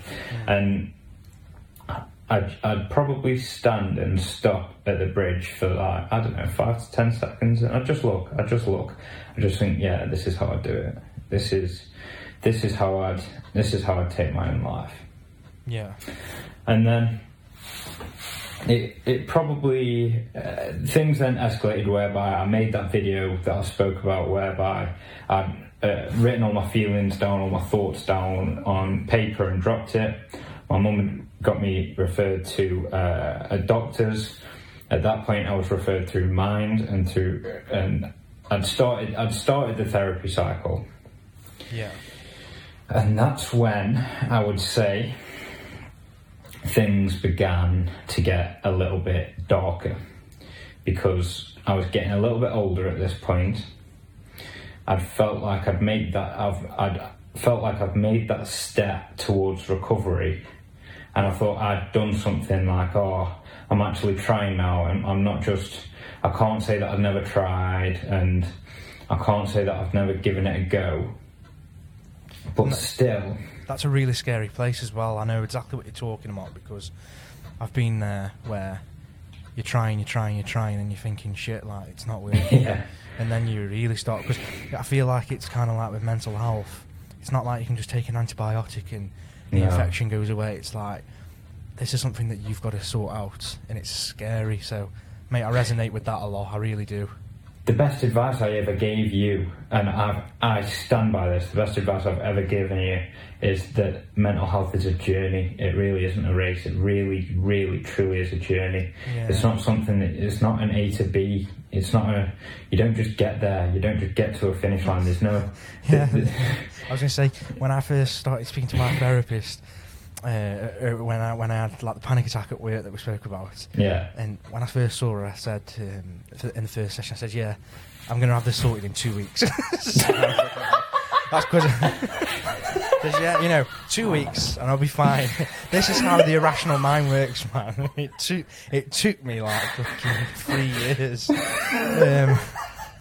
and 0.46 0.92
I'd, 2.30 2.56
I'd 2.62 2.90
probably 2.90 3.36
stand 3.38 3.98
and 3.98 4.18
stop 4.20 4.74
at 4.86 4.98
the 4.98 5.06
bridge 5.06 5.50
for 5.50 5.68
like 5.68 6.12
I 6.12 6.20
don't 6.20 6.36
know 6.36 6.46
five 6.46 6.78
to 6.84 6.92
ten 6.92 7.12
seconds, 7.12 7.62
and 7.62 7.72
I'd 7.74 7.84
just 7.86 8.04
look. 8.04 8.30
I'd 8.38 8.48
just 8.48 8.66
look. 8.66 8.94
I 9.36 9.40
just 9.40 9.58
think, 9.58 9.78
yeah, 9.80 10.06
this 10.06 10.26
is 10.26 10.36
how 10.36 10.46
I 10.52 10.56
do 10.56 10.72
it. 10.72 10.98
This 11.28 11.52
is 11.52 11.82
this 12.44 12.62
is 12.62 12.74
how 12.74 12.98
I'd 12.98 13.22
this 13.52 13.74
is 13.74 13.82
how 13.82 14.00
I'd 14.00 14.10
take 14.10 14.32
my 14.34 14.52
own 14.52 14.62
life. 14.62 14.92
Yeah. 15.66 15.94
And 16.66 16.86
then 16.86 17.20
it, 18.68 18.96
it 19.04 19.26
probably 19.26 20.26
uh, 20.34 20.72
things 20.86 21.18
then 21.18 21.36
escalated 21.36 21.86
whereby 21.86 22.34
I 22.34 22.46
made 22.46 22.72
that 22.72 22.92
video 22.92 23.36
that 23.38 23.54
I 23.54 23.62
spoke 23.62 24.02
about 24.02 24.30
whereby 24.30 24.94
I'd 25.28 25.70
uh, 25.82 26.10
written 26.14 26.42
all 26.42 26.52
my 26.52 26.68
feelings 26.70 27.16
down, 27.18 27.40
all 27.40 27.50
my 27.50 27.60
thoughts 27.60 28.06
down 28.06 28.62
on 28.64 29.06
paper 29.06 29.48
and 29.48 29.60
dropped 29.60 29.94
it. 29.94 30.16
My 30.70 30.78
mum 30.78 31.28
got 31.42 31.60
me 31.60 31.94
referred 31.98 32.44
to 32.46 32.88
uh, 32.88 33.48
a 33.50 33.58
doctor's. 33.58 34.38
At 34.90 35.02
that 35.02 35.26
point, 35.26 35.46
I 35.46 35.54
was 35.54 35.70
referred 35.70 36.08
through 36.08 36.32
Mind 36.32 36.80
and 36.80 37.08
through 37.08 37.62
and 37.70 38.12
I'd 38.50 38.66
started 38.66 39.14
I'd 39.14 39.34
started 39.34 39.76
the 39.76 39.84
therapy 39.84 40.28
cycle, 40.28 40.86
Yeah. 41.72 41.90
And 42.88 43.18
that's 43.18 43.52
when 43.52 43.96
I 43.96 44.44
would 44.44 44.60
say 44.60 45.14
things 46.66 47.16
began 47.20 47.90
to 48.08 48.20
get 48.20 48.60
a 48.64 48.72
little 48.72 48.98
bit 48.98 49.46
darker 49.48 49.96
because 50.84 51.54
I 51.66 51.74
was 51.74 51.86
getting 51.86 52.12
a 52.12 52.20
little 52.20 52.40
bit 52.40 52.52
older 52.52 52.88
at 52.88 52.98
this 52.98 53.14
point. 53.14 53.64
I'd 54.86 55.02
felt 55.02 55.42
like 55.42 55.66
I'd 55.66 55.82
made 55.82 56.12
that 56.12 56.38
I've 56.38 56.70
I'd 56.78 57.10
felt 57.36 57.62
like 57.62 57.80
I've 57.80 57.96
made 57.96 58.28
that 58.28 58.46
step 58.46 59.16
towards 59.16 59.68
recovery 59.68 60.46
and 61.14 61.26
I 61.26 61.30
thought 61.30 61.58
I'd 61.58 61.92
done 61.92 62.12
something 62.12 62.66
like, 62.66 62.94
oh, 62.96 63.32
I'm 63.70 63.80
actually 63.80 64.16
trying 64.16 64.56
now, 64.56 64.86
and 64.86 65.06
I'm 65.06 65.22
not 65.22 65.42
just. 65.42 65.80
I 66.22 66.30
can't 66.30 66.62
say 66.62 66.78
that 66.78 66.88
I've 66.88 67.00
never 67.00 67.22
tried, 67.22 67.98
and 67.98 68.46
I 69.08 69.16
can't 69.18 69.48
say 69.48 69.64
that 69.64 69.74
I've 69.74 69.94
never 69.94 70.14
given 70.14 70.46
it 70.46 70.60
a 70.60 70.64
go. 70.64 71.14
But 72.56 72.66
No. 72.66 72.72
still, 72.74 73.38
That's 73.66 73.84
a 73.84 73.88
really 73.88 74.12
scary 74.12 74.48
place 74.48 74.82
as 74.82 74.92
well. 74.92 75.16
I 75.18 75.24
know 75.24 75.42
exactly 75.42 75.76
what 75.76 75.86
you're 75.86 75.94
talking 75.94 76.30
about 76.30 76.52
because 76.54 76.90
I've 77.60 77.72
been 77.72 77.98
there 78.00 78.32
where 78.44 78.82
you're 79.56 79.64
trying, 79.64 79.98
you're 79.98 80.06
trying, 80.08 80.36
you're 80.36 80.44
trying, 80.44 80.78
and 80.80 80.90
you're 80.90 80.98
thinking, 81.00 81.34
shit, 81.34 81.64
like 81.64 81.88
it's 81.88 82.06
not 82.06 82.20
working. 82.20 82.62
yeah, 82.62 82.82
and 83.18 83.30
then 83.32 83.46
you 83.46 83.66
really 83.66 83.96
start 83.96 84.26
because 84.26 84.38
I 84.76 84.82
feel 84.82 85.06
like 85.06 85.32
it's 85.32 85.48
kind 85.48 85.70
of 85.70 85.76
like 85.76 85.92
with 85.92 86.02
mental 86.02 86.36
health. 86.36 86.84
It's 87.22 87.32
not 87.32 87.46
like 87.46 87.60
you 87.60 87.66
can 87.66 87.76
just 87.76 87.88
take 87.88 88.08
an 88.10 88.16
antibiotic 88.16 88.92
and 88.92 89.10
the 89.50 89.60
No. 89.60 89.64
infection 89.64 90.08
goes 90.10 90.28
away. 90.28 90.56
It's 90.56 90.74
like 90.74 91.02
this 91.76 91.94
is 91.94 92.00
something 92.00 92.28
that 92.28 92.38
you've 92.38 92.60
got 92.60 92.72
to 92.72 92.82
sort 92.82 93.14
out, 93.14 93.56
and 93.68 93.78
it's 93.78 93.90
scary. 93.90 94.58
So, 94.58 94.90
mate, 95.30 95.42
I 95.42 95.50
resonate 95.50 95.90
with 95.92 96.04
that 96.04 96.20
a 96.20 96.26
lot. 96.26 96.52
I 96.52 96.58
really 96.58 96.84
do. 96.84 97.08
The 97.66 97.72
best 97.72 98.02
advice 98.02 98.42
I 98.42 98.50
ever 98.52 98.74
gave 98.74 99.12
you, 99.12 99.50
and 99.70 99.88
I 99.88 100.28
I 100.42 100.60
stand 100.62 101.12
by 101.12 101.30
this. 101.30 101.48
The 101.48 101.56
best 101.56 101.78
advice 101.78 102.04
I've 102.04 102.18
ever 102.18 102.42
given 102.42 102.78
you 102.78 103.00
is 103.40 103.72
that 103.72 104.04
mental 104.16 104.46
health 104.46 104.74
is 104.74 104.84
a 104.84 104.92
journey. 104.92 105.56
It 105.58 105.74
really 105.74 106.04
isn't 106.04 106.26
a 106.26 106.34
race. 106.34 106.66
It 106.66 106.74
really, 106.76 107.34
really, 107.36 107.82
truly 107.82 108.20
is 108.20 108.32
a 108.32 108.36
journey. 108.36 108.92
Yeah. 109.14 109.28
It's 109.28 109.42
not 109.42 109.62
something 109.62 109.98
that 110.00 110.10
it's 110.10 110.42
not 110.42 110.62
an 110.62 110.74
A 110.74 110.90
to 110.92 111.04
B. 111.04 111.48
It's 111.72 111.94
not 111.94 112.14
a. 112.14 112.32
You 112.70 112.76
don't 112.76 112.94
just 112.94 113.16
get 113.16 113.40
there. 113.40 113.70
You 113.72 113.80
don't 113.80 113.98
just 113.98 114.14
get 114.14 114.34
to 114.36 114.48
a 114.48 114.54
finish 114.54 114.84
line. 114.84 115.04
There's 115.04 115.22
no. 115.22 115.48
Yeah. 115.90 116.08
I 116.88 116.92
was 116.92 117.00
going 117.00 117.08
to 117.08 117.08
say 117.08 117.30
when 117.56 117.70
I 117.70 117.80
first 117.80 118.16
started 118.16 118.46
speaking 118.46 118.68
to 118.68 118.76
my 118.76 118.94
therapist, 118.96 119.62
uh, 120.24 120.28
uh, 120.28 121.04
when 121.04 121.20
I 121.20 121.34
when 121.34 121.50
I 121.50 121.56
had 121.56 121.82
like 121.82 121.94
the 121.94 122.00
panic 122.00 122.26
attack 122.26 122.52
at 122.52 122.60
work 122.60 122.82
that 122.84 122.92
we 122.92 122.98
spoke 122.98 123.26
about, 123.26 123.66
yeah. 123.76 124.10
and 124.16 124.38
when 124.50 124.62
I 124.62 124.66
first 124.66 124.98
saw 124.98 125.12
her, 125.12 125.26
I 125.26 125.34
said 125.34 125.62
um, 125.78 126.50
in 126.54 126.62
the 126.62 126.68
first 126.68 126.96
session, 126.96 127.14
I 127.14 127.18
said, 127.18 127.34
"Yeah, 127.34 127.56
I'm 128.08 128.18
going 128.18 128.28
to 128.28 128.34
have 128.34 128.44
this 128.44 128.56
sorted 128.56 128.84
in 128.84 128.92
two 128.92 129.14
weeks." 129.14 129.40
So, 129.80 130.12
that's 131.30 131.46
because, 131.46 131.64
yeah, 133.20 133.40
you 133.42 133.48
know, 133.48 133.66
two 133.90 134.10
weeks 134.10 134.56
and 134.56 134.70
I'll 134.70 134.76
be 134.76 134.86
fine. 134.86 135.28
this 135.70 135.88
is 135.88 136.00
how 136.00 136.18
the 136.18 136.34
irrational 136.34 136.78
mind 136.78 137.08
works, 137.08 137.46
man. 137.52 137.90
It 137.96 138.10
took 138.18 138.46
it 138.72 138.92
took 138.92 139.24
me 139.24 139.42
like 139.42 139.62
fucking 139.76 140.26
three 140.36 140.66
years. 140.66 141.30
Um, 141.30 142.38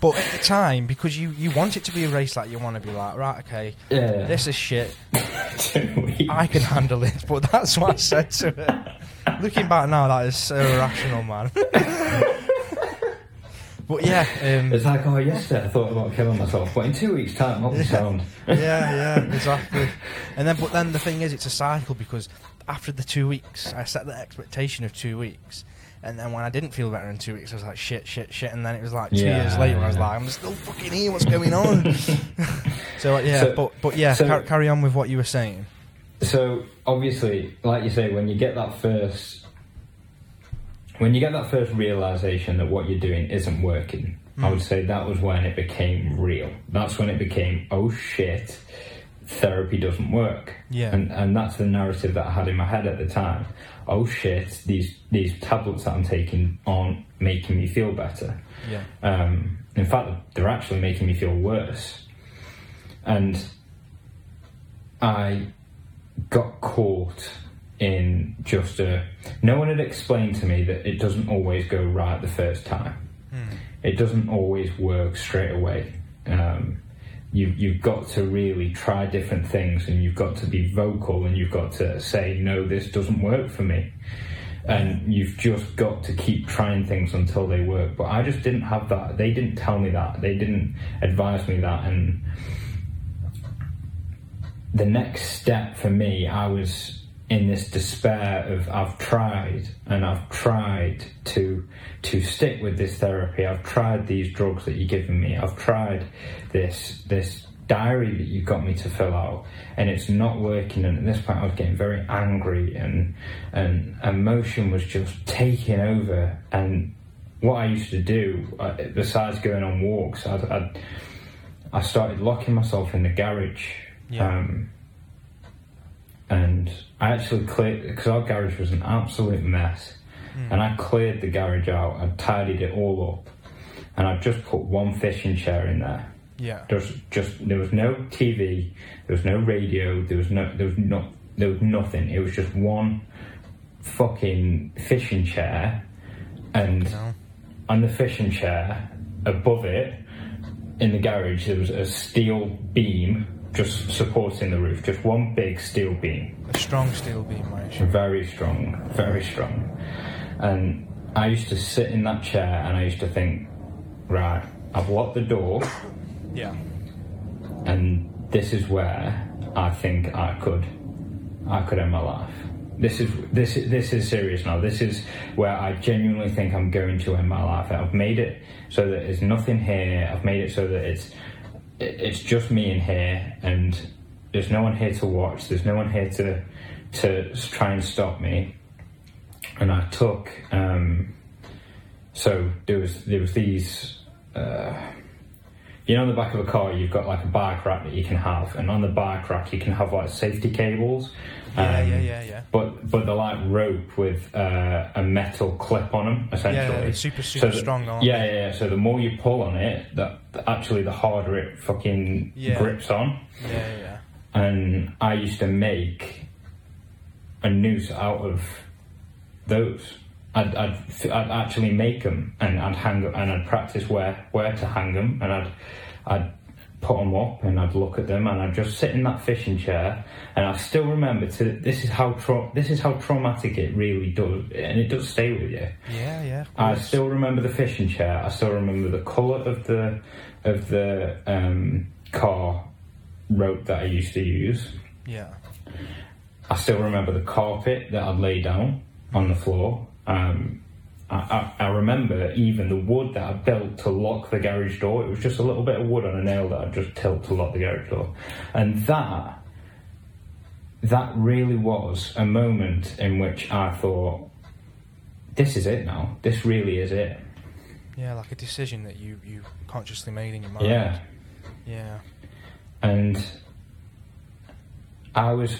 but 0.03 0.17
at 0.17 0.31
the 0.33 0.37
time, 0.39 0.85
because 0.85 1.17
you, 1.17 1.29
you 1.29 1.49
want 1.51 1.77
it 1.77 1.85
to 1.85 1.93
be 1.93 2.03
a 2.03 2.09
race, 2.09 2.35
like 2.35 2.49
you 2.51 2.59
want 2.59 2.75
to 2.75 2.81
be 2.85 2.91
like, 2.91 3.15
right, 3.15 3.39
okay, 3.39 3.73
Yeah. 3.89 4.25
this 4.27 4.47
is 4.47 4.53
shit. 4.55 4.93
I 6.29 6.45
can 6.51 6.61
handle 6.61 7.05
it, 7.05 7.23
but 7.25 7.49
that's 7.49 7.77
what 7.77 7.91
I 7.93 7.95
said 7.95 8.29
to 8.31 8.51
her. 8.51 8.97
Looking 9.41 9.69
back 9.69 9.87
now, 9.87 10.09
that 10.09 10.25
is 10.25 10.35
so 10.35 10.57
irrational, 10.57 11.23
man. 11.23 11.51
but 13.87 14.05
yeah, 14.05 14.25
um, 14.41 14.71
It's 14.73 14.85
like, 14.85 15.05
oh, 15.05 15.17
yesterday 15.17 15.65
I 15.65 15.67
thought 15.69 15.91
about 15.91 16.13
killing 16.13 16.37
myself, 16.37 16.73
but 16.73 16.85
in 16.85 16.93
two 16.93 17.15
weeks' 17.15 17.35
time, 17.35 17.61
what 17.61 17.73
we 17.73 17.83
sound? 17.83 18.21
yeah, 18.47 18.55
yeah, 18.55 19.19
exactly. 19.33 19.87
And 20.37 20.47
then, 20.47 20.55
but 20.59 20.71
then 20.71 20.91
the 20.93 20.99
thing 20.99 21.21
is, 21.21 21.33
it's 21.33 21.45
a 21.45 21.49
cycle 21.49 21.95
because 21.95 22.29
after 22.67 22.91
the 22.91 23.03
two 23.03 23.27
weeks, 23.27 23.73
I 23.73 23.83
set 23.83 24.05
the 24.05 24.13
expectation 24.17 24.85
of 24.85 24.93
two 24.93 25.17
weeks. 25.17 25.65
And 26.05 26.19
then 26.19 26.33
when 26.33 26.43
I 26.43 26.49
didn't 26.49 26.71
feel 26.71 26.89
better 26.91 27.09
in 27.09 27.17
two 27.17 27.33
weeks, 27.35 27.53
I 27.53 27.55
was 27.55 27.63
like, 27.63 27.77
shit, 27.77 28.05
shit, 28.07 28.33
shit. 28.33 28.51
And 28.51 28.65
then 28.65 28.75
it 28.75 28.81
was 28.81 28.91
like 28.91 29.11
two 29.11 29.17
Yeah, 29.23 29.43
years 29.43 29.57
later, 29.57 29.79
I 29.79 29.87
was 29.87 29.97
like, 29.97 30.11
I'm 30.19 30.27
still 30.27 30.51
fucking 30.51 30.91
here. 30.91 31.11
What's 31.13 31.23
going 31.25 31.53
on? 31.53 31.93
so 32.99 33.15
uh, 33.15 33.19
yeah, 33.19 33.41
So- 33.41 33.55
but 33.55 33.71
but 33.81 33.95
yeah, 33.97 34.13
so- 34.13 34.27
car- 34.27 34.41
carry 34.43 34.67
on 34.67 34.81
with 34.81 34.93
what 34.95 35.09
you 35.09 35.15
were 35.17 35.23
saying. 35.23 35.65
So 36.21 36.63
obviously, 36.85 37.55
like 37.63 37.83
you 37.83 37.89
say, 37.89 38.13
when 38.13 38.27
you 38.27 38.35
get 38.35 38.55
that 38.55 38.79
first, 38.81 39.42
when 40.99 41.13
you 41.13 41.19
get 41.19 41.31
that 41.33 41.49
first 41.49 41.71
realization 41.73 42.57
that 42.57 42.67
what 42.67 42.89
you're 42.89 42.99
doing 42.99 43.29
isn't 43.29 43.61
working, 43.61 44.17
I 44.41 44.49
would 44.49 44.61
say 44.61 44.85
that 44.85 45.07
was 45.07 45.19
when 45.19 45.45
it 45.45 45.55
became 45.55 46.19
real. 46.19 46.51
That's 46.69 46.97
when 46.97 47.09
it 47.09 47.19
became, 47.19 47.67
oh 47.69 47.91
shit, 47.91 48.59
therapy 49.27 49.77
doesn't 49.77 50.11
work. 50.11 50.53
Yeah. 50.69 50.93
And 50.93 51.11
and 51.11 51.35
that's 51.35 51.57
the 51.57 51.65
narrative 51.65 52.15
that 52.15 52.27
I 52.27 52.31
had 52.31 52.47
in 52.47 52.55
my 52.55 52.65
head 52.65 52.87
at 52.87 52.97
the 52.97 53.07
time. 53.07 53.45
Oh 53.87 54.05
shit, 54.05 54.61
these 54.65 54.97
these 55.11 55.39
tablets 55.39 55.83
that 55.83 55.93
I'm 55.93 56.03
taking 56.03 56.57
aren't 56.65 57.05
making 57.19 57.57
me 57.57 57.67
feel 57.67 57.91
better. 57.91 58.41
Yeah, 58.69 58.83
Um, 59.03 59.59
in 59.75 59.85
fact, 59.85 60.33
they're 60.35 60.49
actually 60.49 60.79
making 60.79 61.07
me 61.07 61.13
feel 61.13 61.35
worse. 61.35 62.07
And 63.05 63.43
I 65.01 65.47
got 66.29 66.61
caught 66.61 67.29
in 67.83 68.35
just 68.43 68.79
a. 68.79 69.05
No 69.41 69.59
one 69.59 69.67
had 69.67 69.79
explained 69.79 70.35
to 70.35 70.45
me 70.45 70.63
that 70.63 70.87
it 70.87 70.99
doesn't 70.99 71.27
always 71.27 71.67
go 71.67 71.83
right 71.83 72.21
the 72.21 72.27
first 72.27 72.65
time. 72.65 73.09
It 73.83 73.97
doesn't 73.97 74.29
always 74.29 74.71
work 74.79 75.17
straight 75.17 75.51
away. 75.51 75.93
Um, 76.25 76.81
you, 77.33 77.47
you've 77.57 77.81
got 77.81 78.07
to 78.09 78.23
really 78.23 78.71
try 78.73 79.05
different 79.07 79.45
things 79.47 79.87
and 79.87 80.01
you've 80.01 80.15
got 80.15 80.37
to 80.37 80.45
be 80.45 80.71
vocal 80.73 81.25
and 81.25 81.35
you've 81.35 81.51
got 81.51 81.73
to 81.73 81.99
say, 81.99 82.37
no, 82.39 82.65
this 82.65 82.89
doesn't 82.91 83.21
work 83.21 83.49
for 83.49 83.63
me 83.63 83.91
and 84.65 85.13
you've 85.13 85.35
just 85.37 85.75
got 85.75 86.03
to 86.03 86.13
keep 86.13 86.47
trying 86.47 86.85
things 86.85 87.13
until 87.13 87.47
they 87.47 87.61
work. 87.61 87.97
But 87.97 88.05
I 88.05 88.21
just 88.21 88.41
didn't 88.41 88.61
have 88.61 88.87
that. 88.89 89.17
They 89.17 89.31
didn't 89.31 89.55
tell 89.55 89.79
me 89.79 89.89
that. 89.89 90.21
They 90.21 90.37
didn't 90.37 90.75
advise 91.01 91.45
me 91.47 91.59
that. 91.59 91.85
And 91.85 92.23
the 94.73 94.85
next 94.85 95.41
step 95.41 95.75
for 95.75 95.89
me, 95.89 96.27
I 96.27 96.47
was 96.47 97.02
in 97.33 97.47
this 97.47 97.71
despair 97.71 98.45
of 98.53 98.69
I've 98.69 98.97
tried 98.99 99.67
and 99.87 100.05
I've 100.05 100.29
tried 100.29 101.03
to 101.25 101.67
to 102.03 102.21
stick 102.21 102.61
with 102.61 102.77
this 102.77 102.95
therapy. 102.99 103.45
I've 103.45 103.63
tried 103.63 104.05
these 104.07 104.31
drugs 104.33 104.65
that 104.65 104.73
you're 104.73 104.87
giving 104.87 105.19
me. 105.19 105.35
I've 105.35 105.57
tried 105.57 106.05
this 106.51 107.01
this 107.07 107.47
diary 107.67 108.17
that 108.17 108.27
you 108.27 108.41
got 108.43 108.63
me 108.63 108.73
to 108.75 108.89
fill 108.89 109.13
out 109.15 109.45
and 109.77 109.89
it's 109.89 110.09
not 110.09 110.37
working 110.39 110.83
and 110.85 110.97
at 110.99 111.05
this 111.05 111.25
point 111.25 111.39
I 111.39 111.45
was 111.45 111.55
getting 111.55 111.77
very 111.77 112.05
angry 112.09 112.75
and 112.75 113.15
and 113.53 113.95
emotion 114.03 114.69
was 114.69 114.83
just 114.85 115.25
taking 115.25 115.79
over 115.79 116.37
and 116.51 116.93
what 117.39 117.55
I 117.55 117.65
used 117.67 117.89
to 117.91 118.01
do 118.01 118.45
uh, 118.59 118.73
besides 118.93 119.39
going 119.39 119.63
on 119.63 119.81
walks 119.81 120.27
I'd, 120.27 120.43
I'd 120.43 120.77
I 121.71 121.81
started 121.81 122.19
locking 122.19 122.53
myself 122.53 122.93
in 122.93 123.03
the 123.03 123.09
garage 123.09 123.65
Yeah. 124.09 124.27
um, 124.39 124.69
and 126.29 126.71
I 126.99 127.11
actually 127.11 127.45
cleared 127.45 127.83
because 127.83 128.07
our 128.07 128.21
garage 128.21 128.59
was 128.59 128.71
an 128.71 128.83
absolute 128.83 129.43
mess. 129.43 129.93
Hmm. 130.33 130.53
And 130.53 130.61
I 130.61 130.75
cleared 130.77 131.21
the 131.21 131.27
garage 131.27 131.69
out 131.69 131.99
I 132.01 132.07
tidied 132.17 132.61
it 132.61 132.73
all 132.73 133.19
up 133.19 133.33
and 133.95 134.07
I 134.07 134.17
just 134.17 134.43
put 134.45 134.61
one 134.61 134.99
fishing 134.99 135.35
chair 135.35 135.67
in 135.67 135.79
there. 135.79 136.09
Yeah, 136.37 136.65
there 136.67 136.79
was 136.79 136.91
just 137.11 137.47
there 137.47 137.59
was 137.59 137.71
no 137.71 137.93
TV, 138.09 138.71
there 139.07 139.15
was 139.15 139.23
no 139.23 139.37
radio, 139.37 140.03
there 140.03 140.17
was 140.17 140.31
no 140.31 140.51
there 140.57 140.67
was 140.67 140.77
not 140.77 141.13
there 141.37 141.49
was 141.49 141.61
nothing. 141.61 142.09
It 142.09 142.19
was 142.19 142.35
just 142.35 142.53
one 142.55 143.01
fucking 143.81 144.73
fishing 144.87 145.25
chair, 145.25 145.87
and 146.53 146.91
no, 146.91 147.13
on 147.69 147.81
the 147.81 147.89
fishing 147.89 148.31
chair 148.31 148.89
above 149.25 149.65
it 149.65 149.99
in 150.79 150.91
the 150.91 150.99
garage 150.99 151.47
there 151.47 151.55
was 151.57 151.69
a 151.69 151.85
steel 151.85 152.45
beam 152.73 153.27
just 153.53 153.91
supporting 153.91 154.51
the 154.51 154.59
roof, 154.59 154.83
just 154.83 155.03
one 155.03 155.35
big 155.35 155.59
steel 155.59 155.93
beam 155.93 156.35
a 156.53 156.57
strong 156.57 156.91
steel 156.93 157.23
beam, 157.23 157.45
mate. 157.55 157.73
very 157.91 158.25
strong, 158.25 158.89
very 158.93 159.23
strong. 159.23 159.77
And 160.39 160.87
I 161.15 161.27
used 161.27 161.49
to 161.49 161.57
sit 161.57 161.91
in 161.91 162.03
that 162.03 162.23
chair 162.23 162.63
and 162.65 162.75
I 162.77 162.83
used 162.83 162.99
to 162.99 163.07
think, 163.07 163.47
right, 164.07 164.43
I've 164.73 164.89
locked 164.89 165.15
the 165.15 165.21
door 165.21 165.61
Yeah, 166.33 166.55
and 167.65 168.09
this 168.29 168.53
is 168.53 168.67
where 168.67 169.29
I 169.55 169.69
think 169.69 170.15
I 170.15 170.37
could, 170.39 170.65
I 171.47 171.61
could 171.61 171.79
end 171.79 171.91
my 171.91 172.01
life. 172.01 172.33
This 172.79 172.99
is 172.99 173.09
this 173.31 173.55
is 173.55 173.69
this 173.69 173.93
is 173.93 174.09
serious 174.09 174.45
now. 174.45 174.59
This 174.59 174.81
is 174.81 175.05
where 175.35 175.55
I 175.55 175.73
genuinely 175.73 176.29
think 176.29 176.55
I'm 176.55 176.71
going 176.71 176.97
to 176.99 177.15
end 177.15 177.29
my 177.29 177.43
life. 177.43 177.71
I've 177.71 177.93
made 177.93 178.17
it 178.17 178.41
so 178.69 178.89
that 178.89 179.03
there's 179.03 179.21
nothing 179.21 179.59
here. 179.59 180.11
I've 180.11 180.25
made 180.25 180.41
it 180.41 180.51
so 180.51 180.67
that 180.67 180.83
it's 180.83 181.11
it- 181.79 181.99
it's 182.01 182.19
just 182.19 182.51
me 182.51 182.71
in 182.71 182.79
here, 182.79 183.33
and 183.41 183.79
there's 184.31 184.49
no 184.51 184.61
one 184.61 184.75
here 184.75 184.93
to 184.93 185.05
watch. 185.05 185.47
There's 185.47 185.65
no 185.65 185.75
one 185.75 185.91
here 185.91 186.09
to 186.09 186.41
to 186.93 187.33
try 187.35 187.73
and 187.73 187.83
stop 187.83 188.21
me. 188.21 188.55
And 189.59 189.71
I 189.71 189.87
took 189.89 190.29
um, 190.51 191.13
so 192.13 192.51
there 192.65 192.79
was 192.79 193.03
there 193.05 193.19
was 193.19 193.33
these. 193.33 193.99
Uh, 194.35 194.73
you 195.85 195.95
know, 195.95 196.03
on 196.03 196.07
the 196.07 196.15
back 196.15 196.33
of 196.33 196.39
a 196.39 196.49
car, 196.49 196.71
you've 196.71 196.91
got 196.91 197.07
like 197.07 197.23
a 197.25 197.27
bike 197.27 197.65
rack 197.65 197.83
that 197.83 197.93
you 197.93 198.05
can 198.05 198.15
have, 198.15 198.55
and 198.55 198.71
on 198.71 198.81
the 198.81 198.87
bike 198.87 199.29
rack, 199.29 199.51
you 199.51 199.59
can 199.59 199.73
have 199.73 199.91
like 199.91 200.09
safety 200.09 200.49
cables. 200.49 201.11
Yeah, 201.55 201.79
um, 201.79 201.89
yeah, 201.89 201.99
yeah, 201.99 202.23
yeah. 202.23 202.41
But 202.51 202.89
but 202.89 203.05
they're 203.05 203.15
like 203.15 203.37
rope 203.47 203.97
with 203.97 204.33
uh, 204.35 204.89
a 204.95 205.03
metal 205.03 205.51
clip 205.53 205.93
on 205.93 206.05
them, 206.05 206.29
essentially. 206.31 206.55
Yeah, 206.75 206.81
they're 206.81 206.93
super, 206.93 207.21
super 207.23 207.47
that- 207.47 207.57
strong, 207.59 207.87
aren't 207.87 208.03
yeah, 208.03 208.23
yeah, 208.25 208.31
yeah. 208.33 208.51
So 208.53 208.67
the 208.69 208.77
more 208.77 208.99
you 208.99 209.17
pull 209.21 209.41
on 209.43 209.55
it, 209.55 209.95
that 209.95 210.19
actually 210.47 210.83
the 210.83 210.91
harder 210.91 211.37
it 211.37 211.59
fucking 211.59 212.33
Yeah. 212.35 212.57
grips 212.57 212.89
on. 212.89 213.19
Yeah, 213.43 213.49
yeah, 213.51 213.77
yeah. 213.77 213.97
And 214.35 214.93
I 214.99 215.13
used 215.13 215.39
to 215.39 215.47
make 215.47 216.25
a 217.43 217.49
noose 217.49 217.91
out 217.91 218.19
of 218.21 218.41
those. 219.47 219.97
I'd, 220.35 220.55
I'd, 220.55 220.77
I'd 221.05 221.29
actually 221.31 221.71
make 221.71 222.01
them 222.01 222.35
and 222.39 222.59
I'd 222.59 222.75
hang 222.75 223.01
them 223.01 223.13
and 223.13 223.31
I'd 223.31 223.47
practice 223.47 223.87
where, 223.87 224.27
where 224.31 224.51
to 224.51 224.65
hang 224.65 224.93
them 224.93 225.19
and 225.21 225.31
I'd, 225.31 225.51
I'd 226.07 226.33
put 226.83 226.97
them 226.97 227.15
up 227.15 227.43
and 227.43 227.59
I'd 227.59 227.73
look 227.73 227.97
at 227.97 228.07
them 228.07 228.27
and 228.27 228.41
I'd 228.41 228.53
just 228.53 228.77
sit 228.77 228.91
in 228.91 229.03
that 229.03 229.21
fishing 229.21 229.57
chair 229.57 230.03
and 230.35 230.45
I 230.45 230.57
still 230.57 230.85
remember 230.85 231.27
to 231.27 231.43
this 231.59 231.83
is 231.83 231.89
how 231.89 232.13
tra- 232.13 232.51
this 232.53 232.69
is 232.69 232.79
how 232.79 232.93
traumatic 232.93 233.57
it 233.57 233.75
really 233.75 234.11
does 234.11 234.43
and 234.53 234.79
it 234.79 234.89
does 234.89 235.09
stay 235.09 235.31
with 235.31 235.51
you. 235.51 235.67
Yeah, 235.89 236.23
yeah. 236.23 236.45
I 236.55 236.75
still 236.75 237.07
remember 237.07 237.41
the 237.41 237.49
fishing 237.49 237.89
chair. 237.89 238.23
I 238.23 238.29
still 238.29 238.51
remember 238.51 238.89
the 238.89 239.03
colour 239.03 239.41
of 239.43 239.65
the 239.65 240.01
of 240.43 240.67
the 240.67 241.17
um, 241.25 241.87
car 242.11 242.65
rope 243.29 243.65
that 243.65 243.79
I 243.79 243.85
used 243.85 244.13
to 244.13 244.21
use. 244.21 244.73
Yeah. 245.05 245.33
I 246.49 246.55
still 246.55 246.81
remember 246.81 247.13
the 247.13 247.25
carpet 247.25 247.91
that 247.91 248.03
I'd 248.03 248.19
lay 248.19 248.41
down 248.41 248.81
on 249.13 249.29
the 249.29 249.35
floor. 249.35 249.87
Um, 250.05 250.62
I, 251.09 251.15
I, 251.15 251.65
I 251.65 251.67
remember 251.67 252.31
even 252.33 252.69
the 252.69 252.77
wood 252.77 253.13
that 253.15 253.23
I 253.23 253.33
built 253.33 253.77
to 253.79 253.89
lock 253.89 254.29
the 254.29 254.39
garage 254.39 254.79
door. 254.79 255.05
It 255.05 255.09
was 255.09 255.19
just 255.19 255.39
a 255.39 255.43
little 255.43 255.63
bit 255.63 255.79
of 255.79 255.87
wood 255.87 256.05
on 256.05 256.19
a 256.19 256.23
nail 256.23 256.49
that 256.49 256.59
I'd 256.59 256.73
just 256.73 256.95
tilt 256.95 257.25
to 257.25 257.33
lock 257.33 257.53
the 257.53 257.59
garage 257.59 257.89
door, 257.89 258.13
and 258.53 258.85
that 258.85 259.39
that 260.81 261.13
really 261.15 261.55
was 261.55 262.13
a 262.15 262.25
moment 262.25 262.99
in 262.99 263.19
which 263.19 263.51
I 263.51 263.73
thought, 263.75 264.29
"This 265.35 265.55
is 265.55 265.67
it 265.67 265.85
now. 265.85 266.17
This 266.21 266.45
really 266.45 266.79
is 266.79 266.91
it." 266.91 267.19
Yeah, 267.97 268.13
like 268.13 268.31
a 268.31 268.35
decision 268.35 268.83
that 268.83 268.97
you, 268.97 269.19
you 269.23 269.43
consciously 269.67 270.11
made 270.11 270.33
in 270.33 270.41
your 270.41 270.51
mind. 270.51 270.65
Yeah. 270.65 270.99
Yeah. 271.65 271.99
And 272.81 273.23
I 275.15 275.33
was 275.33 275.55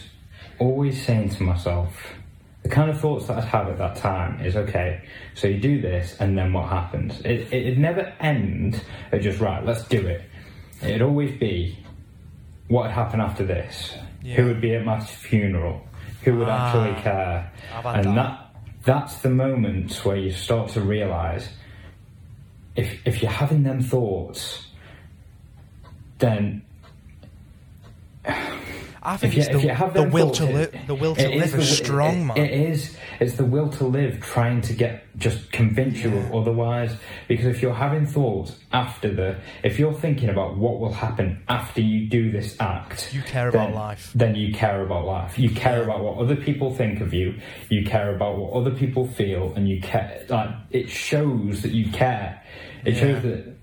always 0.59 1.05
saying 1.05 1.29
to 1.29 1.43
myself, 1.43 1.95
the 2.63 2.69
kind 2.69 2.89
of 2.89 2.99
thoughts 2.99 3.27
that 3.27 3.37
I'd 3.37 3.43
have 3.45 3.67
at 3.67 3.77
that 3.77 3.95
time 3.97 4.39
is 4.45 4.55
okay, 4.55 5.01
so 5.35 5.47
you 5.47 5.59
do 5.59 5.81
this, 5.81 6.15
and 6.19 6.37
then 6.37 6.53
what 6.53 6.69
happens? 6.69 7.19
It, 7.21 7.51
it'd 7.53 7.77
never 7.77 8.13
end 8.19 8.81
at 9.11 9.21
just, 9.21 9.39
right, 9.39 9.63
let's 9.65 9.83
do 9.87 10.05
it. 10.07 10.21
It'd 10.81 11.01
always 11.01 11.37
be 11.39 11.77
what 12.69 12.83
would 12.83 12.91
happen 12.91 13.19
after 13.21 13.45
this? 13.45 13.95
Yeah. 14.21 14.35
Who 14.35 14.45
would 14.47 14.61
be 14.61 14.73
at 14.75 14.85
my 14.85 14.99
funeral? 15.01 15.85
Who 16.23 16.37
would 16.37 16.47
Ah, 16.47 16.67
actually 16.67 17.01
care? 17.01 17.51
And 17.85 18.05
that. 18.05 18.13
that 18.15 18.39
that's 18.85 19.17
the 19.19 19.29
moment 19.29 19.93
where 20.05 20.17
you 20.17 20.31
start 20.31 20.69
to 20.71 20.81
realise 20.81 21.47
if 22.75 23.05
if 23.07 23.21
you're 23.21 23.31
having 23.31 23.63
them 23.63 23.81
thoughts, 23.81 24.65
then 26.19 26.63
I 29.05 29.17
think 29.17 29.33
if 29.33 29.37
you, 29.37 29.41
it's 29.43 29.93
the, 29.93 30.03
will 30.03 30.31
to 30.31 30.45
live. 30.45 30.73
The 30.87 30.95
will 30.95 31.15
to 31.15 31.27
live 31.27 31.53
is 31.55 31.77
strong, 31.77 32.21
it- 32.21 32.25
man. 32.25 32.37
It 32.37 32.51
is. 32.71 32.95
It's 33.19 33.35
the 33.35 33.45
will 33.45 33.69
to 33.71 33.83
live, 33.85 34.21
trying 34.21 34.61
to 34.61 34.73
get 34.73 35.03
just 35.17 35.51
convince 35.51 35.99
you 35.99 36.17
of 36.17 36.33
otherwise. 36.33 36.95
Because 37.27 37.45
if 37.47 37.61
you're 37.61 37.73
having 37.73 38.05
thoughts 38.05 38.57
after 38.71 39.13
the, 39.13 39.35
if 39.63 39.77
you're 39.77 39.93
thinking 39.93 40.29
about 40.29 40.57
what 40.57 40.79
will 40.79 40.93
happen 40.93 41.43
after 41.49 41.81
you 41.81 42.07
do 42.09 42.31
this 42.31 42.55
act, 42.59 43.13
You 43.13 43.21
care 43.21 43.49
about 43.49 43.67
then- 43.67 43.75
life. 43.75 44.11
Then 44.15 44.35
you 44.35 44.53
care 44.53 44.81
about 44.83 45.05
life. 45.05 45.37
You 45.37 45.49
care 45.49 45.83
about 45.83 46.01
what 46.03 46.17
other 46.17 46.35
people 46.37 46.73
think 46.73 47.01
of 47.01 47.13
you. 47.13 47.35
You 47.69 47.83
care 47.85 48.15
about 48.15 48.37
what 48.37 48.53
other 48.53 48.71
people 48.71 49.05
feel, 49.07 49.53
and 49.55 49.67
you 49.67 49.81
care. 49.81 50.25
Like 50.29 50.49
it 50.71 50.89
shows 50.89 51.61
that 51.63 51.71
you 51.71 51.91
care. 51.91 52.41
It 52.85 52.93
Yeah. 52.95 52.99
shows 53.01 53.23
that 53.23 53.55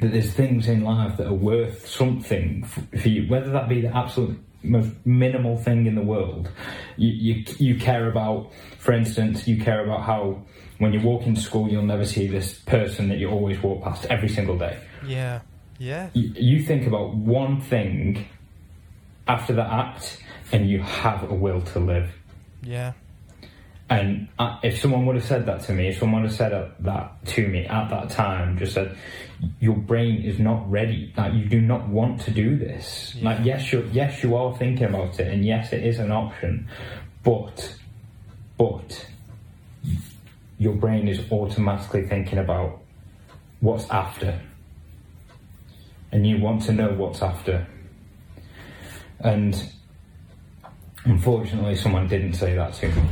that 0.00 0.12
there's 0.12 0.32
things 0.32 0.68
in 0.68 0.82
life 0.82 1.16
that 1.16 1.26
are 1.26 1.34
worth 1.34 1.86
something 1.86 2.64
for 2.64 3.08
you, 3.08 3.28
whether 3.28 3.50
that 3.50 3.68
be 3.68 3.80
the 3.80 3.96
absolute 3.96 4.38
most 4.62 4.90
minimal 5.04 5.56
thing 5.56 5.86
in 5.86 5.94
the 5.94 6.02
world. 6.02 6.48
You, 6.96 7.10
you, 7.10 7.44
you 7.58 7.78
care 7.78 8.08
about, 8.08 8.52
for 8.78 8.92
instance, 8.92 9.46
you 9.46 9.62
care 9.62 9.84
about 9.84 10.02
how 10.02 10.42
when 10.78 10.92
you 10.92 11.00
walk 11.00 11.26
into 11.26 11.40
school, 11.40 11.68
you'll 11.68 11.82
never 11.82 12.04
see 12.04 12.26
this 12.26 12.58
person 12.60 13.08
that 13.08 13.18
you 13.18 13.28
always 13.30 13.60
walk 13.62 13.84
past 13.84 14.06
every 14.06 14.28
single 14.28 14.58
day. 14.58 14.78
Yeah. 15.06 15.40
Yeah. 15.78 16.10
You, 16.12 16.32
you 16.34 16.64
think 16.64 16.86
about 16.86 17.14
one 17.14 17.60
thing 17.60 18.26
after 19.26 19.52
the 19.52 19.62
act, 19.62 20.22
and 20.52 20.68
you 20.68 20.82
have 20.82 21.30
a 21.30 21.34
will 21.34 21.60
to 21.60 21.78
live. 21.78 22.10
Yeah. 22.62 22.92
And 23.90 24.28
if 24.62 24.80
someone 24.80 25.06
would 25.06 25.16
have 25.16 25.24
said 25.24 25.46
that 25.46 25.62
to 25.62 25.72
me, 25.72 25.88
if 25.88 25.98
someone 25.98 26.22
would 26.22 26.30
have 26.30 26.36
said 26.36 26.72
that 26.80 27.26
to 27.26 27.48
me 27.48 27.64
at 27.64 27.88
that 27.88 28.10
time, 28.10 28.58
just 28.58 28.74
said, 28.74 28.94
"Your 29.60 29.76
brain 29.76 30.22
is 30.22 30.38
not 30.38 30.70
ready. 30.70 31.10
Like 31.16 31.32
you 31.32 31.46
do 31.46 31.60
not 31.60 31.88
want 31.88 32.20
to 32.22 32.30
do 32.30 32.56
this. 32.58 33.14
Yeah. 33.16 33.30
Like 33.30 33.46
yes, 33.46 33.72
you 33.72 33.88
yes 33.90 34.22
you 34.22 34.36
are 34.36 34.54
thinking 34.58 34.88
about 34.88 35.18
it, 35.18 35.32
and 35.32 35.42
yes, 35.42 35.72
it 35.72 35.84
is 35.84 35.98
an 35.98 36.12
option, 36.12 36.68
but 37.22 37.76
but 38.58 39.06
your 40.58 40.74
brain 40.74 41.08
is 41.08 41.20
automatically 41.32 42.06
thinking 42.06 42.38
about 42.38 42.82
what's 43.60 43.88
after, 43.88 44.38
and 46.12 46.26
you 46.26 46.38
want 46.38 46.62
to 46.64 46.72
know 46.72 46.90
what's 46.90 47.22
after, 47.22 47.66
and." 49.20 49.72
Unfortunately, 51.04 51.74
someone 51.74 52.06
didn't 52.06 52.34
say 52.34 52.54
that 52.54 52.74
to 52.74 52.88
me. 52.88 53.02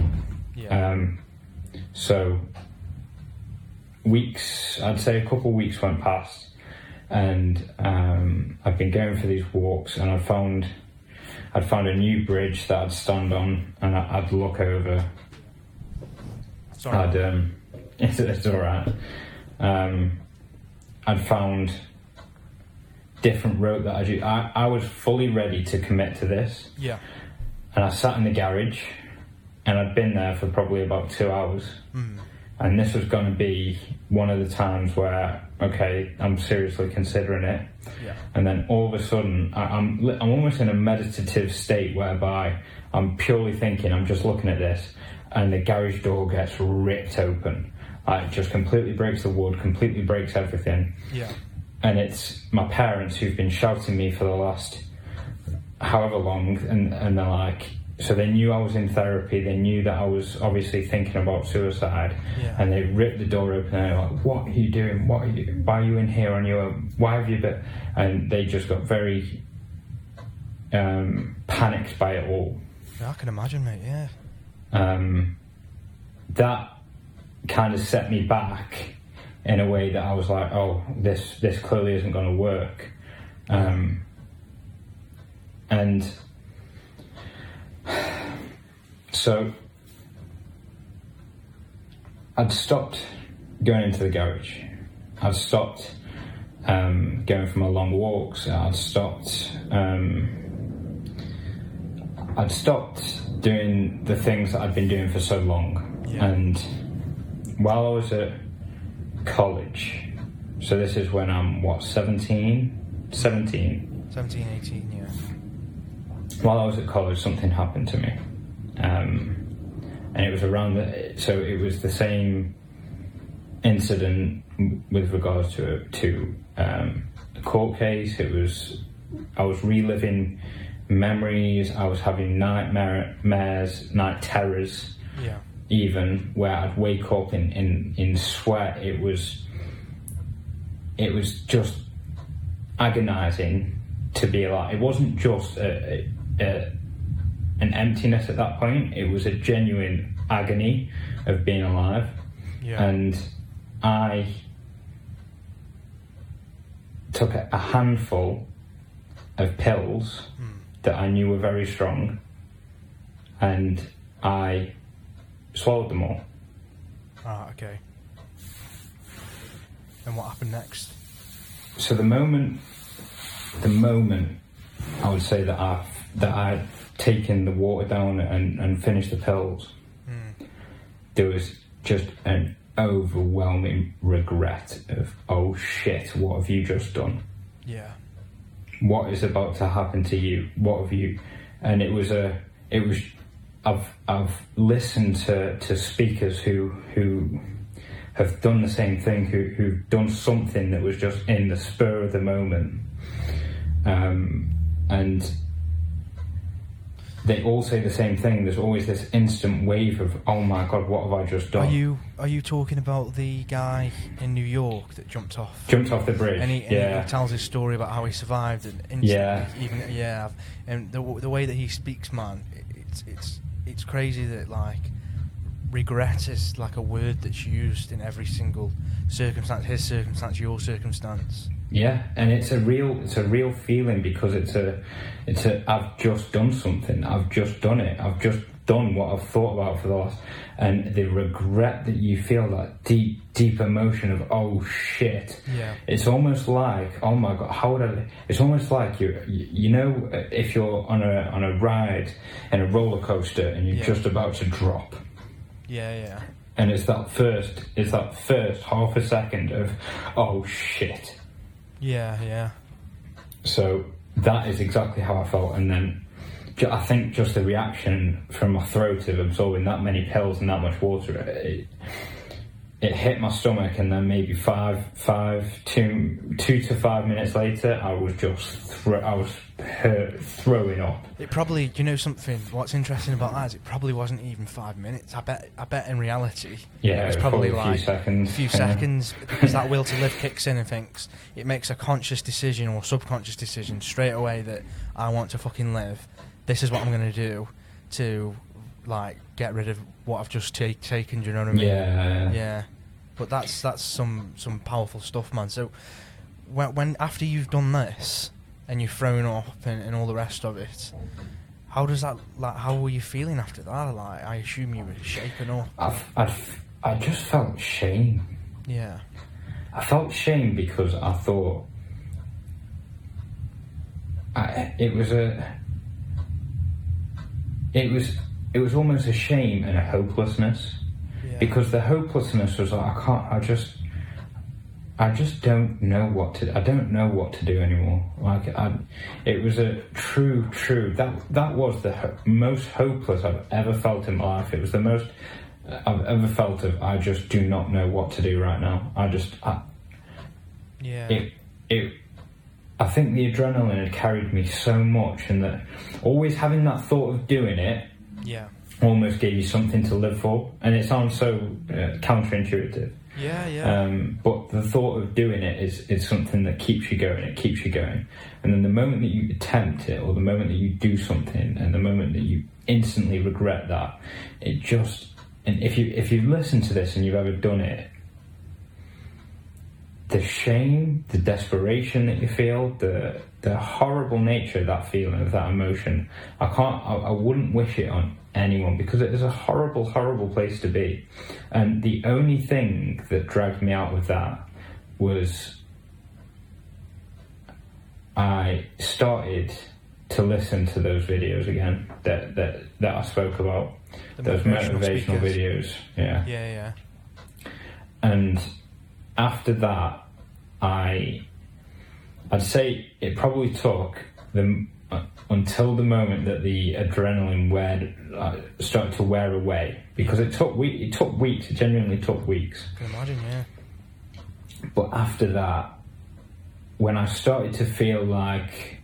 Yeah. 0.67 0.91
Um, 0.91 1.19
so 1.93 2.41
weeks, 4.05 4.81
I'd 4.81 5.01
say 5.01 5.19
a 5.19 5.23
couple 5.23 5.51
of 5.51 5.55
weeks 5.55 5.81
went 5.81 6.01
past, 6.01 6.49
and 7.11 7.69
um, 7.79 8.59
I've 8.65 8.79
been 8.79 8.91
going 8.91 9.17
for 9.17 9.27
these 9.27 9.45
walks, 9.53 9.97
and 9.97 10.11
I 10.11 10.19
found 10.19 10.67
I'd 11.55 11.69
found 11.69 11.89
a 11.89 11.95
new 11.95 12.27
bridge 12.27 12.67
that 12.69 12.83
I'd 12.85 12.93
stand 12.93 13.33
on, 13.33 13.75
and 13.81 13.97
I'd 13.97 14.33
look 14.33 14.61
over. 14.61 15.09
Sorry. 16.77 16.97
I'd 16.97 17.17
um, 17.17 17.57
it's, 17.99 18.19
it's 18.19 18.47
all 18.47 18.59
right. 18.59 18.93
Um, 19.59 20.19
I'd 21.07 21.27
found 21.27 21.73
different 23.23 23.61
route 23.61 23.85
that 23.85 23.95
I 23.95 24.05
do. 24.05 24.23
I, 24.23 24.53
I 24.55 24.67
was 24.67 24.85
fully 24.85 25.29
ready 25.29 25.65
to 25.65 25.79
commit 25.79 26.17
to 26.17 26.27
this 26.27 26.71
yeah. 26.79 26.99
and 27.75 27.85
I 27.85 27.91
sat 27.91 28.17
in 28.19 28.25
the 28.25 28.31
garage, 28.31 28.83
and 29.67 29.79
I'd 29.79 29.95
been 29.95 30.15
there 30.15 30.35
for 30.37 30.47
probably 30.47 30.83
about 30.83 31.11
two 31.11 31.31
hours. 31.31 31.69
Mm. 31.95 32.19
And 32.59 32.81
this 32.81 32.95
was 32.95 33.05
going 33.05 33.27
to 33.27 33.37
be 33.37 33.79
one 34.09 34.31
of 34.31 34.39
the 34.39 34.49
times 34.55 34.97
where, 34.97 35.47
okay, 35.61 36.15
I'm 36.19 36.39
seriously 36.39 36.89
considering 36.89 37.45
it. 37.45 37.69
Yeah. 38.03 38.17
And 38.35 38.47
then 38.47 38.65
all 38.71 38.87
of 38.87 38.99
a 38.99 39.05
sudden, 39.05 39.53
I, 39.55 39.65
I'm 39.65 40.09
I'm 40.09 40.31
almost 40.31 40.61
in 40.61 40.71
a 40.71 40.75
meditative 40.75 41.55
state 41.55 41.95
whereby 41.95 42.63
I'm 42.95 43.19
purely 43.19 43.53
thinking. 43.53 43.93
I'm 43.93 44.07
just 44.07 44.25
looking 44.25 44.49
at 44.49 44.59
this, 44.59 44.95
and 45.33 45.53
the 45.53 45.59
garage 45.59 46.03
door 46.03 46.27
gets 46.29 46.59
ripped 46.59 47.19
open. 47.19 47.73
Uh, 48.09 48.23
it 48.27 48.31
just 48.31 48.51
completely 48.51 48.93
breaks 48.93 49.25
the 49.25 49.29
wood, 49.29 49.61
completely 49.61 50.01
breaks 50.03 50.37
everything 50.37 50.95
Yeah. 51.13 51.29
and 51.83 51.99
it's 51.99 52.41
my 52.53 52.69
parents 52.69 53.17
who've 53.17 53.37
been 53.37 53.51
shouting 53.51 53.97
me 53.97 54.13
for 54.13 54.23
the 54.25 54.31
last 54.31 54.81
however 55.81 56.17
long, 56.17 56.57
and, 56.69 56.95
and 56.95 57.19
they're 57.19 57.29
like, 57.29 57.69
so 57.99 58.15
they 58.15 58.27
knew 58.27 58.53
I 58.53 58.59
was 58.59 58.77
in 58.77 58.89
therapy, 58.91 59.43
they 59.43 59.57
knew 59.57 59.83
that 59.85 59.95
I 59.95 60.05
was 60.05 60.41
obviously 60.43 60.85
thinking 60.87 61.17
about 61.17 61.47
suicide, 61.47 62.15
Yeah. 62.39 62.55
and 62.59 62.71
they 62.73 62.83
ripped 62.83 63.19
the 63.19 63.25
door 63.25 63.55
open 63.55 63.75
and 63.75 63.85
they're 63.91 63.99
like, 63.99 64.25
what 64.25 64.47
are 64.47 64.51
you 64.51 64.71
doing? 64.71 65.09
What 65.09 65.23
are 65.23 65.29
you, 65.29 65.63
why 65.65 65.81
are 65.81 65.85
you 65.85 65.97
in 65.99 66.07
here 66.09 66.33
on 66.35 66.45
your 66.45 66.61
own? 66.61 66.93
Why 66.99 67.15
have 67.15 67.29
you 67.31 67.39
been? 67.39 67.65
And 67.97 68.31
they 68.31 68.45
just 68.45 68.69
got 68.69 68.83
very 68.83 69.43
um, 70.73 71.37
panicked 71.47 71.99
by 71.99 72.17
it 72.17 72.29
all. 72.29 72.61
Yeah, 73.01 73.11
I 73.11 73.13
can 73.15 73.29
imagine, 73.29 73.65
mate. 73.65 73.81
Yeah. 73.85 74.09
Um, 74.73 75.37
that 76.31 76.73
kind 77.49 77.73
of 77.73 77.81
set 77.81 78.11
me 78.11 78.23
back 78.23 78.95
in 79.45 79.61
a 79.61 79.67
way 79.71 79.91
that 79.93 80.03
I 80.03 80.13
was 80.13 80.29
like, 80.29 80.53
oh, 80.53 80.83
this 80.99 81.39
this 81.41 81.59
clearly 81.61 81.95
isn't 81.95 82.11
going 82.13 82.27
to 82.27 82.37
work. 82.37 82.91
Um, 83.49 84.03
and 85.71 86.07
so 89.27 89.53
I'd 92.37 92.53
stopped 92.53 93.05
going 93.65 93.83
into 93.83 93.99
the 93.99 94.09
garage. 94.09 94.63
I'd 95.21 95.35
stopped 95.35 95.97
um, 96.65 97.25
going 97.27 97.49
for 97.49 97.59
my 97.59 97.67
long 97.67 97.91
walks. 97.91 98.47
I'd 98.47 98.77
stopped. 98.77 99.51
Um, 99.73 100.29
I'd 102.37 102.53
stopped 102.53 103.03
doing 103.41 104.05
the 104.05 104.15
things 104.15 104.53
that 104.53 104.61
I'd 104.61 104.77
been 104.77 104.87
doing 104.87 105.09
for 105.09 105.19
so 105.19 105.41
long. 105.41 106.07
Yeah. 106.07 106.27
And 106.27 106.57
while 107.59 107.85
I 107.85 107.91
was 107.91 108.13
at 108.13 108.33
college, 109.25 110.05
so 110.61 110.79
this 110.79 110.97
is 110.97 111.11
when 111.11 111.31
I'm, 111.31 111.63
what, 111.63 111.83
17? 111.83 113.09
17. 113.11 114.07
17, 114.09 114.47
18, 114.63 114.93
yeah. 114.93 116.45
While 116.45 116.61
I 116.61 116.65
was 116.67 116.79
at 116.79 116.87
college, 116.87 117.21
something 117.21 117.51
happened 117.51 117.89
to 117.89 117.99
me. 117.99 118.17
Um, 118.79 119.37
and 120.15 120.25
it 120.27 120.31
was 120.31 120.43
around 120.43 120.75
the, 120.75 121.13
so 121.17 121.39
it 121.39 121.61
was 121.61 121.83
the 121.83 121.91
same 121.91 122.55
incident 123.65 124.45
with 124.91 125.13
regards 125.13 125.55
to, 125.57 125.85
to 125.85 126.35
um, 126.57 127.05
a 127.37 127.41
court 127.43 127.79
case. 127.79 128.19
It 128.19 128.33
was, 128.33 128.83
I 129.37 129.43
was 129.45 129.63
reliving 129.63 130.41
memories. 130.89 131.71
I 131.75 131.85
was 131.85 132.01
having 132.01 132.39
nightmares, 132.39 133.93
night 133.95 134.23
terrors, 134.23 134.95
Yeah. 135.23 135.39
even 135.69 136.31
where 136.35 136.55
I'd 136.55 136.79
wake 136.79 137.11
up 137.13 137.35
in, 137.35 137.53
in, 137.53 137.95
in 137.97 138.17
sweat. 138.17 138.83
It 138.83 139.01
was 139.01 139.43
it 140.99 141.13
was 141.13 141.41
just 141.43 141.75
agonizing 142.79 143.79
to 144.15 144.27
be 144.27 144.45
alive. 144.45 144.73
It 144.75 144.81
wasn't 144.81 145.17
just 145.17 145.59
a, 145.59 146.09
a, 146.41 146.45
a, 146.45 146.73
an 147.61 147.73
emptiness 147.75 148.29
at 148.29 148.37
that 148.37 148.59
point. 148.59 148.95
It 148.95 149.09
was 149.11 149.27
a 149.27 149.33
genuine 149.33 150.15
agony 150.31 150.91
of 151.27 151.45
being 151.45 151.63
alive, 151.63 152.09
Yeah. 152.63 152.83
and 152.83 153.19
I 153.83 154.27
took 157.13 157.33
a, 157.35 157.57
handful 157.59 158.47
of 159.39 159.57
pills 159.57 160.23
that 160.83 160.95
I 160.95 161.09
knew 161.09 161.29
were 161.31 161.39
very 161.39 161.67
strong, 161.67 162.19
and 163.41 163.83
I 164.23 164.73
swallowed 165.55 165.89
them 165.91 166.03
all. 166.03 166.21
ah, 167.25 167.49
okay. 167.51 167.79
And 170.05 170.17
what 170.17 170.25
happened 170.29 170.53
next? 170.53 170.93
So 171.79 171.95
the 171.95 172.05
moment, 172.05 172.61
the 173.63 173.69
moment 173.69 174.39
I 175.03 175.11
would 175.11 175.23
say 175.23 175.43
that 175.43 175.59
I 175.59 175.85
that 176.17 176.33
I'd 176.35 176.67
taken 176.99 177.45
the 177.45 177.53
water 177.53 177.87
down 177.89 178.21
and, 178.21 178.59
and 178.59 178.83
finished 178.83 179.11
the 179.11 179.17
pills, 179.17 179.73
there 181.15 181.29
was 181.29 181.57
just 181.83 182.07
an 182.25 182.57
overwhelming 182.79 183.95
regret 184.03 184.79
of 184.89 185.15
oh 185.29 185.55
shit, 185.55 186.15
what 186.15 186.37
have 186.37 186.51
you 186.51 186.63
just 186.63 186.95
done? 186.95 187.23
Yeah. 187.65 187.91
What 188.81 189.13
is 189.13 189.23
about 189.23 189.57
to 189.57 189.69
happen 189.69 190.05
to 190.05 190.17
you? 190.17 190.51
What 190.57 190.83
have 190.83 190.93
you? 190.93 191.19
And 191.63 191.83
it 191.83 191.91
was 191.91 192.11
a 192.11 192.41
it 192.71 192.87
was 192.87 193.01
I've 193.65 193.89
I've 194.07 194.41
listened 194.57 195.17
to, 195.27 195.59
to 195.59 195.77
speakers 195.77 196.39
who 196.39 196.69
who 196.95 197.41
have 198.13 198.41
done 198.41 198.63
the 198.63 198.69
same 198.69 199.01
thing, 199.01 199.27
who 199.27 199.49
who've 199.57 199.89
done 199.89 200.09
something 200.09 200.71
that 200.71 200.83
was 200.83 200.99
just 200.99 201.27
in 201.29 201.49
the 201.49 201.57
spur 201.57 202.05
of 202.05 202.13
the 202.13 202.21
moment, 202.21 202.81
um, 203.85 204.51
and 204.89 205.31
they 207.27 207.43
all 207.43 207.63
say 207.63 207.81
the 207.81 207.91
same 207.91 208.17
thing. 208.17 208.45
There's 208.45 208.59
always 208.59 208.87
this 208.87 209.09
instant 209.13 209.67
wave 209.67 210.01
of 210.01 210.17
oh 210.27 210.43
my 210.43 210.67
god, 210.67 210.89
what 210.89 211.03
have 211.05 211.13
I 211.13 211.27
just 211.27 211.51
done? 211.51 211.67
Are 211.67 211.71
you 211.71 211.99
are 212.19 212.29
you 212.29 212.41
talking 212.41 212.79
about 212.79 213.17
the 213.17 213.43
guy 213.45 213.91
in 214.21 214.33
New 214.33 214.45
York 214.45 214.95
that 214.95 215.09
jumped 215.09 215.39
off? 215.39 215.67
Jumped 215.69 215.93
off 215.93 216.07
the 216.07 216.13
bridge. 216.13 216.41
And 216.41 216.51
he, 216.51 216.63
and 216.63 216.73
yeah, 216.73 217.03
he 217.03 217.09
tells 217.09 217.31
his 217.31 217.43
story 217.43 217.75
about 217.75 217.91
how 217.91 218.05
he 218.05 218.13
survived 218.13 218.65
and 218.65 218.81
instantly, 218.83 219.09
Yeah. 219.09 219.49
even 219.61 219.83
yeah, 219.93 220.31
and 220.67 220.93
the 220.93 221.03
the 221.21 221.29
way 221.29 221.47
that 221.47 221.55
he 221.55 221.69
speaks, 221.69 222.13
man, 222.13 222.45
it's 222.71 223.03
it's 223.07 223.41
it's 223.67 223.85
crazy 223.85 224.25
that 224.25 224.49
like 224.49 224.79
regret 225.73 226.29
is 226.29 226.57
like 226.59 226.77
a 226.77 226.83
word 226.83 227.23
that's 227.23 227.45
used 227.45 227.91
in 227.91 228.01
every 228.01 228.27
single 228.27 228.73
circumstance. 229.09 229.65
His 229.65 229.85
circumstance, 229.85 230.39
your 230.39 230.61
circumstance. 230.61 231.49
Yeah, 231.77 232.05
and 232.17 232.33
it's 232.33 232.53
a 232.53 232.59
real 232.59 232.99
it's 233.03 233.19
a 233.19 233.25
real 233.25 233.53
feeling 233.53 234.01
because 234.01 234.35
it's 234.35 234.55
a 234.55 234.83
it's 235.27 235.45
a 235.45 235.63
I've 235.71 235.99
just 235.99 236.33
done 236.33 236.51
something. 236.53 237.05
I've 237.05 237.29
just 237.29 237.61
done 237.61 237.81
it. 237.81 238.01
I've 238.01 238.19
just 238.19 238.41
done 238.65 238.95
what 238.95 239.13
I've 239.13 239.29
thought 239.29 239.53
about 239.53 239.81
for 239.83 239.89
the 239.89 239.95
last 239.95 240.19
and 240.59 240.95
the 240.95 241.05
regret 241.05 241.85
that 241.87 241.97
you 241.97 242.21
feel 242.23 242.49
that 242.57 242.83
deep 242.85 243.21
deep 243.35 243.61
emotion 243.61 244.11
of 244.11 244.21
oh 244.33 244.65
shit. 244.65 245.39
Yeah. 245.55 245.75
It's 245.87 246.07
almost 246.07 246.49
like 246.49 246.93
oh 247.03 247.15
my 247.15 247.37
god 247.37 247.51
how 247.53 247.75
would 247.75 247.83
I 247.83 248.07
it's 248.29 248.41
almost 248.41 248.71
like 248.71 248.99
you 248.99 249.11
you 249.29 249.69
know 249.77 249.91
uh, 250.15 250.23
if 250.33 250.55
you're 250.55 250.87
on 250.89 251.03
a 251.03 251.31
on 251.37 251.45
a 251.45 251.59
ride 251.59 252.11
in 252.53 252.61
a 252.63 252.67
roller 252.67 253.03
coaster 253.03 253.49
and 253.51 253.69
you're 253.69 253.77
Yeah. 253.77 253.85
just 253.93 254.07
about 254.07 254.33
to 254.37 254.47
drop 254.47 254.97
Yeah, 255.69 255.93
yeah, 256.07 256.21
and 256.57 256.71
it's 256.71 256.87
that 256.87 257.11
first 257.11 257.67
it's 257.77 257.91
that 257.91 258.19
first 258.19 258.63
half 258.63 258.97
a 258.97 259.03
second 259.07 259.53
of 259.53 259.71
oh 260.17 260.43
shit 260.47 261.21
yeah, 261.81 262.23
yeah. 262.23 262.51
So 263.45 263.85
that 264.19 264.49
is 264.49 264.61
exactly 264.61 265.03
how 265.03 265.19
I 265.19 265.25
felt, 265.25 265.55
and 265.57 265.71
then 265.71 266.07
I 266.71 266.81
think 266.85 267.13
just 267.13 267.35
the 267.35 267.45
reaction 267.45 268.27
from 268.31 268.53
my 268.53 268.65
throat 268.65 269.09
of 269.09 269.19
absorbing 269.19 269.65
that 269.65 269.83
many 269.83 270.09
pills 270.11 270.41
and 270.41 270.49
that 270.49 270.63
much 270.63 270.81
water, 270.81 271.19
it, 271.19 271.69
it 272.81 272.95
hit 272.95 273.21
my 273.21 273.29
stomach, 273.29 273.79
and 273.79 273.93
then 273.93 274.09
maybe 274.09 274.35
five, 274.35 274.85
five, 274.95 275.53
two, 275.65 276.35
two 276.39 276.63
to 276.63 276.75
five 276.75 277.07
minutes 277.07 277.35
later, 277.35 277.79
I 277.83 277.93
was 277.93 278.15
just 278.15 278.59
thro- 278.59 279.01
I 279.01 279.15
was 279.15 279.31
throwing 280.21 280.81
up. 280.81 281.07
It 281.19 281.31
probably, 281.31 281.71
you 281.77 281.85
know, 281.85 281.97
something. 281.97 282.39
What's 282.51 282.75
interesting 282.75 283.15
about 283.15 283.33
that 283.33 283.47
is 283.47 283.55
it 283.55 283.65
probably 283.65 283.93
wasn't 283.93 284.21
even 284.23 284.45
five 284.47 284.77
minutes. 284.77 285.15
I 285.15 285.23
bet, 285.23 285.51
I 285.57 285.65
bet 285.65 285.89
in 285.89 285.99
reality, 285.99 286.59
Yeah, 286.83 287.05
it 287.05 287.07
was 287.07 287.17
probably, 287.17 287.51
probably 287.51 287.69
a 287.69 287.71
like 287.71 287.77
few 287.79 287.87
seconds, 287.87 288.31
a 288.31 288.33
few 288.33 288.49
seconds 288.49 289.15
because 289.21 289.53
that 289.53 289.71
will 289.71 289.85
to 289.85 290.01
live 290.01 290.13
kicks 290.19 290.47
in 290.47 290.57
and 290.59 290.69
thinks 290.69 291.09
it 291.35 291.47
makes 291.47 291.71
a 291.71 291.75
conscious 291.75 292.21
decision 292.21 292.69
or 292.69 292.83
subconscious 292.83 293.37
decision 293.37 293.81
straight 293.81 294.11
away 294.11 294.43
that 294.43 294.63
I 294.95 295.09
want 295.09 295.31
to 295.31 295.39
fucking 295.39 295.73
live. 295.73 296.07
This 296.45 296.63
is 296.63 296.71
what 296.71 296.83
I'm 296.83 296.93
going 296.93 297.11
to 297.11 297.17
do 297.29 297.49
to 297.93 298.37
like 298.85 299.19
get 299.37 299.55
rid 299.55 299.69
of 299.69 299.81
what 300.05 300.21
I've 300.21 300.29
just 300.29 300.55
ta- 300.55 300.73
taken. 300.83 301.21
Do 301.21 301.29
you 301.29 301.33
know 301.33 301.41
what 301.41 301.49
I 301.49 301.53
mean? 301.53 301.67
Yeah, 301.67 302.33
Yeah, 302.33 302.63
but 303.17 303.31
that's 303.31 303.63
that's 303.63 303.83
some 303.83 304.33
some 304.37 304.61
powerful 304.61 305.01
stuff, 305.01 305.33
man. 305.33 305.49
So 305.49 305.71
when, 306.53 306.75
when 306.75 306.97
after 307.01 307.25
you've 307.25 307.49
done 307.51 307.73
this 307.73 308.31
and 308.69 308.81
you're 308.81 308.91
thrown 308.91 309.25
up 309.25 309.65
and, 309.65 309.83
and 309.83 309.95
all 309.95 310.07
the 310.07 310.15
rest 310.15 310.45
of 310.45 310.57
it, 310.57 310.93
how 311.69 311.87
does 311.87 312.01
that 312.01 312.17
like? 312.39 312.57
How 312.57 312.75
were 312.75 312.89
you 312.89 313.01
feeling 313.01 313.39
after 313.39 313.63
that? 313.63 313.95
Like, 313.95 314.25
I 314.25 314.37
assume 314.37 314.75
you 314.75 314.85
were 314.85 314.95
shaken 315.03 315.51
up. 315.51 315.69
I've, 315.79 316.05
I've, 316.17 316.61
I 316.83 316.95
just 316.95 317.23
felt 317.25 317.61
shame. 317.61 318.27
Yeah, 318.67 319.01
I 319.73 319.85
felt 319.85 320.13
shame 320.13 320.57
because 320.57 320.95
I 320.95 321.13
thought 321.13 321.67
I, 324.35 324.75
it 324.79 324.95
was 324.95 325.13
a 325.13 325.59
it 327.73 327.91
was 327.91 328.17
it 328.53 328.59
was 328.59 328.75
almost 328.75 329.07
a 329.07 329.13
shame 329.13 329.65
and 329.65 329.77
a 329.77 329.81
hopelessness 329.81 330.75
yeah, 331.25 331.39
because 331.39 331.71
the 331.71 331.81
hopelessness 331.81 332.59
was 332.59 332.73
like 332.73 332.97
I 332.97 333.03
can't 333.05 333.33
I 333.33 333.41
just 333.41 333.75
I 334.99 335.11
just 335.11 335.43
don't 335.43 335.81
know 335.83 336.07
what 336.07 336.37
to 336.37 336.57
I 336.57 336.61
don't 336.61 336.91
know 336.91 337.07
what 337.09 337.35
to 337.35 337.45
do 337.45 337.61
anymore. 337.61 338.03
Like 338.19 338.49
I 338.57 338.79
it 339.27 339.43
was 339.43 339.59
a 339.59 339.83
true 339.93 340.49
true 340.51 340.95
that 340.95 341.21
that 341.31 341.55
was 341.55 341.83
the 341.83 341.93
ho- 341.93 342.17
most 342.25 342.69
hopeless 342.69 343.23
I've 343.23 343.45
ever 343.51 343.75
felt 343.75 344.09
in 344.09 344.17
my 344.17 344.39
life. 344.39 344.55
It 344.55 344.61
was 344.61 344.73
the 344.73 344.81
most 344.81 345.07
I've 345.69 346.05
ever 346.07 346.29
felt 346.29 346.63
of 346.65 346.83
I 346.83 346.97
just 346.97 347.29
do 347.29 347.43
not 347.43 347.71
know 347.71 347.89
what 347.89 348.13
to 348.13 348.23
do 348.23 348.41
right 348.41 348.61
now. 348.61 348.91
I 348.97 349.09
just 349.09 349.35
I, 349.43 349.61
yeah, 350.81 351.09
it 351.09 351.33
it 351.69 351.93
I 352.81 352.87
think 352.87 353.15
the 353.15 353.31
adrenaline 353.31 353.85
had 353.85 353.93
carried 353.93 354.33
me 354.33 354.47
so 354.47 354.83
much 354.83 355.29
and 355.29 355.45
that 355.45 355.67
always 356.03 356.37
having 356.37 356.65
that 356.65 356.83
thought 356.83 357.11
of 357.11 357.27
doing 357.27 357.59
it 357.59 357.87
yeah, 358.25 358.49
almost 358.83 359.21
gave 359.21 359.35
you 359.35 359.43
something 359.43 359.83
to 359.85 359.95
live 359.95 360.21
for. 360.21 360.53
And 360.63 360.75
it 360.75 360.87
sounds 360.89 361.19
so 361.19 361.35
uh, 361.71 361.99
counterintuitive 362.01 362.93
yeah, 363.19 363.47
yeah. 363.47 363.83
um, 363.83 364.19
but 364.23 364.49
the 364.51 364.63
thought 364.63 365.03
of 365.03 365.15
doing 365.15 365.43
it 365.43 365.63
is, 365.63 365.89
is 365.91 366.09
something 366.09 366.45
that 366.45 366.59
keeps 366.59 366.91
you 366.91 366.99
going 366.99 367.23
it 367.25 367.37
keeps 367.37 367.65
you 367.65 367.71
going 367.71 368.07
and 368.43 368.53
then 368.53 368.63
the 368.63 368.69
moment 368.69 369.03
that 369.03 369.09
you 369.09 369.31
attempt 369.31 369.89
it 369.89 370.01
or 370.01 370.15
the 370.15 370.21
moment 370.21 370.49
that 370.49 370.57
you 370.57 370.71
do 370.71 370.97
something 370.97 371.57
and 371.59 371.75
the 371.75 371.79
moment 371.79 372.13
that 372.13 372.23
you 372.23 372.45
instantly 372.67 373.21
regret 373.21 373.69
that 373.69 374.01
it 374.41 374.61
just 374.61 375.09
and 375.45 375.63
if 375.63 375.79
you 375.79 375.93
if 375.95 376.13
you've 376.13 376.29
listened 376.29 376.65
to 376.65 376.75
this 376.75 376.97
and 376.97 377.05
you've 377.05 377.15
ever 377.15 377.33
done 377.33 377.61
it 377.61 377.91
the 380.09 380.23
shame, 380.23 381.05
the 381.09 381.19
desperation 381.19 382.07
that 382.07 382.21
you 382.21 382.29
feel, 382.29 382.71
the 382.79 383.21
the 383.43 383.57
horrible 383.57 384.19
nature 384.19 384.61
of 384.61 384.67
that 384.67 384.89
feeling, 384.91 385.21
of 385.21 385.33
that 385.33 385.51
emotion. 385.51 386.09
I 386.41 386.47
can't. 386.47 386.83
I, 386.85 386.95
I 386.95 387.11
wouldn't 387.11 387.55
wish 387.55 387.79
it 387.79 387.89
on 387.89 388.17
anyone 388.37 388.77
because 388.77 389.01
it 389.01 389.13
is 389.13 389.23
a 389.23 389.31
horrible, 389.31 389.89
horrible 389.91 390.29
place 390.29 390.61
to 390.61 390.69
be. 390.69 391.07
And 391.51 391.83
the 391.83 392.03
only 392.05 392.41
thing 392.41 393.05
that 393.11 393.27
dragged 393.27 393.63
me 393.63 393.73
out 393.73 393.95
of 393.95 394.07
that 394.07 394.49
was 394.99 395.57
I 398.17 398.67
started 398.79 399.53
to 400.11 400.23
listen 400.23 400.67
to 400.67 400.81
those 400.81 401.05
videos 401.05 401.49
again 401.49 401.93
that 402.05 402.35
that 402.37 402.63
that 402.81 402.95
I 402.95 403.03
spoke 403.03 403.39
about. 403.39 403.73
The 404.17 404.23
those 404.23 404.43
motivational 404.43 404.81
motivational 404.81 405.21
videos. 405.21 405.75
Yeah. 405.97 406.25
yeah, 406.27 406.73
yeah, 407.47 407.53
and 408.03 408.41
after 409.17 409.53
that, 409.55 410.07
I 410.61 411.27
I'd 412.31 412.43
say 412.43 412.93
it 413.01 413.17
probably 413.17 413.53
took 413.53 413.99
the 414.33 414.67
until 415.29 415.75
the 415.75 415.83
moment 415.83 416.25
that 416.27 416.43
the 416.43 416.75
adrenaline 416.75 417.51
wear 417.51 417.93
uh, 418.15 418.37
started 418.61 418.93
to 418.95 419.03
wear 419.03 419.33
away 419.35 419.81
because 419.97 420.19
it 420.21 420.33
took 420.33 420.55
we 420.57 420.69
it 420.85 420.93
took 420.93 421.19
weeks. 421.19 421.51
It 421.51 421.55
genuinely 421.55 421.99
took 421.99 422.27
weeks. 422.27 422.65
can 422.77 422.87
imagine. 422.87 423.19
Yeah, 423.23 423.45
But 424.75 424.91
after 424.93 425.33
that, 425.33 425.73
when 426.79 426.97
I 426.97 427.07
started 427.07 427.55
to 427.55 427.65
feel 427.65 428.05
like 428.05 428.79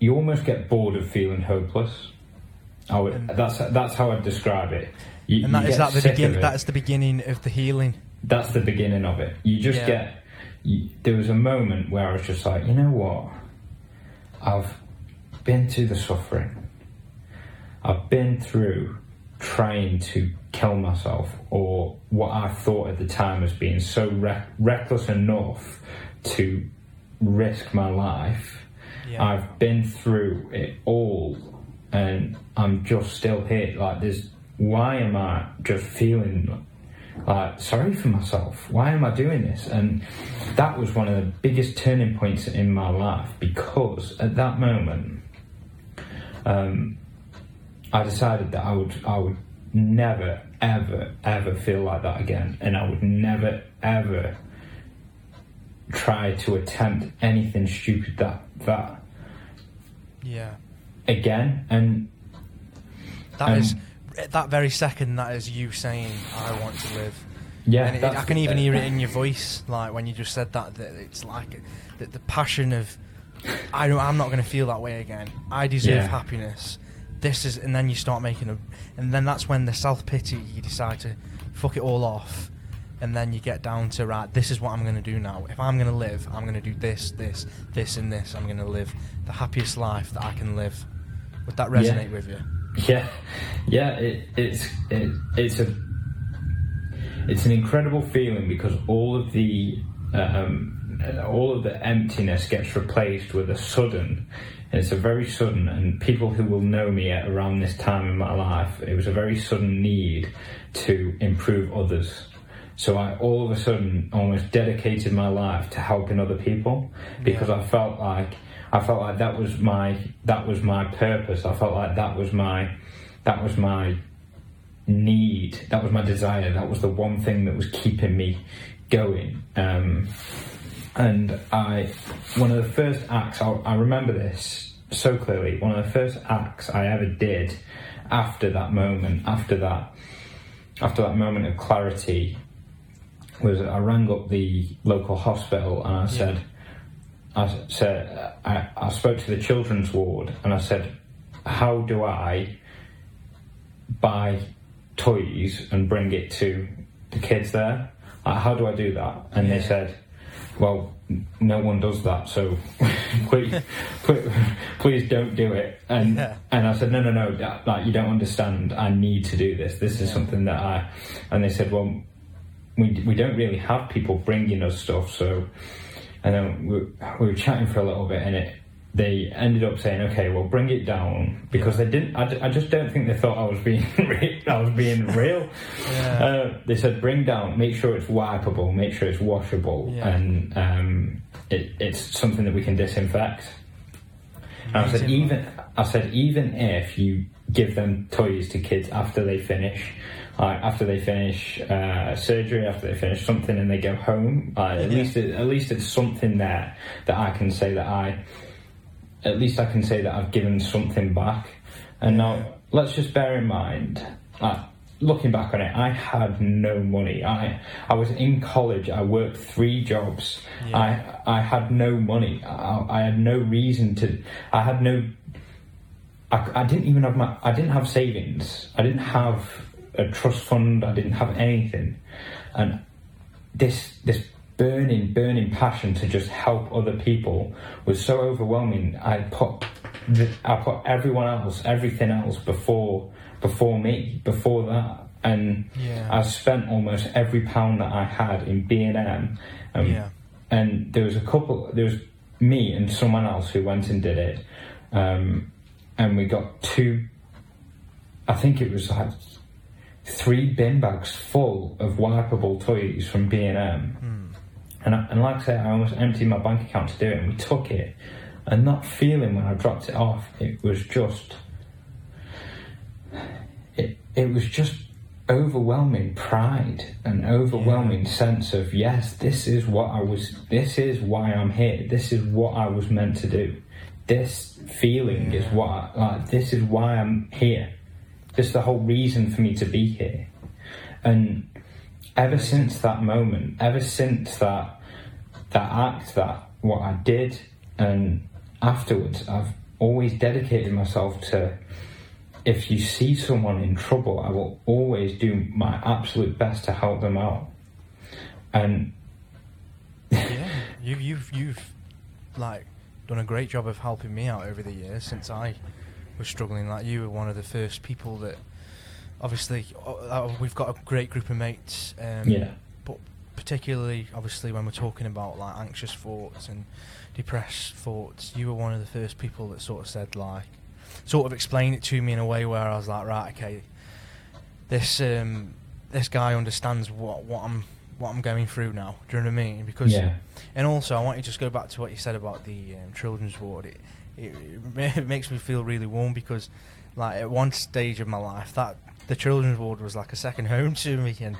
you 0.00 0.14
almost 0.14 0.44
get 0.44 0.68
bored 0.68 0.96
of 0.96 1.08
feeling 1.08 1.42
hopeless. 1.42 2.08
I 2.90 2.98
would, 2.98 3.28
that's 3.28 3.58
that's 3.58 3.94
how 3.94 4.10
I'd 4.10 4.24
describe 4.24 4.72
it. 4.72 4.88
You, 5.28 5.44
And 5.44 5.54
that 5.54 5.68
is 5.68 5.78
that 5.78 5.92
the 5.92 6.00
sick 6.00 6.12
of 6.12 6.16
begin. 6.16 6.40
That's 6.40 6.64
the 6.64 6.72
beginning 6.72 7.22
of 7.26 7.40
the 7.42 7.50
healing. 7.50 7.94
that's 8.24 8.52
the 8.52 8.60
beginning 8.60 9.04
of 9.04 9.20
it. 9.20 9.36
You 9.44 9.60
just 9.60 9.78
Yeah. 9.80 9.86
get. 9.86 10.21
There 11.02 11.16
was 11.16 11.28
a 11.28 11.34
moment 11.34 11.90
where 11.90 12.08
I 12.08 12.12
was 12.12 12.22
just 12.22 12.46
like, 12.46 12.66
you 12.66 12.74
know 12.74 12.90
what? 12.90 13.32
I've 14.40 14.74
been 15.44 15.68
through 15.68 15.86
the 15.86 15.96
suffering. 15.96 16.68
I've 17.82 18.08
been 18.08 18.40
through 18.40 18.98
trying 19.40 19.98
to 19.98 20.30
kill 20.52 20.76
myself, 20.76 21.30
or 21.50 21.96
what 22.10 22.30
I 22.30 22.48
thought 22.48 22.90
at 22.90 22.98
the 22.98 23.06
time 23.06 23.42
as 23.42 23.52
being 23.52 23.80
so 23.80 24.08
re- 24.08 24.44
reckless 24.58 25.08
enough 25.08 25.80
to 26.24 26.64
risk 27.20 27.74
my 27.74 27.90
life. 27.90 28.62
Yeah. 29.08 29.24
I've 29.24 29.58
been 29.58 29.84
through 29.84 30.50
it 30.52 30.76
all, 30.84 31.36
and 31.90 32.36
I'm 32.56 32.84
just 32.84 33.14
still 33.14 33.44
here. 33.44 33.74
Like, 33.76 34.00
there's 34.00 34.30
why 34.58 34.98
am 34.98 35.16
I 35.16 35.46
just 35.62 35.84
feeling 35.84 36.64
like 37.26 37.60
sorry 37.60 37.94
for 37.94 38.08
myself? 38.08 38.70
Why 38.70 38.90
am 38.90 39.04
I 39.04 39.10
doing 39.10 39.42
this? 39.42 39.66
And 39.68 40.02
that 40.56 40.78
was 40.78 40.94
one 40.94 41.08
of 41.08 41.16
the 41.16 41.30
biggest 41.42 41.76
turning 41.76 42.16
points 42.18 42.48
in 42.48 42.72
my 42.72 42.88
life 42.88 43.30
because 43.38 44.18
at 44.18 44.34
that 44.36 44.58
moment, 44.58 45.22
um, 46.44 46.98
I 47.92 48.02
decided 48.02 48.52
that 48.52 48.64
I 48.64 48.72
would 48.72 48.94
I 49.06 49.18
would 49.18 49.36
never 49.72 50.40
ever 50.60 51.12
ever 51.24 51.54
feel 51.54 51.82
like 51.82 52.02
that 52.02 52.20
again, 52.20 52.58
and 52.60 52.76
I 52.76 52.88
would 52.88 53.02
never 53.02 53.62
ever 53.82 54.36
try 55.92 56.32
to 56.34 56.54
attempt 56.56 57.12
anything 57.20 57.66
stupid 57.66 58.16
that 58.18 58.42
that 58.60 59.02
Yeah. 60.22 60.54
again. 61.08 61.66
And 61.70 62.08
That 63.38 63.48
Um, 63.50 63.58
is 63.58 63.74
at 64.18 64.32
that 64.32 64.48
very 64.48 64.70
second. 64.70 65.16
That 65.16 65.34
is 65.34 65.50
you 65.50 65.72
saying, 65.72 66.12
"I 66.36 66.58
want 66.60 66.78
to 66.80 66.94
live." 66.94 67.24
yeah, 67.66 67.86
and 67.86 67.96
it, 67.96 68.04
I 68.04 68.24
can 68.24 68.38
even 68.38 68.58
hear 68.58 68.74
it 68.74 68.84
in 68.84 68.98
your 68.98 69.08
voice, 69.10 69.62
like 69.68 69.92
when 69.92 70.06
you 70.06 70.12
just 70.12 70.32
said 70.34 70.52
that. 70.52 70.74
That 70.76 70.94
it's 70.94 71.24
like 71.24 71.60
the, 71.98 72.06
the 72.06 72.18
passion 72.20 72.72
of, 72.72 72.96
I 73.72 73.86
don't, 73.88 74.00
I'm 74.00 74.16
not 74.16 74.26
going 74.26 74.42
to 74.42 74.48
feel 74.48 74.66
that 74.66 74.80
way 74.80 75.00
again. 75.00 75.30
I 75.50 75.66
deserve 75.68 75.96
Yeah. 75.96 76.06
happiness. 76.08 76.78
This 77.20 77.44
is, 77.44 77.56
and 77.58 77.74
then 77.74 77.88
you 77.88 77.94
start 77.94 78.20
making 78.20 78.50
a, 78.50 78.58
and 78.96 79.14
then 79.14 79.24
that's 79.24 79.48
when 79.48 79.64
the 79.64 79.72
self 79.72 80.04
pity. 80.04 80.38
You 80.54 80.60
decide 80.60 80.98
to 81.00 81.14
fuck 81.52 81.76
it 81.76 81.82
all 81.82 82.04
off, 82.04 82.50
and 83.00 83.14
then 83.16 83.32
you 83.32 83.38
get 83.38 83.62
down 83.62 83.90
to 83.90 84.06
right. 84.06 84.32
This 84.34 84.50
is 84.50 84.60
what 84.60 84.72
I'm 84.72 84.82
going 84.82 84.96
to 84.96 85.00
do 85.02 85.20
now. 85.20 85.46
If 85.48 85.60
I'm 85.60 85.78
going 85.78 85.88
to 85.90 85.96
live, 85.96 86.26
I'm 86.32 86.42
going 86.42 86.54
to 86.54 86.60
do 86.60 86.74
this, 86.74 87.12
this, 87.12 87.46
this, 87.74 87.96
and 87.96 88.12
this. 88.12 88.34
I'm 88.34 88.44
going 88.46 88.58
to 88.58 88.64
live 88.64 88.92
the 89.26 89.32
happiest 89.32 89.76
life 89.76 90.10
that 90.14 90.24
I 90.24 90.32
can 90.32 90.56
live. 90.56 90.84
Would 91.46 91.56
that 91.58 91.68
resonate 91.68 92.10
with 92.10 92.28
you? 92.28 92.38
Yeah, 92.76 93.08
yeah. 93.66 93.90
It, 93.98 94.28
it's 94.36 94.66
it, 94.90 95.12
it's 95.36 95.60
a 95.60 95.74
it's 97.28 97.46
an 97.46 97.52
incredible 97.52 98.02
feeling 98.02 98.48
because 98.48 98.74
all 98.86 99.16
of 99.16 99.32
the 99.32 99.82
um, 100.14 101.00
all 101.26 101.56
of 101.56 101.62
the 101.62 101.84
emptiness 101.84 102.48
gets 102.48 102.74
replaced 102.74 103.34
with 103.34 103.50
a 103.50 103.58
sudden. 103.58 104.26
It's 104.72 104.90
a 104.90 104.96
very 104.96 105.28
sudden, 105.28 105.68
and 105.68 106.00
people 106.00 106.32
who 106.32 106.44
will 106.44 106.60
know 106.60 106.90
me 106.90 107.10
at 107.10 107.28
around 107.28 107.60
this 107.60 107.76
time 107.76 108.08
in 108.08 108.16
my 108.16 108.32
life, 108.32 108.82
it 108.82 108.94
was 108.94 109.06
a 109.06 109.12
very 109.12 109.38
sudden 109.38 109.82
need 109.82 110.32
to 110.72 111.14
improve 111.20 111.72
others. 111.74 112.26
So 112.76 112.96
I 112.96 113.16
all 113.18 113.44
of 113.44 113.50
a 113.50 113.60
sudden 113.60 114.08
almost 114.12 114.50
dedicated 114.50 115.12
my 115.12 115.28
life 115.28 115.68
to 115.70 115.80
helping 115.80 116.18
other 116.18 116.36
people 116.36 116.90
because 117.22 117.50
I 117.50 117.62
felt 117.62 118.00
like 118.00 118.34
I 118.72 118.80
felt 118.80 119.00
like 119.00 119.18
that 119.18 119.38
was 119.38 119.58
my 119.58 119.98
that 120.24 120.46
was 120.46 120.62
my 120.62 120.84
purpose. 120.84 121.44
I 121.44 121.54
felt 121.54 121.74
like 121.74 121.96
that 121.96 122.16
was 122.16 122.32
my 122.32 122.74
that 123.24 123.42
was 123.42 123.56
my 123.56 123.96
need. 124.86 125.60
That 125.70 125.82
was 125.82 125.92
my 125.92 126.02
desire. 126.02 126.52
That 126.52 126.68
was 126.68 126.80
the 126.80 126.88
one 126.88 127.20
thing 127.20 127.44
that 127.44 127.56
was 127.56 127.68
keeping 127.70 128.16
me 128.16 128.38
going. 128.90 129.42
Um, 129.56 130.08
and 130.94 131.40
I, 131.50 131.92
one 132.36 132.50
of 132.50 132.56
the 132.56 132.72
first 132.72 133.00
acts, 133.08 133.40
I, 133.40 133.50
I 133.50 133.74
remember 133.74 134.12
this 134.12 134.74
so 134.90 135.16
clearly. 135.16 135.58
One 135.58 135.78
of 135.78 135.86
the 135.86 135.90
first 135.90 136.18
acts 136.28 136.68
I 136.68 136.86
ever 136.88 137.06
did 137.06 137.56
after 138.10 138.50
that 138.50 138.72
moment, 138.72 139.22
after 139.26 139.56
that, 139.58 139.94
after 140.80 141.02
that 141.02 141.16
moment 141.16 141.46
of 141.46 141.56
clarity, 141.56 142.36
was 143.42 143.60
I 143.60 143.78
rang 143.78 144.10
up 144.10 144.28
the 144.28 144.76
local 144.84 145.16
hospital 145.16 145.84
and 145.84 145.96
I 145.96 146.06
said, 146.06 146.42
I 147.34 147.64
said, 147.68 148.34
I, 148.44 148.68
I 148.76 148.88
spoke 148.90 149.18
to 149.18 149.30
the 149.34 149.42
children's 149.42 149.92
ward 149.92 150.34
and 150.44 150.52
I 150.52 150.58
said, 150.58 150.96
how 151.46 151.78
do 151.82 152.04
I 152.04 152.56
buy 154.00 154.40
toys 154.96 155.66
and 155.70 155.88
bring 155.88 156.12
it 156.12 156.30
to 156.32 156.68
the 157.10 157.18
kids 157.18 157.52
there? 157.52 157.90
Like, 158.26 158.38
how 158.40 158.54
do 158.54 158.66
I 158.66 158.74
do 158.74 158.92
that? 158.94 159.26
And 159.32 159.50
they 159.50 159.60
said, 159.60 159.96
well, 160.58 160.94
no 161.40 161.58
one 161.60 161.80
does 161.80 162.02
that, 162.04 162.28
so 162.28 162.56
please, 163.28 163.54
please, 164.04 164.28
please 164.78 165.08
don't 165.08 165.34
do 165.34 165.52
it. 165.52 165.80
And 165.88 166.16
Yeah. 166.16 166.36
and 166.50 166.66
I 166.66 166.72
said, 166.74 166.92
no, 166.92 167.02
no, 167.02 167.10
no, 167.10 167.34
that, 167.36 167.66
like 167.66 167.84
you 167.86 167.92
don't 167.92 168.08
understand. 168.10 168.72
I 168.72 168.88
need 168.90 169.24
to 169.26 169.36
do 169.36 169.56
this. 169.56 169.78
This 169.78 170.00
is 170.00 170.08
Yeah. 170.08 170.14
something 170.14 170.44
that 170.44 170.60
I. 170.62 170.88
And 171.30 171.42
they 171.44 171.48
said, 171.50 171.70
well, 171.72 171.92
we 172.78 173.02
we 173.06 173.14
don't 173.14 173.36
really 173.36 173.58
have 173.58 173.90
people 173.90 174.16
bringing 174.16 174.62
us 174.62 174.80
stuff, 174.80 175.10
so. 175.10 175.46
And 176.24 176.34
then 176.34 176.66
we, 176.66 176.78
we 177.20 177.26
were 177.26 177.34
chatting 177.34 177.66
for 177.66 177.80
a 177.80 177.84
little 177.84 178.06
bit, 178.06 178.22
and 178.22 178.36
it 178.36 178.54
they 178.94 179.32
ended 179.34 179.64
up 179.64 179.78
saying, 179.78 180.02
okay, 180.02 180.28
well, 180.28 180.44
bring 180.44 180.68
it 180.68 180.84
down 180.84 181.48
because 181.50 181.78
they 181.78 181.86
didn't. 181.86 182.14
I, 182.14 182.46
I 182.46 182.48
just 182.50 182.68
don't 182.68 182.92
think 182.92 183.06
they 183.06 183.16
thought 183.16 183.38
I 183.38 183.50
was 183.50 183.58
being 183.60 183.86
I 184.46 184.60
was 184.60 184.68
being 184.70 185.06
real. 185.08 185.48
Yeah. 185.90 186.24
Uh, 186.24 186.58
they 186.66 186.76
said, 186.76 187.00
bring 187.00 187.24
down, 187.24 187.56
make 187.58 187.74
sure 187.74 187.96
it's 187.96 188.06
wipeable, 188.06 188.74
make 188.74 188.92
sure 188.92 189.08
it's 189.08 189.18
washable, 189.20 189.90
Yeah. 189.96 190.08
and 190.08 190.56
um, 190.58 191.22
it, 191.50 191.72
it's 191.80 192.00
something 192.18 192.44
that 192.44 192.52
we 192.54 192.62
can 192.62 192.76
disinfect. 192.76 193.44
And 194.66 194.76
I 194.76 194.88
said, 194.90 195.08
even 195.08 195.46
I 195.76 195.82
said, 195.84 196.12
even 196.12 196.54
if 196.54 196.98
you 196.98 197.24
give 197.50 197.74
them 197.74 198.08
toys 198.10 198.50
to 198.50 198.58
kids 198.58 198.90
after 198.90 199.24
they 199.24 199.38
finish, 199.38 199.90
like 200.38 200.58
after 200.62 200.84
they 200.84 200.98
finish 200.98 201.60
uh, 201.60 202.16
surgery, 202.16 202.66
after 202.66 202.88
they 202.92 202.98
finish 202.98 203.24
something, 203.24 203.56
and 203.58 203.70
they 203.70 203.78
go 203.78 203.94
home, 203.94 204.54
uh, 204.56 204.66
at 204.68 204.90
Yeah. 204.90 204.98
least 204.98 205.16
it, 205.16 205.34
at 205.34 205.46
least 205.46 205.70
it's 205.70 205.86
something 205.86 206.38
there 206.38 206.76
that 207.06 207.16
I 207.18 207.30
can 207.30 207.50
say 207.50 207.74
that 207.74 207.86
I, 207.86 208.24
at 209.24 209.38
least 209.38 209.58
I 209.60 209.66
can 209.66 209.82
say 209.82 210.02
that 210.02 210.14
I've 210.14 210.30
given 210.32 210.58
something 210.60 211.12
back. 211.14 211.48
And 212.00 212.16
now 212.16 212.54
let's 212.72 212.94
just 212.94 213.12
bear 213.14 213.36
in 213.38 213.46
mind, 213.46 214.04
looking 215.00 215.30
back 215.32 215.52
on 215.54 215.60
it, 215.60 215.72
I 215.74 215.90
had 215.90 216.40
no 216.40 216.80
money. 216.80 217.22
I 217.24 217.60
I 217.88 217.94
was 217.94 218.10
in 218.10 218.40
college. 218.40 218.88
I 218.90 219.02
worked 219.02 219.36
three 219.36 219.84
jobs. 219.84 220.40
Yeah. 220.68 220.78
I 221.26 221.38
I 221.38 221.40
had 221.42 221.70
no 221.70 221.96
money. 221.96 222.42
I, 222.44 222.86
I 222.88 223.00
had 223.02 223.18
no 223.18 223.36
reason 223.38 223.94
to. 223.96 224.22
I 224.52 224.62
had 224.62 224.82
no. 224.82 225.04
I, 226.30 226.62
I 226.62 226.64
didn't 226.64 226.86
even 226.86 227.02
have 227.02 227.16
my. 227.16 227.36
I 227.42 227.52
didn't 227.52 227.70
have 227.72 227.88
savings. 227.88 228.68
I 228.76 228.82
didn't 228.82 228.98
have 229.06 229.48
a 229.94 230.08
trust 230.08 230.40
fund. 230.44 230.84
I 230.84 230.92
didn't 230.92 231.12
have 231.12 231.36
anything, 231.36 231.96
and 232.54 232.80
this 233.54 233.98
this 234.04 234.24
burning 234.56 235.12
burning 235.12 235.50
passion 235.50 235.94
to 235.94 236.06
just 236.06 236.28
help 236.28 236.72
other 236.72 236.92
people 236.98 237.52
was 237.86 238.04
so 238.04 238.20
overwhelming. 238.20 238.96
I 238.96 239.18
put 239.22 239.64
the, 240.08 240.28
I 240.44 240.56
put 240.56 240.82
everyone 240.86 241.26
else, 241.26 241.62
everything 241.64 242.10
else 242.10 242.36
before 242.38 243.10
before 243.40 243.78
me, 243.78 244.20
before 244.24 244.66
that, 244.66 245.00
and 245.24 245.68
Yeah. 245.76 246.08
I 246.10 246.22
spent 246.22 246.68
almost 246.68 247.08
every 247.14 247.40
pound 247.40 247.80
that 247.80 247.92
I 247.92 248.04
had 248.04 248.46
in 248.46 248.66
B 248.66 248.82
and 248.84 248.96
M. 248.96 249.38
Um, 249.74 249.86
Yeah. 249.86 250.08
and 250.50 250.92
there 250.92 251.04
was 251.04 251.16
a 251.16 251.20
couple. 251.20 251.70
There 251.72 251.84
was 251.84 251.96
me 252.40 252.72
and 252.72 252.90
someone 252.90 253.24
else 253.24 253.50
who 253.50 253.62
went 253.64 253.88
and 253.90 254.00
did 254.02 254.18
it, 254.18 254.44
um, 254.92 255.50
and 255.98 256.16
we 256.16 256.26
got 256.26 256.62
two. 256.62 257.04
I 258.28 258.34
think 258.34 258.60
it 258.60 258.70
was 258.72 258.88
like 258.90 259.10
three 260.04 260.46
bin 260.46 260.80
bags 260.80 261.14
full 261.14 261.76
of 261.78 261.92
wipeable 261.94 262.60
toys 262.60 263.08
from 263.08 263.28
B 263.28 263.44
and 263.44 263.58
M, 263.58 263.96
hmm. 264.00 264.84
and 264.84 264.94
I, 264.94 265.06
and 265.10 265.20
like 265.20 265.36
I 265.36 265.40
said, 265.40 265.66
I 265.66 265.70
almost 265.70 265.94
emptied 265.94 266.28
my 266.28 266.38
bank 266.38 266.68
account 266.68 266.90
to 266.90 266.98
do 266.98 267.06
it. 267.06 267.18
And 267.18 267.28
we 267.32 267.36
took 267.36 267.70
it, 267.70 267.96
and 268.46 268.66
that 268.66 268.84
feeling 268.84 269.34
when 269.36 269.44
I 269.44 269.54
dropped 269.54 269.88
it 269.88 269.94
off, 269.94 270.26
it 270.40 270.62
was 270.62 270.82
just. 270.84 271.36
It 273.76 273.98
it 274.14 274.32
was 274.32 274.46
just 274.46 274.74
overwhelming 275.30 276.14
pride 276.14 276.84
and 277.04 277.24
overwhelming 277.24 278.04
sense 278.04 278.52
of 278.52 278.74
yes 278.74 279.14
this 279.14 279.46
is 279.46 279.66
what 279.66 279.88
i 279.90 280.02
was 280.02 280.36
this 280.50 280.78
is 280.78 281.00
why 281.00 281.32
i'm 281.32 281.50
here. 281.50 281.86
This 281.88 282.12
is 282.12 282.22
what 282.24 282.50
i 282.54 282.66
was 282.66 282.90
meant 282.90 283.16
to 283.18 283.28
do. 283.28 283.62
This 284.08 284.58
feeling 284.80 285.32
is 285.32 285.46
what 285.52 285.68
I, 285.68 285.92
like 285.94 286.30
this 286.30 286.52
is 286.52 286.62
why 286.62 286.96
i'm 286.96 287.30
here 287.32 287.72
is 288.36 288.52
the 288.52 288.62
whole 288.62 288.78
reason 288.78 289.30
for 289.30 289.40
me 289.40 289.54
to 289.54 289.64
be 289.64 289.86
here 289.86 290.26
and 291.04 291.48
ever 292.16 292.38
since 292.38 292.78
that 292.78 293.02
moment 293.02 293.56
ever 293.60 293.80
since 293.80 294.36
that 294.36 294.80
that 295.50 295.70
act 295.72 296.14
that 296.14 296.48
what 296.60 296.80
i 296.80 296.92
did 296.92 297.38
and 297.78 298.26
afterwards 298.60 299.28
i've 299.28 299.48
always 299.78 300.12
dedicated 300.14 300.72
myself 300.72 301.20
to 301.20 301.58
if 302.44 302.70
you 302.70 302.78
see 302.78 303.14
someone 303.14 303.62
in 303.62 303.76
trouble, 303.76 304.20
I 304.20 304.30
will 304.30 304.60
always 304.66 305.18
do 305.18 305.46
my 305.54 305.80
absolute 305.84 306.38
best 306.38 306.64
to 306.64 306.72
help 306.72 307.00
them 307.00 307.16
out. 307.16 307.48
And 308.52 308.92
yeah, 310.10 310.48
you, 310.82 310.96
you've 310.96 311.32
you've 311.32 311.72
like 312.36 312.66
done 313.06 313.18
a 313.18 313.24
great 313.24 313.48
job 313.48 313.66
of 313.66 313.78
helping 313.78 314.14
me 314.14 314.26
out 314.26 314.46
over 314.46 314.62
the 314.62 314.72
years 314.72 315.04
since 315.04 315.30
I 315.30 315.54
was 316.18 316.28
struggling. 316.28 316.68
Like 316.68 316.84
you 316.86 317.02
were 317.02 317.08
one 317.08 317.28
of 317.28 317.36
the 317.36 317.42
first 317.42 317.82
people 317.82 318.16
that, 318.18 318.36
obviously, 319.20 319.66
uh, 319.86 319.92
uh, 319.92 320.32
we've 320.40 320.54
got 320.54 320.70
a 320.70 320.74
great 320.84 321.10
group 321.10 321.30
of 321.30 321.36
mates. 321.36 321.94
Um, 322.00 322.28
yeah, 322.28 322.50
but 322.84 322.98
particularly, 323.36 324.08
obviously, 324.14 324.52
when 324.52 324.64
we're 324.64 324.72
talking 324.72 325.06
about 325.06 325.38
like 325.38 325.56
anxious 325.56 325.94
thoughts 325.94 326.48
and 326.48 326.64
depressed 327.14 327.74
thoughts, 327.74 328.32
you 328.36 328.48
were 328.48 328.54
one 328.54 328.72
of 328.72 328.80
the 328.80 328.86
first 328.86 329.18
people 329.18 329.48
that 329.48 329.60
sort 329.60 329.82
of 329.82 329.88
said 329.88 330.16
like, 330.16 330.44
sort 331.04 331.26
of 331.26 331.32
explained 331.32 331.74
it 331.74 331.82
to 331.84 332.00
me 332.00 332.12
in 332.12 332.18
a 332.18 332.26
way 332.26 332.46
where 332.46 332.62
I 332.62 332.76
was 332.76 332.88
like, 332.88 333.06
right, 333.06 333.32
okay, 333.34 333.62
this 334.68 335.00
um, 335.00 335.54
this 335.90 336.08
guy 336.08 336.34
understands 336.34 336.90
what 336.90 337.24
what 337.24 337.44
I'm 337.44 337.64
what 337.98 338.10
I'm 338.10 338.20
going 338.20 338.46
through 338.46 338.72
now. 338.72 338.96
Do 339.08 339.16
you 339.16 339.22
know 339.22 339.30
what 339.30 339.40
I 339.40 339.44
mean? 339.44 339.64
Because 339.64 339.92
yeah. 339.92 340.14
and 340.54 340.66
also 340.66 340.96
I 340.96 341.00
want 341.02 341.18
you 341.18 341.22
to 341.22 341.26
just 341.26 341.38
go 341.40 341.50
back 341.50 341.68
to 341.70 341.80
what 341.80 341.90
you 341.90 341.96
said 341.96 342.14
about 342.16 342.44
the 342.44 342.74
um, 342.74 342.92
children's 342.94 343.40
ward. 343.40 343.66
It, 343.66 343.76
it, 344.16 344.34
it 344.76 345.06
makes 345.06 345.30
me 345.30 345.38
feel 345.38 345.64
really 345.64 345.86
warm 345.86 346.12
because 346.12 346.50
like 346.96 347.16
at 347.16 347.30
one 347.30 347.52
stage 347.52 348.00
of 348.00 348.08
my 348.08 348.18
life 348.18 348.52
that 348.54 348.76
the 349.08 349.16
children's 349.16 349.58
ward 349.58 349.80
was 349.80 349.96
like 349.96 350.12
a 350.12 350.16
second 350.16 350.44
home 350.56 350.74
to 350.74 350.96
me 350.96 351.16
and 351.20 351.36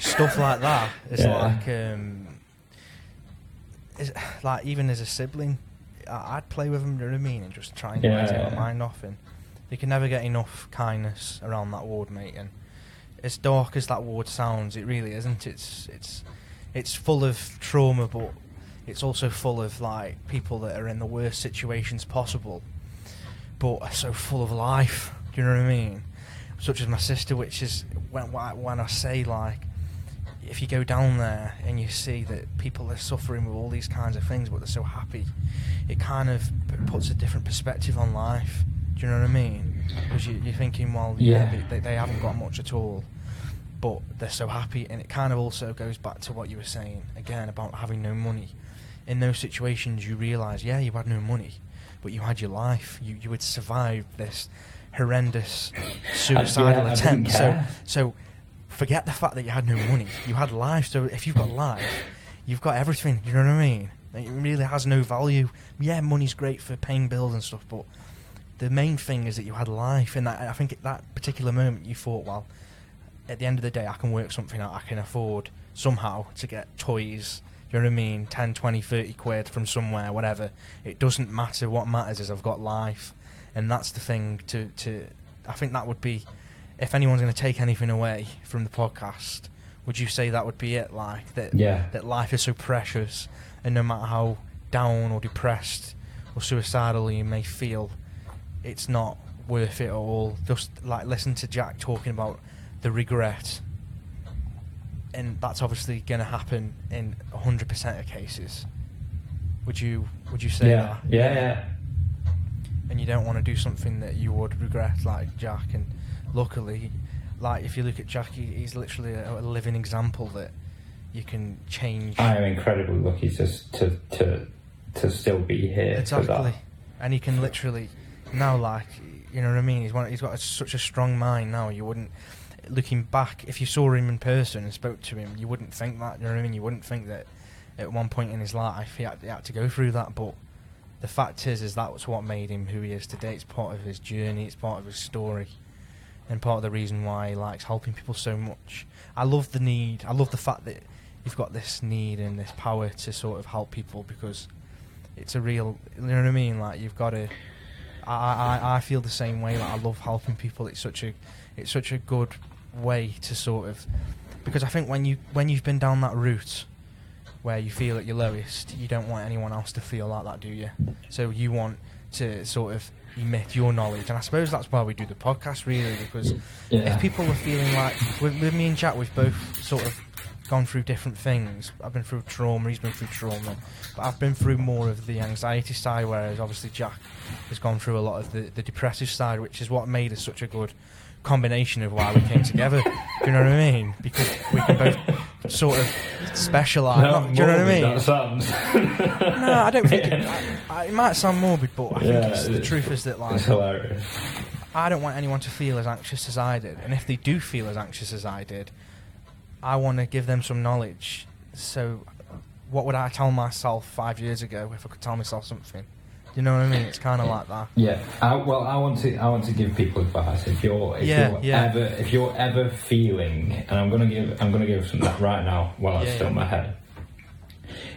stuff 0.00 0.38
like 0.38 0.60
that. 0.60 0.90
It's 1.10 1.22
Yeah. 1.22 1.36
like 1.36 1.68
um, 1.68 2.26
it's, 3.98 4.10
like 4.44 4.64
even 4.64 4.90
as 4.90 5.00
a 5.00 5.06
sibling, 5.06 5.58
I- 6.08 6.36
I'd 6.36 6.48
play 6.48 6.68
with 6.68 6.82
them. 6.82 6.96
Do 6.98 7.04
you 7.04 7.10
know 7.10 7.16
what 7.16 7.20
I 7.20 7.30
mean? 7.30 7.42
And 7.42 7.52
just 7.52 7.74
try 7.74 7.94
and 7.94 8.04
Yeah. 8.04 8.26
take 8.26 8.52
my 8.52 8.58
mind 8.58 8.82
off. 8.82 9.02
And 9.02 9.16
you 9.70 9.76
can 9.76 9.88
never 9.88 10.08
get 10.08 10.24
enough 10.24 10.68
kindness 10.70 11.40
around 11.42 11.70
that 11.72 11.84
ward, 11.84 12.10
mate. 12.10 12.34
And 12.36 12.50
as 13.22 13.38
dark 13.38 13.76
as 13.76 13.86
that 13.88 14.02
ward 14.02 14.28
sounds, 14.28 14.76
it 14.76 14.84
really 14.84 15.12
isn't. 15.14 15.46
It's 15.46 15.88
it's 15.92 16.22
it's 16.74 16.94
full 16.94 17.24
of 17.24 17.56
trauma, 17.60 18.06
but 18.06 18.32
it's 18.86 19.02
also 19.02 19.30
full 19.30 19.62
of 19.62 19.80
like 19.80 20.26
people 20.28 20.58
that 20.60 20.78
are 20.80 20.88
in 20.88 20.98
the 20.98 21.06
worst 21.06 21.40
situations 21.40 22.04
possible, 22.04 22.62
but 23.58 23.76
are 23.76 23.92
so 23.92 24.12
full 24.12 24.42
of 24.42 24.50
life. 24.52 25.12
Do 25.34 25.40
you 25.40 25.46
know 25.46 25.54
what 25.56 25.62
I 25.64 25.68
mean? 25.68 26.02
Such 26.60 26.80
as 26.80 26.86
my 26.88 26.98
sister, 26.98 27.36
which 27.36 27.62
is 27.62 27.84
when 28.10 28.32
when 28.32 28.80
I 28.80 28.86
say 28.86 29.24
like, 29.24 29.58
if 30.46 30.60
you 30.60 30.68
go 30.68 30.84
down 30.84 31.18
there 31.18 31.54
and 31.66 31.80
you 31.80 31.88
see 31.88 32.22
that 32.24 32.58
people 32.58 32.90
are 32.90 32.96
suffering 32.96 33.44
with 33.46 33.54
all 33.54 33.70
these 33.70 33.88
kinds 33.88 34.16
of 34.16 34.22
things, 34.24 34.48
but 34.48 34.58
they're 34.60 34.66
so 34.66 34.82
happy, 34.82 35.24
it 35.88 35.98
kind 35.98 36.28
of 36.30 36.42
puts 36.86 37.10
a 37.10 37.14
different 37.14 37.44
perspective 37.46 37.98
on 37.98 38.12
life. 38.12 38.64
Do 38.94 39.00
you 39.02 39.08
know 39.12 39.18
what 39.20 39.28
I 39.28 39.32
mean? 39.32 39.84
Because 40.04 40.26
you, 40.26 40.34
you're 40.44 40.54
thinking, 40.54 40.92
well, 40.92 41.16
yeah, 41.18 41.52
Yeah. 41.52 41.62
they, 41.68 41.80
they 41.80 41.94
haven't 41.96 42.20
got 42.22 42.36
much 42.36 42.58
at 42.60 42.72
all, 42.72 43.02
but 43.80 44.00
they're 44.18 44.30
so 44.30 44.46
happy, 44.46 44.86
and 44.88 45.00
it 45.00 45.08
kind 45.08 45.32
of 45.32 45.38
also 45.38 45.72
goes 45.72 45.98
back 45.98 46.20
to 46.20 46.32
what 46.32 46.48
you 46.48 46.56
were 46.58 46.62
saying 46.62 47.02
again 47.16 47.48
about 47.48 47.74
having 47.74 48.00
no 48.02 48.14
money. 48.14 48.48
In 49.06 49.20
those 49.20 49.38
situations, 49.38 50.06
you 50.06 50.16
realise, 50.16 50.64
yeah, 50.64 50.78
you 50.78 50.92
had 50.92 51.06
no 51.06 51.20
money, 51.20 51.52
but 52.02 52.12
you 52.12 52.20
had 52.20 52.40
your 52.40 52.50
life. 52.50 52.98
You 53.02 53.16
you 53.20 53.30
had 53.30 53.42
survived 53.42 54.16
this 54.16 54.48
horrendous 54.94 55.72
suicidal 56.14 56.84
didn't 56.84 56.98
attempt. 56.98 57.30
So 57.32 57.60
so 57.84 58.14
forget 58.68 59.06
the 59.06 59.12
fact 59.12 59.34
that 59.34 59.44
you 59.44 59.50
had 59.50 59.66
no 59.66 59.76
money. 59.76 60.06
You 60.26 60.34
had 60.34 60.52
life. 60.52 60.86
So 60.86 61.04
if 61.04 61.26
you've 61.26 61.36
got 61.36 61.50
life, 61.50 62.04
you've 62.46 62.60
got 62.60 62.76
everything. 62.76 63.20
You 63.26 63.32
know 63.34 63.40
what 63.40 63.48
I 63.48 63.58
mean? 63.58 63.90
It 64.14 64.28
really 64.30 64.64
has 64.64 64.86
no 64.86 65.02
value. 65.02 65.50
Yeah, 65.80 66.00
money's 66.00 66.34
great 66.34 66.60
for 66.60 66.76
paying 66.76 67.08
bills 67.08 67.34
and 67.34 67.42
stuff, 67.42 67.64
but 67.68 67.84
the 68.58 68.70
main 68.70 68.96
thing 68.96 69.26
is 69.26 69.36
that 69.36 69.42
you 69.42 69.54
had 69.54 69.68
life. 69.68 70.14
And 70.16 70.26
that, 70.26 70.40
I 70.40 70.52
think 70.52 70.72
at 70.72 70.82
that 70.82 71.14
particular 71.14 71.52
moment 71.52 71.84
you 71.84 71.94
thought, 71.94 72.24
well, 72.24 72.46
at 73.28 73.38
the 73.38 73.46
end 73.46 73.58
of 73.58 73.62
the 73.62 73.70
day, 73.70 73.86
I 73.86 73.94
can 73.94 74.12
work 74.12 74.30
something 74.32 74.60
out. 74.60 74.72
I 74.72 74.80
can 74.80 74.98
afford 74.98 75.50
somehow 75.74 76.26
to 76.36 76.46
get 76.46 76.76
toys. 76.78 77.42
You 77.74 77.80
know 77.80 77.86
what 77.86 77.92
I 77.92 77.96
mean? 77.96 78.26
10, 78.26 78.54
20, 78.54 78.80
30 78.80 79.12
quid 79.14 79.48
from 79.48 79.66
somewhere, 79.66 80.12
whatever. 80.12 80.50
It 80.84 81.00
doesn't 81.00 81.28
matter. 81.28 81.68
What 81.68 81.88
matters 81.88 82.20
is 82.20 82.30
I've 82.30 82.40
got 82.42 82.60
life. 82.60 83.12
And 83.52 83.68
that's 83.68 83.90
the 83.90 83.98
thing 83.98 84.40
to, 84.46 84.66
to 84.76 85.06
I 85.48 85.52
think 85.54 85.72
that 85.72 85.86
would 85.88 86.00
be, 86.00 86.22
if 86.78 86.94
anyone's 86.94 87.20
going 87.20 87.32
to 87.32 87.36
take 87.40 87.60
anything 87.60 87.90
away 87.90 88.26
from 88.44 88.62
the 88.62 88.70
podcast, 88.70 89.48
would 89.86 89.98
you 89.98 90.06
say 90.06 90.30
that 90.30 90.46
would 90.46 90.56
be 90.56 90.76
it? 90.76 90.92
Like, 90.92 91.34
that, 91.34 91.52
Yeah. 91.54 91.86
that 91.90 92.04
life 92.06 92.32
is 92.32 92.42
so 92.42 92.52
precious, 92.52 93.26
and 93.64 93.74
no 93.74 93.82
matter 93.82 94.06
how 94.06 94.38
down 94.70 95.10
or 95.10 95.18
depressed 95.20 95.96
or 96.36 96.42
suicidal 96.42 97.10
you 97.10 97.24
may 97.24 97.42
feel, 97.42 97.90
it's 98.62 98.88
not 98.88 99.18
worth 99.48 99.80
it 99.80 99.86
at 99.86 99.92
all. 99.92 100.36
Just 100.46 100.70
like 100.84 101.06
listen 101.06 101.34
to 101.34 101.48
Jack 101.48 101.78
talking 101.78 102.10
about 102.10 102.38
the 102.82 102.90
regret, 102.92 103.60
and 105.14 105.40
that's 105.40 105.62
obviously 105.62 106.00
going 106.00 106.18
to 106.18 106.24
happen 106.24 106.74
in 106.90 107.16
hundred 107.32 107.68
percent 107.68 107.98
of 107.98 108.06
cases. 108.06 108.66
Would 109.66 109.80
you 109.80 110.08
Would 110.30 110.42
you 110.42 110.50
say 110.50 110.70
yeah, 110.70 110.82
that? 110.82 111.00
yeah, 111.08 111.34
yeah. 111.34 111.64
And 112.90 113.00
you 113.00 113.06
don't 113.06 113.24
want 113.24 113.38
to 113.38 113.42
do 113.42 113.56
something 113.56 114.00
that 114.00 114.16
you 114.16 114.32
would 114.32 114.60
regret, 114.60 115.04
like 115.04 115.34
Jack. 115.36 115.72
And 115.72 115.86
luckily, 116.34 116.90
like 117.40 117.64
if 117.64 117.76
you 117.76 117.82
look 117.82 117.98
at 117.98 118.06
Jack, 118.06 118.32
he, 118.32 118.42
he's 118.42 118.76
literally 118.76 119.14
a, 119.14 119.38
a 119.38 119.40
living 119.40 119.74
example 119.74 120.26
that 120.34 120.50
you 121.12 121.22
can 121.22 121.58
change. 121.68 122.18
I 122.18 122.36
am 122.36 122.44
incredibly 122.44 122.98
lucky 122.98 123.30
to 123.30 123.46
to 123.72 123.90
to 124.12 124.46
to 124.96 125.10
still 125.10 125.38
be 125.38 125.68
here. 125.68 125.96
Exactly. 125.98 126.52
And 127.00 127.12
he 127.12 127.18
can 127.18 127.40
literally 127.40 127.88
now, 128.32 128.56
like, 128.56 128.86
you 129.32 129.40
know 129.42 129.48
what 129.48 129.58
I 129.58 129.62
mean. 129.62 129.82
He's 129.82 129.92
one. 129.92 130.10
He's 130.10 130.20
got 130.20 130.34
a, 130.34 130.38
such 130.38 130.74
a 130.74 130.78
strong 130.78 131.18
mind 131.18 131.52
now. 131.52 131.68
You 131.68 131.84
wouldn't, 131.84 132.10
looking 132.68 133.02
back, 133.04 133.44
if 133.46 133.60
you 133.60 133.66
saw 133.66 133.92
him 133.92 134.08
in 134.08 134.18
person 134.18 134.64
and 134.64 134.72
spoke 134.72 135.00
to 135.02 135.16
him, 135.16 135.36
you 135.38 135.48
wouldn't 135.48 135.72
think 135.72 135.98
that. 136.00 136.18
You 136.18 136.24
know 136.24 136.32
what 136.32 136.38
I 136.38 136.42
mean. 136.42 136.52
You 136.52 136.62
wouldn't 136.62 136.84
think 136.84 137.06
that 137.08 137.26
at 137.78 137.92
one 137.92 138.08
point 138.08 138.30
in 138.30 138.40
his 138.40 138.54
life 138.54 138.96
he 138.96 139.04
had, 139.04 139.18
he 139.20 139.28
had 139.28 139.44
to 139.44 139.52
go 139.52 139.68
through 139.68 139.92
that. 139.92 140.14
But 140.14 140.34
the 141.00 141.08
fact 141.08 141.46
is, 141.46 141.62
is 141.62 141.74
that's 141.74 142.08
what 142.08 142.24
made 142.24 142.50
him 142.50 142.66
who 142.66 142.80
he 142.80 142.92
is 142.92 143.06
today. 143.06 143.34
It's 143.34 143.44
part 143.44 143.74
of 143.74 143.80
his 143.80 143.98
journey. 143.98 144.46
It's 144.46 144.54
part 144.54 144.80
of 144.80 144.86
his 144.86 144.96
story, 144.96 145.48
and 146.28 146.40
part 146.40 146.58
of 146.58 146.62
the 146.62 146.70
reason 146.70 147.04
why 147.04 147.30
he 147.30 147.34
likes 147.34 147.64
helping 147.64 147.92
people 147.92 148.14
so 148.14 148.36
much. 148.36 148.86
I 149.16 149.24
love 149.24 149.52
the 149.52 149.60
need. 149.60 150.04
I 150.06 150.12
love 150.12 150.30
the 150.30 150.36
fact 150.36 150.64
that 150.64 150.82
you've 151.24 151.36
got 151.36 151.52
this 151.52 151.82
need 151.82 152.20
and 152.20 152.38
this 152.38 152.52
power 152.56 152.88
to 152.88 153.12
sort 153.12 153.38
of 153.38 153.46
help 153.46 153.70
people 153.70 154.04
because 154.06 154.48
it's 155.16 155.34
a 155.34 155.40
real 155.40 155.78
you 155.96 156.02
know 156.02 156.16
what 156.16 156.26
I 156.26 156.30
mean 156.30 156.58
like 156.58 156.80
you've 156.80 156.96
got 156.96 157.10
to 157.10 157.28
I, 158.06 158.58
I, 158.62 158.76
I 158.76 158.80
feel 158.80 159.00
the 159.00 159.08
same 159.08 159.40
way 159.40 159.56
like 159.58 159.70
I 159.70 159.78
love 159.78 159.98
helping 160.00 160.36
people 160.36 160.66
it's 160.66 160.80
such 160.80 161.02
a 161.02 161.14
it's 161.56 161.70
such 161.70 161.92
a 161.92 161.98
good 161.98 162.30
way 162.76 163.14
to 163.22 163.34
sort 163.34 163.68
of 163.68 163.86
because 164.44 164.62
I 164.62 164.68
think 164.68 164.88
when 164.88 165.04
you 165.04 165.16
when 165.32 165.48
you've 165.48 165.64
been 165.64 165.78
down 165.78 166.00
that 166.02 166.14
route 166.14 166.64
where 167.42 167.58
you 167.58 167.70
feel 167.70 167.98
at 167.98 168.04
your 168.06 168.16
lowest 168.16 168.76
you 168.76 168.88
don't 168.88 169.08
want 169.08 169.24
anyone 169.26 169.52
else 169.52 169.72
to 169.72 169.80
feel 169.80 170.08
like 170.08 170.24
that 170.24 170.40
do 170.40 170.48
you 170.48 170.70
so 171.10 171.30
you 171.30 171.52
want 171.52 171.78
to 172.12 172.44
sort 172.44 172.74
of 172.74 172.90
emit 173.16 173.54
your 173.54 173.72
knowledge 173.72 174.08
and 174.08 174.18
I 174.18 174.20
suppose 174.20 174.50
that's 174.50 174.70
why 174.72 174.82
we 174.82 174.94
do 174.94 175.06
the 175.06 175.14
podcast 175.14 175.66
really 175.66 175.94
because 175.96 176.32
Yeah. 176.70 176.94
if 176.94 177.00
people 177.00 177.24
are 177.30 177.34
feeling 177.34 177.72
like 177.74 177.94
with, 178.20 178.40
with 178.40 178.54
me 178.54 178.66
and 178.66 178.76
Jack 178.76 178.96
we've 178.96 179.14
both 179.14 179.62
sort 179.62 179.84
of 179.86 179.98
gone 180.48 180.66
through 180.66 180.82
different 180.82 181.16
things 181.16 181.72
I've 181.82 181.92
been 181.92 182.02
through 182.02 182.22
trauma 182.22 182.68
he's 182.68 182.78
been 182.78 182.92
through 182.92 183.06
trauma 183.08 183.56
but 183.96 184.02
I've 184.04 184.18
been 184.18 184.34
through 184.34 184.58
more 184.58 184.88
of 184.88 185.06
the 185.06 185.20
anxiety 185.20 185.74
side 185.74 186.06
whereas 186.06 186.40
obviously 186.40 186.70
Jack 186.70 186.98
has 187.48 187.58
gone 187.58 187.78
through 187.78 187.98
a 187.98 188.00
lot 188.00 188.20
of 188.20 188.32
the, 188.32 188.40
the 188.54 188.62
depressive 188.62 189.08
side 189.10 189.40
which 189.40 189.62
is 189.62 189.70
what 189.70 189.86
made 189.88 190.12
us 190.12 190.22
such 190.22 190.42
a 190.42 190.46
good 190.46 190.72
combination 191.24 191.82
of 191.82 191.92
why 191.92 192.14
we 192.14 192.20
came 192.22 192.42
together 192.52 192.80
do 192.82 192.90
you 193.26 193.32
know 193.32 193.42
what 193.42 193.48
I 193.52 193.70
mean 193.72 193.94
because 194.00 194.28
we 194.52 194.60
can 194.60 194.76
both 194.78 195.50
sort 195.52 195.78
of 195.78 195.86
specialise 196.34 196.96
How 197.00 197.20
not- 197.20 197.34
do 197.34 197.40
you 197.40 197.46
know 197.46 197.52
what 197.58 197.60
I 197.66 197.72
mean 197.80 197.82
That 197.82 198.00
sounds. 198.00 198.50
no 199.40 199.52
I 199.52 199.70
don't 199.70 199.88
think 199.88 200.04
it, 200.04 200.12
I, 200.70 200.82
I, 200.82 200.84
it 200.86 200.92
might 200.92 201.14
sound 201.16 201.38
morbid 201.38 201.70
but 201.74 201.88
I 201.96 201.98
think 202.00 202.04
Yeah, 202.12 202.28
it's, 202.28 202.44
the 202.44 202.50
it's- 202.52 202.68
truth 202.68 202.90
is 202.90 203.04
that 203.04 203.18
like 203.18 203.34
It's 203.36 203.44
hilarious. 203.46 204.04
I 204.76 204.88
don't 204.88 205.02
want 205.02 205.16
anyone 205.16 205.40
to 205.40 205.50
feel 205.50 205.78
as 205.78 205.86
anxious 205.86 206.28
as 206.28 206.36
I 206.36 206.58
did. 206.58 206.76
And 206.84 206.92
if 206.92 207.06
they 207.06 207.14
do 207.14 207.38
feel 207.38 207.68
as 207.68 207.76
anxious 207.76 208.12
as 208.12 208.24
I 208.26 208.42
did, 208.42 208.72
I 209.62 209.76
want 209.76 209.98
to 209.98 210.06
give 210.06 210.26
them 210.26 210.42
some 210.42 210.64
knowledge. 210.64 211.28
So, 211.52 212.04
what 212.72 212.84
would 212.84 212.96
I 212.96 213.08
tell 213.08 213.30
myself 213.30 213.86
five 213.86 214.18
years 214.18 214.42
ago 214.42 214.72
if 214.74 214.84
I 214.84 214.88
could 214.88 215.00
tell 215.00 215.16
myself 215.16 215.44
something? 215.46 215.84
You 216.36 216.42
know 216.42 216.54
what 216.54 216.62
I 216.62 216.68
mean? 216.68 216.82
It's 216.82 216.98
kind 216.98 217.20
of 217.22 217.28
like 217.28 217.46
that. 217.48 217.68
Yeah. 217.76 218.02
I, 218.20 218.34
well, 218.34 218.64
I 218.64 218.76
want 218.76 218.98
to. 219.00 219.16
I 219.16 219.28
want 219.28 219.44
to 219.44 219.52
give 219.52 219.76
people 219.76 220.02
advice. 220.02 220.46
If 220.46 220.64
you're, 220.64 220.98
if 220.98 221.06
Yeah, 221.06 221.30
you're 221.30 221.40
yeah. 221.42 221.64
ever, 221.66 221.84
if 221.98 222.12
you're 222.12 222.34
ever 222.36 222.70
feeling, 222.70 223.52
and 223.52 223.78
I'm 223.78 223.88
gonna 223.90 224.06
give, 224.06 224.40
I'm 224.42 224.50
gonna 224.50 224.66
give 224.66 224.86
some 224.88 225.00
that 225.00 225.20
right 225.20 225.44
now 225.44 225.74
while 225.78 226.04
Yeah, 226.04 226.14
still 226.14 226.26
in 226.28 226.34
yeah. 226.34 226.38
my 226.40 226.44
head. 226.46 226.76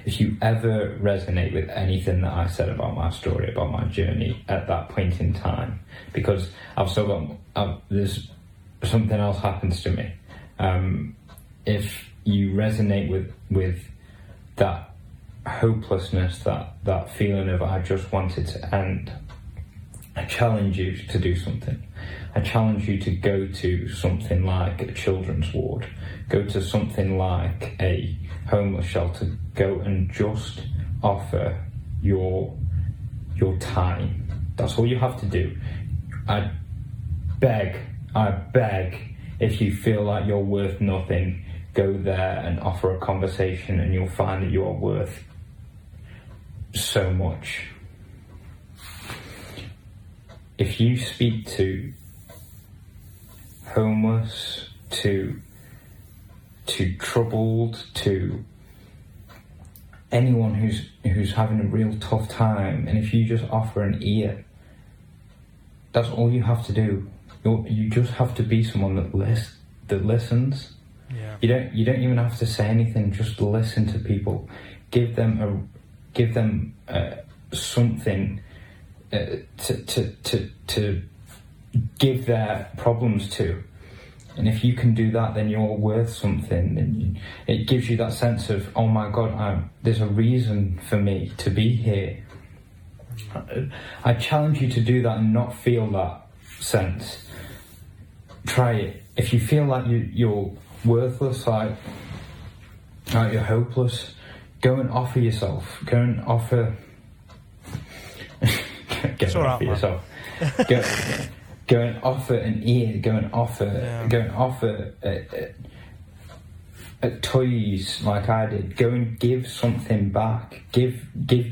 If 0.05 0.21
you 0.21 0.37
ever 0.41 0.97
resonate 1.01 1.53
with 1.53 1.69
anything 1.69 2.21
that 2.21 2.31
I 2.33 2.47
said 2.47 2.69
about 2.69 2.95
my 2.95 3.09
story, 3.09 3.51
about 3.51 3.71
my 3.71 3.83
journey 3.85 4.43
at 4.47 4.67
that 4.67 4.89
point 4.89 5.19
in 5.19 5.33
time, 5.33 5.81
because 6.13 6.49
I've 6.77 6.89
still 6.89 7.07
got, 7.07 7.35
I've, 7.55 7.75
there's 7.89 8.29
something 8.83 9.19
else 9.19 9.39
happens 9.39 9.81
to 9.83 9.91
me. 9.91 10.13
Um, 10.59 11.15
if 11.65 12.05
you 12.23 12.53
resonate 12.53 13.09
with 13.09 13.33
with 13.51 13.79
that 14.57 14.91
hopelessness, 15.47 16.39
that 16.39 16.75
that 16.83 17.09
feeling 17.11 17.49
of 17.49 17.61
I 17.61 17.79
just 17.81 18.11
wanted 18.11 18.47
to 18.47 18.75
end, 18.75 19.11
I 20.15 20.25
challenge 20.25 20.77
you 20.77 20.95
to 20.95 21.19
do 21.19 21.35
something. 21.35 21.87
I 22.33 22.41
challenge 22.41 22.87
you 22.87 22.99
to 22.99 23.11
go 23.11 23.47
to 23.47 23.89
something 23.89 24.45
like 24.45 24.81
a 24.81 24.91
children's 24.91 25.53
ward, 25.53 25.87
go 26.29 26.43
to 26.45 26.61
something 26.61 27.17
like 27.17 27.75
a 27.79 28.17
homeless 28.49 28.85
shelter, 28.85 29.37
go 29.53 29.79
and 29.79 30.11
just 30.11 30.61
offer 31.03 31.63
your 32.01 32.57
your 33.35 33.57
time. 33.57 34.53
That's 34.55 34.77
all 34.77 34.87
you 34.87 34.97
have 34.97 35.19
to 35.19 35.25
do. 35.25 35.55
I 36.27 36.51
beg, 37.39 37.77
I 38.15 38.31
beg, 38.31 39.15
if 39.39 39.61
you 39.61 39.75
feel 39.75 40.03
like 40.03 40.25
you're 40.25 40.39
worth 40.39 40.81
nothing, 40.81 41.45
go 41.73 41.93
there 41.93 42.39
and 42.43 42.59
offer 42.59 42.95
a 42.95 42.99
conversation 42.99 43.79
and 43.79 43.93
you'll 43.93 44.09
find 44.09 44.43
that 44.43 44.51
you 44.51 44.65
are 44.65 44.73
worth 44.73 45.23
so 46.83 47.11
much. 47.11 47.67
If 50.57 50.79
you 50.81 50.97
speak 50.97 51.45
to 51.57 51.93
homeless, 53.67 54.69
to 54.89 55.39
to 56.67 56.95
troubled, 56.97 57.85
to 57.95 58.43
anyone 60.11 60.55
who's 60.55 60.89
who's 61.03 61.33
having 61.33 61.59
a 61.59 61.67
real 61.67 61.97
tough 61.99 62.29
time, 62.29 62.87
and 62.87 62.97
if 62.97 63.13
you 63.13 63.25
just 63.25 63.45
offer 63.51 63.83
an 63.83 64.01
ear, 64.01 64.45
that's 65.91 66.09
all 66.09 66.31
you 66.31 66.43
have 66.43 66.65
to 66.65 66.73
do. 66.73 67.09
you 67.43 67.65
you 67.67 67.89
just 67.89 68.13
have 68.13 68.33
to 68.35 68.43
be 68.43 68.63
someone 68.63 68.95
that 68.95 69.13
that 69.87 70.05
listens. 70.05 70.73
Yeah. 71.13 71.37
You 71.41 71.47
don't 71.47 71.73
you 71.73 71.85
don't 71.85 72.01
even 72.01 72.17
have 72.17 72.37
to 72.39 72.45
say 72.45 72.67
anything. 72.67 73.11
Just 73.11 73.39
listen 73.39 73.85
to 73.93 73.99
people. 73.99 74.49
Give 74.91 75.15
them 75.15 75.41
a 75.41 75.76
give 76.17 76.33
them 76.33 76.73
uh, 76.87 77.11
something 77.53 78.41
uh, 79.13 79.17
to, 79.65 79.73
to 79.85 80.11
to 80.23 80.49
to 80.67 81.01
give 81.99 82.25
their 82.25 82.69
problems 82.75 83.29
to. 83.37 83.63
And 84.37 84.47
if 84.47 84.63
you 84.63 84.73
can 84.73 84.93
do 84.93 85.11
that, 85.11 85.33
then 85.33 85.49
you're 85.49 85.77
worth 85.89 86.11
something. 86.13 86.77
And 86.77 87.19
it 87.47 87.67
gives 87.67 87.89
you 87.89 87.97
that 87.97 88.13
sense 88.13 88.51
of, 88.51 88.69
oh 88.75 88.87
my 88.87 89.09
God, 89.09 89.33
I'm, 89.33 89.71
there's 89.81 89.99
a 89.99 90.05
reason 90.05 90.79
for 90.87 90.97
me 90.97 91.31
to 91.37 91.49
be 91.49 91.75
here. 91.75 92.23
I 94.05 94.13
challenge 94.13 94.61
you 94.61 94.69
to 94.69 94.81
do 94.81 95.01
that 95.01 95.17
and 95.17 95.33
not 95.33 95.55
feel 95.55 95.89
that 95.91 96.27
sense. 96.59 97.27
Try 98.45 98.73
it. 98.73 99.03
If 99.15 99.33
you 99.33 99.39
feel 99.39 99.65
like 99.65 99.87
you, 99.87 100.07
you're 100.13 100.53
worthless, 100.85 101.47
like, 101.47 101.71
like 103.15 103.33
you're 103.33 103.41
hopeless, 103.41 104.13
go 104.67 104.81
and 104.81 104.89
offer 104.89 105.19
yourself. 105.19 105.79
Go 105.85 105.97
and 105.97 106.21
offer. 106.25 106.75
It's 109.19 109.35
all 109.35 109.45
offer 109.45 109.63
yourself. 109.63 110.03
Go, 110.67 110.83
go 111.67 111.79
and 111.81 112.03
offer 112.03 112.35
an 112.35 112.63
ear. 112.63 112.97
Go 112.97 113.11
and 113.11 113.31
offer. 113.31 113.65
Yeah. 113.65 114.07
Go 114.07 114.19
and 114.19 114.31
offer. 114.31 114.93
Uh, 115.03 115.07
uh, 115.07 117.05
uh, 117.05 117.09
toys 117.21 118.01
like 118.03 118.27
I 118.27 118.47
did. 118.47 118.75
Go 118.75 118.89
and 118.89 119.19
give 119.19 119.47
something 119.47 120.09
back. 120.09 120.63
Give 120.71 120.95
give 121.25 121.47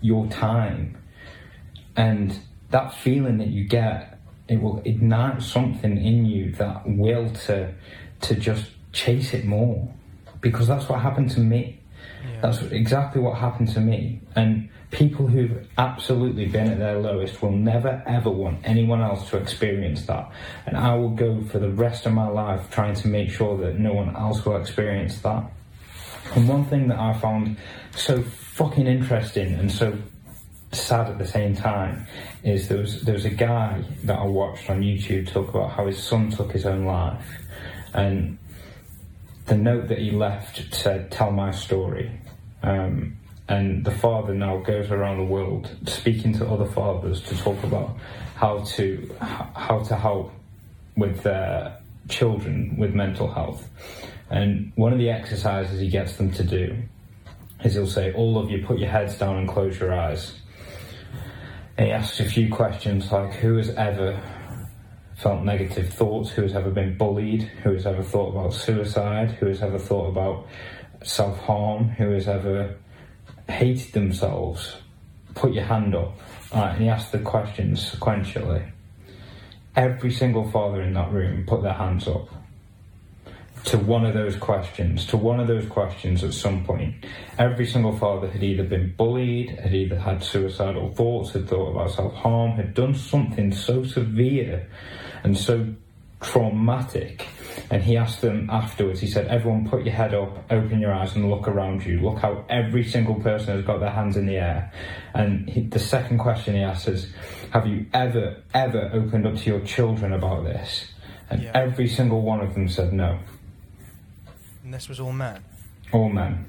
your 0.00 0.28
time, 0.28 0.96
and 1.96 2.38
that 2.70 2.94
feeling 2.94 3.38
that 3.38 3.48
you 3.48 3.64
get, 3.66 4.18
it 4.48 4.62
will 4.62 4.80
ignite 4.84 5.42
something 5.42 5.98
in 5.98 6.24
you 6.26 6.52
that 6.52 6.88
will 6.88 7.28
to 7.46 7.74
to 8.22 8.34
just 8.36 8.70
chase 8.92 9.34
it 9.34 9.44
more, 9.44 9.92
because 10.40 10.68
that's 10.68 10.88
what 10.88 11.00
happened 11.00 11.30
to 11.32 11.40
me. 11.40 11.80
That's 12.42 12.62
exactly 12.62 13.20
what 13.20 13.38
happened 13.38 13.68
to 13.74 13.80
me. 13.80 14.20
And 14.36 14.68
people 14.90 15.26
who've 15.26 15.66
absolutely 15.76 16.46
been 16.46 16.70
at 16.70 16.78
their 16.78 17.00
lowest 17.00 17.42
will 17.42 17.52
never 17.52 18.02
ever 18.06 18.30
want 18.30 18.60
anyone 18.64 19.00
else 19.00 19.28
to 19.30 19.36
experience 19.36 20.06
that. 20.06 20.30
And 20.66 20.76
I 20.76 20.94
will 20.94 21.10
go 21.10 21.42
for 21.44 21.58
the 21.58 21.70
rest 21.70 22.06
of 22.06 22.12
my 22.12 22.28
life 22.28 22.70
trying 22.70 22.94
to 22.96 23.08
make 23.08 23.30
sure 23.30 23.56
that 23.58 23.78
no 23.78 23.92
one 23.92 24.14
else 24.14 24.44
will 24.44 24.56
experience 24.56 25.18
that. 25.20 25.50
And 26.34 26.48
one 26.48 26.64
thing 26.66 26.88
that 26.88 26.98
I 26.98 27.12
found 27.14 27.56
so 27.96 28.22
fucking 28.22 28.86
interesting 28.86 29.54
and 29.54 29.70
so 29.70 29.98
sad 30.72 31.08
at 31.08 31.18
the 31.18 31.26
same 31.26 31.54
time 31.54 32.06
is 32.42 32.68
there 32.68 32.78
was 32.78 33.02
there 33.02 33.14
was 33.14 33.24
a 33.24 33.30
guy 33.30 33.82
that 34.04 34.18
I 34.18 34.24
watched 34.24 34.70
on 34.70 34.80
YouTube 34.80 35.30
talk 35.30 35.48
about 35.48 35.72
how 35.72 35.86
his 35.86 36.02
son 36.02 36.30
took 36.30 36.52
his 36.52 36.66
own 36.66 36.84
life 36.84 37.42
and 37.92 38.38
the 39.46 39.56
note 39.56 39.88
that 39.88 39.98
he 39.98 40.10
left 40.10 40.74
said, 40.74 41.10
"Tell 41.10 41.30
my 41.30 41.50
story." 41.50 42.10
Um, 42.64 43.18
and 43.46 43.84
the 43.84 43.90
father 43.90 44.34
now 44.34 44.56
goes 44.56 44.90
around 44.90 45.18
the 45.18 45.24
world 45.24 45.68
speaking 45.86 46.32
to 46.38 46.46
other 46.48 46.64
fathers 46.64 47.20
to 47.24 47.36
talk 47.36 47.62
about 47.62 47.94
how 48.36 48.60
to 48.60 49.14
how 49.20 49.80
to 49.80 49.94
help 49.94 50.32
with 50.96 51.22
their 51.22 51.78
children 52.08 52.76
with 52.78 52.94
mental 52.94 53.30
health. 53.30 53.68
And 54.30 54.72
one 54.76 54.94
of 54.94 54.98
the 54.98 55.10
exercises 55.10 55.78
he 55.78 55.90
gets 55.90 56.16
them 56.16 56.32
to 56.32 56.42
do 56.42 56.78
is 57.62 57.74
he'll 57.74 57.86
say, 57.86 58.12
"All 58.14 58.38
of 58.38 58.50
you, 58.50 58.64
put 58.64 58.78
your 58.78 58.88
heads 58.88 59.18
down 59.18 59.36
and 59.36 59.46
close 59.46 59.78
your 59.78 59.92
eyes." 59.92 60.40
And 61.76 61.88
he 61.88 61.92
asks 61.92 62.20
a 62.20 62.24
few 62.24 62.50
questions 62.50 63.12
like, 63.12 63.34
"Who 63.34 63.56
has 63.58 63.68
ever 63.70 64.18
felt 65.16 65.44
negative 65.44 65.90
thoughts, 65.90 66.30
who 66.30 66.42
has 66.42 66.54
ever 66.54 66.70
been 66.70 66.96
bullied, 66.96 67.42
who 67.62 67.74
has 67.74 67.86
ever 67.86 68.02
thought 68.02 68.30
about 68.30 68.54
suicide, 68.54 69.32
who 69.32 69.46
has 69.46 69.62
ever 69.62 69.78
thought 69.78 70.08
about 70.08 70.46
self 71.04 71.38
harm, 71.40 71.90
who 71.90 72.10
has 72.10 72.26
ever 72.28 72.76
hated 73.48 73.92
themselves, 73.92 74.76
put 75.34 75.52
your 75.52 75.64
hand 75.64 75.94
up. 75.94 76.18
Alright, 76.52 76.74
and 76.74 76.82
he 76.82 76.88
asked 76.88 77.12
the 77.12 77.18
questions 77.18 77.90
sequentially. 77.90 78.70
Every 79.76 80.10
single 80.10 80.50
father 80.50 80.82
in 80.82 80.94
that 80.94 81.12
room 81.12 81.44
put 81.46 81.62
their 81.62 81.72
hands 81.72 82.06
up 82.06 82.28
to 83.64 83.78
one 83.78 84.04
of 84.04 84.12
those 84.12 84.36
questions, 84.36 85.06
to 85.06 85.16
one 85.16 85.40
of 85.40 85.46
those 85.46 85.66
questions 85.66 86.22
at 86.22 86.34
some 86.34 86.64
point. 86.64 86.94
Every 87.38 87.66
single 87.66 87.96
father 87.96 88.28
had 88.28 88.42
either 88.42 88.62
been 88.62 88.94
bullied, 88.96 89.58
had 89.58 89.74
either 89.74 89.98
had 89.98 90.22
suicidal 90.22 90.92
thoughts, 90.92 91.32
had 91.32 91.48
thought 91.48 91.70
about 91.70 91.90
self 91.90 92.12
harm, 92.14 92.52
had 92.52 92.74
done 92.74 92.94
something 92.94 93.52
so 93.52 93.82
severe 93.84 94.68
and 95.22 95.36
so 95.36 95.66
traumatic. 96.20 97.26
And 97.70 97.82
he 97.82 97.96
asked 97.96 98.20
them 98.20 98.48
afterwards, 98.50 99.00
he 99.00 99.06
said, 99.06 99.28
Everyone 99.28 99.68
put 99.68 99.84
your 99.84 99.94
head 99.94 100.14
up, 100.14 100.44
open 100.50 100.80
your 100.80 100.92
eyes, 100.92 101.14
and 101.14 101.30
look 101.30 101.46
around 101.48 101.84
you. 101.84 102.00
Look 102.00 102.18
how 102.18 102.44
every 102.48 102.84
single 102.84 103.14
person 103.16 103.56
has 103.56 103.64
got 103.64 103.80
their 103.80 103.90
hands 103.90 104.16
in 104.16 104.26
the 104.26 104.36
air. 104.36 104.72
And 105.14 105.48
he, 105.48 105.62
the 105.62 105.78
second 105.78 106.18
question 106.18 106.54
he 106.54 106.62
asked 106.62 106.88
is, 106.88 107.12
Have 107.52 107.66
you 107.66 107.86
ever, 107.92 108.36
ever 108.52 108.90
opened 108.92 109.26
up 109.26 109.36
to 109.36 109.50
your 109.50 109.60
children 109.60 110.12
about 110.12 110.44
this? 110.44 110.86
And 111.30 111.42
Yeah. 111.42 111.52
every 111.54 111.88
single 111.88 112.22
one 112.22 112.40
of 112.40 112.54
them 112.54 112.68
said 112.68 112.92
no. 112.92 113.18
And 114.64 114.72
this 114.74 114.88
was 114.88 115.00
all 115.00 115.12
men. 115.12 115.42
All 115.92 116.08
men. 116.08 116.46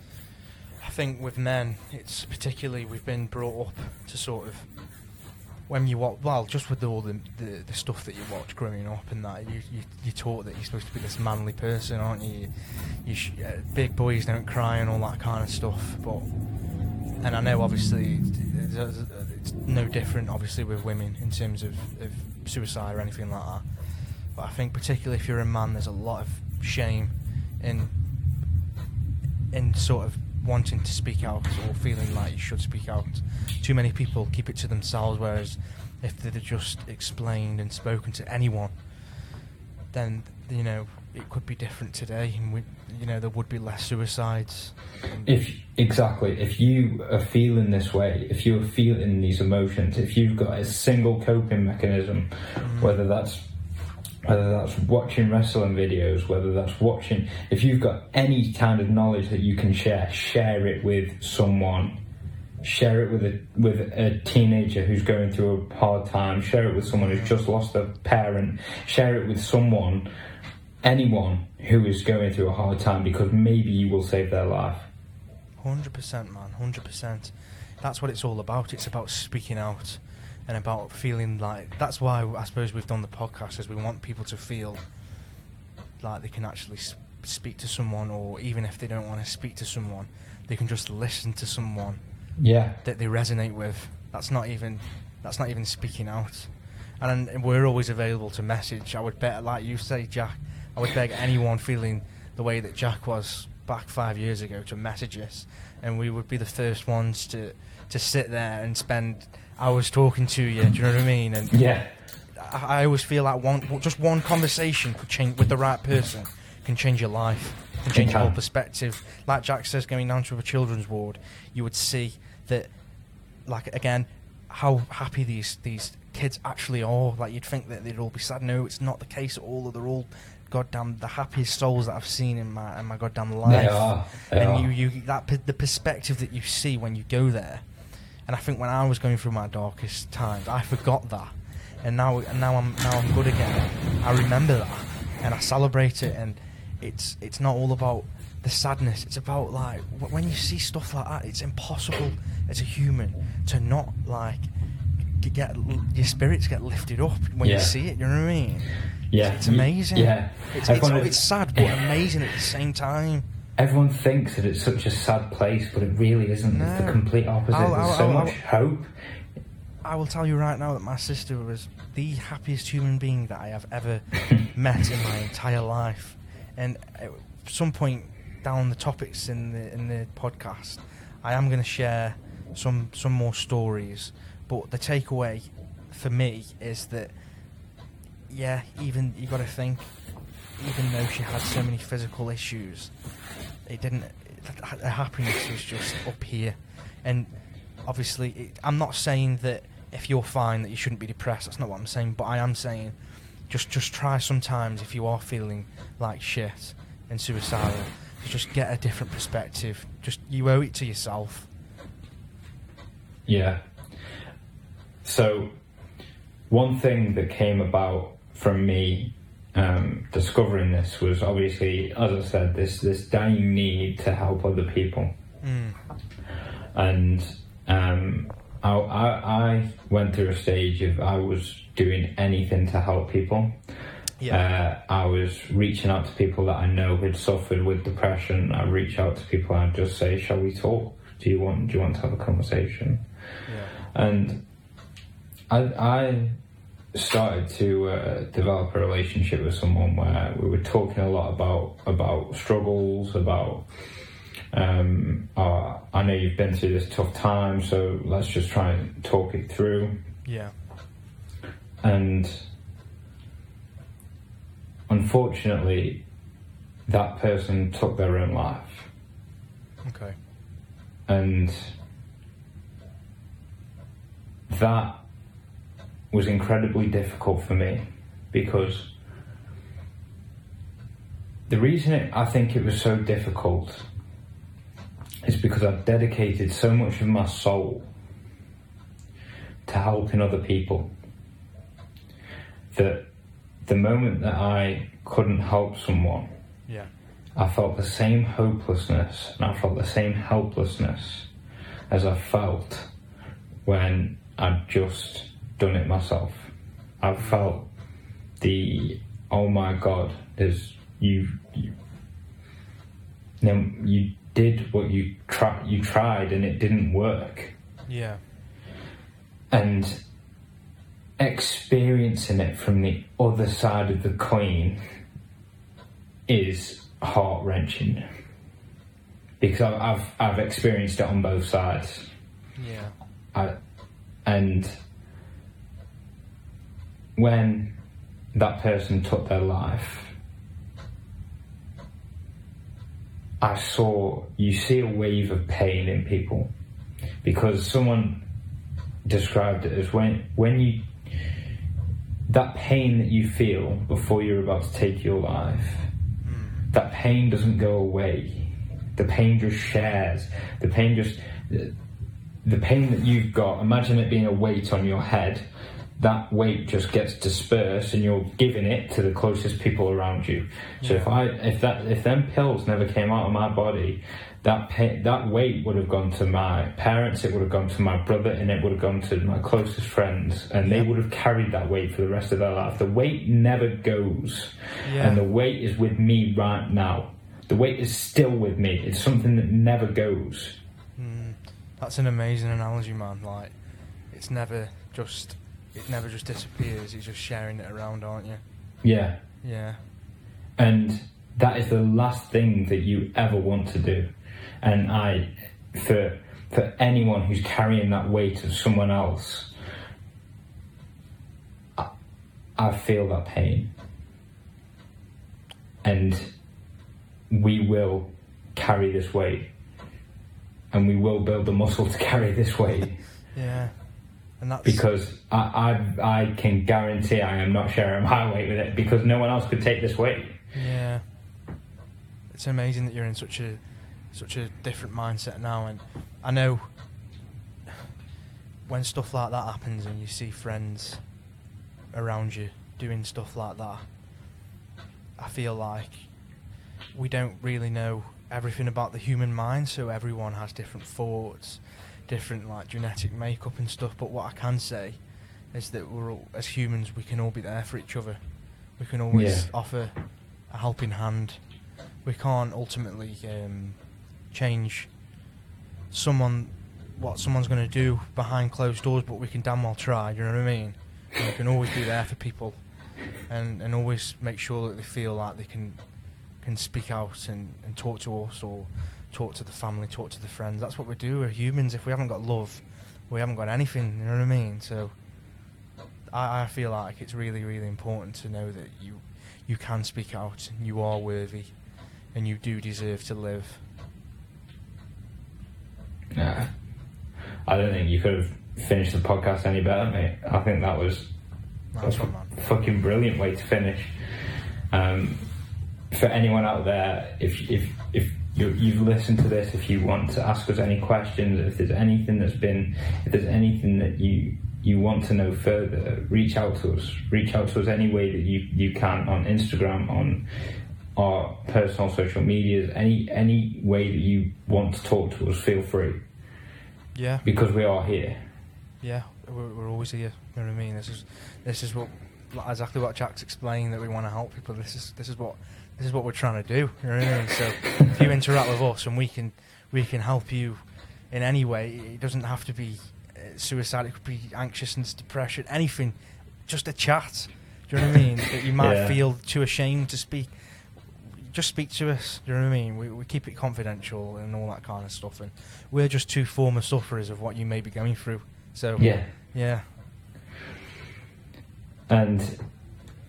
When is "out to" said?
235.92-236.12, 238.98-239.26, 516.38-516.74, 517.36-517.62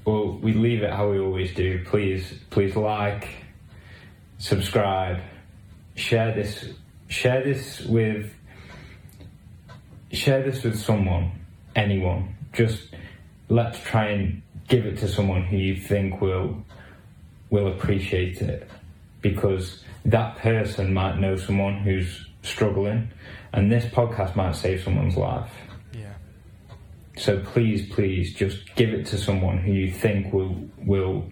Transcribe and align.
well, 0.07 0.39
we 0.39 0.53
leave 0.53 0.83
it 0.85 0.93
how 0.93 1.11
we 1.11 1.19
always 1.19 1.53
do. 1.53 1.85
Please, 1.85 2.33
please 2.51 2.77
like, 2.77 3.29
subscribe, 4.39 5.21
share 5.97 6.33
this, 6.33 6.65
share 7.09 7.43
this 7.43 7.81
with, 7.81 8.33
share 10.13 10.43
this 10.45 10.63
with 10.63 10.79
someone, 10.79 11.33
anyone. 11.75 12.37
Just 12.53 12.95
let's 13.49 13.81
try 13.81 14.11
and 14.11 14.43
give 14.69 14.87
it 14.87 14.99
to 14.99 15.09
someone 15.09 15.43
who 15.45 15.57
you 15.57 15.77
think 15.77 16.21
will 16.21 16.65
will 17.51 17.69
appreciate 17.69 18.43
it, 18.43 18.69
because 19.21 19.85
that 20.05 20.37
person 20.39 20.93
might 20.93 21.19
know 21.19 21.37
someone 21.37 21.79
who's 21.79 22.27
struggling, 22.43 23.09
and 23.53 23.71
this 23.71 23.85
podcast 23.87 24.35
might 24.37 24.55
save 24.55 24.83
someone's 24.83 25.17
life. 25.17 25.51
So 27.17 27.41
please, 27.41 27.89
please, 27.89 28.35
just 28.35 28.75
give 28.75 28.91
it 28.91 29.07
to 29.07 29.19
someone 29.19 29.59
who 29.59 29.73
you 29.73 29.91
think 29.91 30.33
will 30.33 30.55
will 30.79 31.25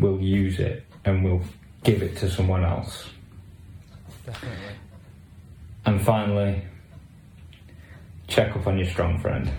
will 0.00 0.20
use 0.20 0.58
it 0.58 0.84
and 1.04 1.24
will 1.24 1.42
give 1.84 2.02
it 2.02 2.16
to 2.16 2.30
someone 2.30 2.64
else. 2.64 3.08
definitely. 4.26 4.74
And 5.86 6.02
finally, 6.02 6.62
check 8.26 8.54
up 8.56 8.66
on 8.66 8.78
your 8.78 8.88
strong 8.88 9.18
friend. 9.20 9.50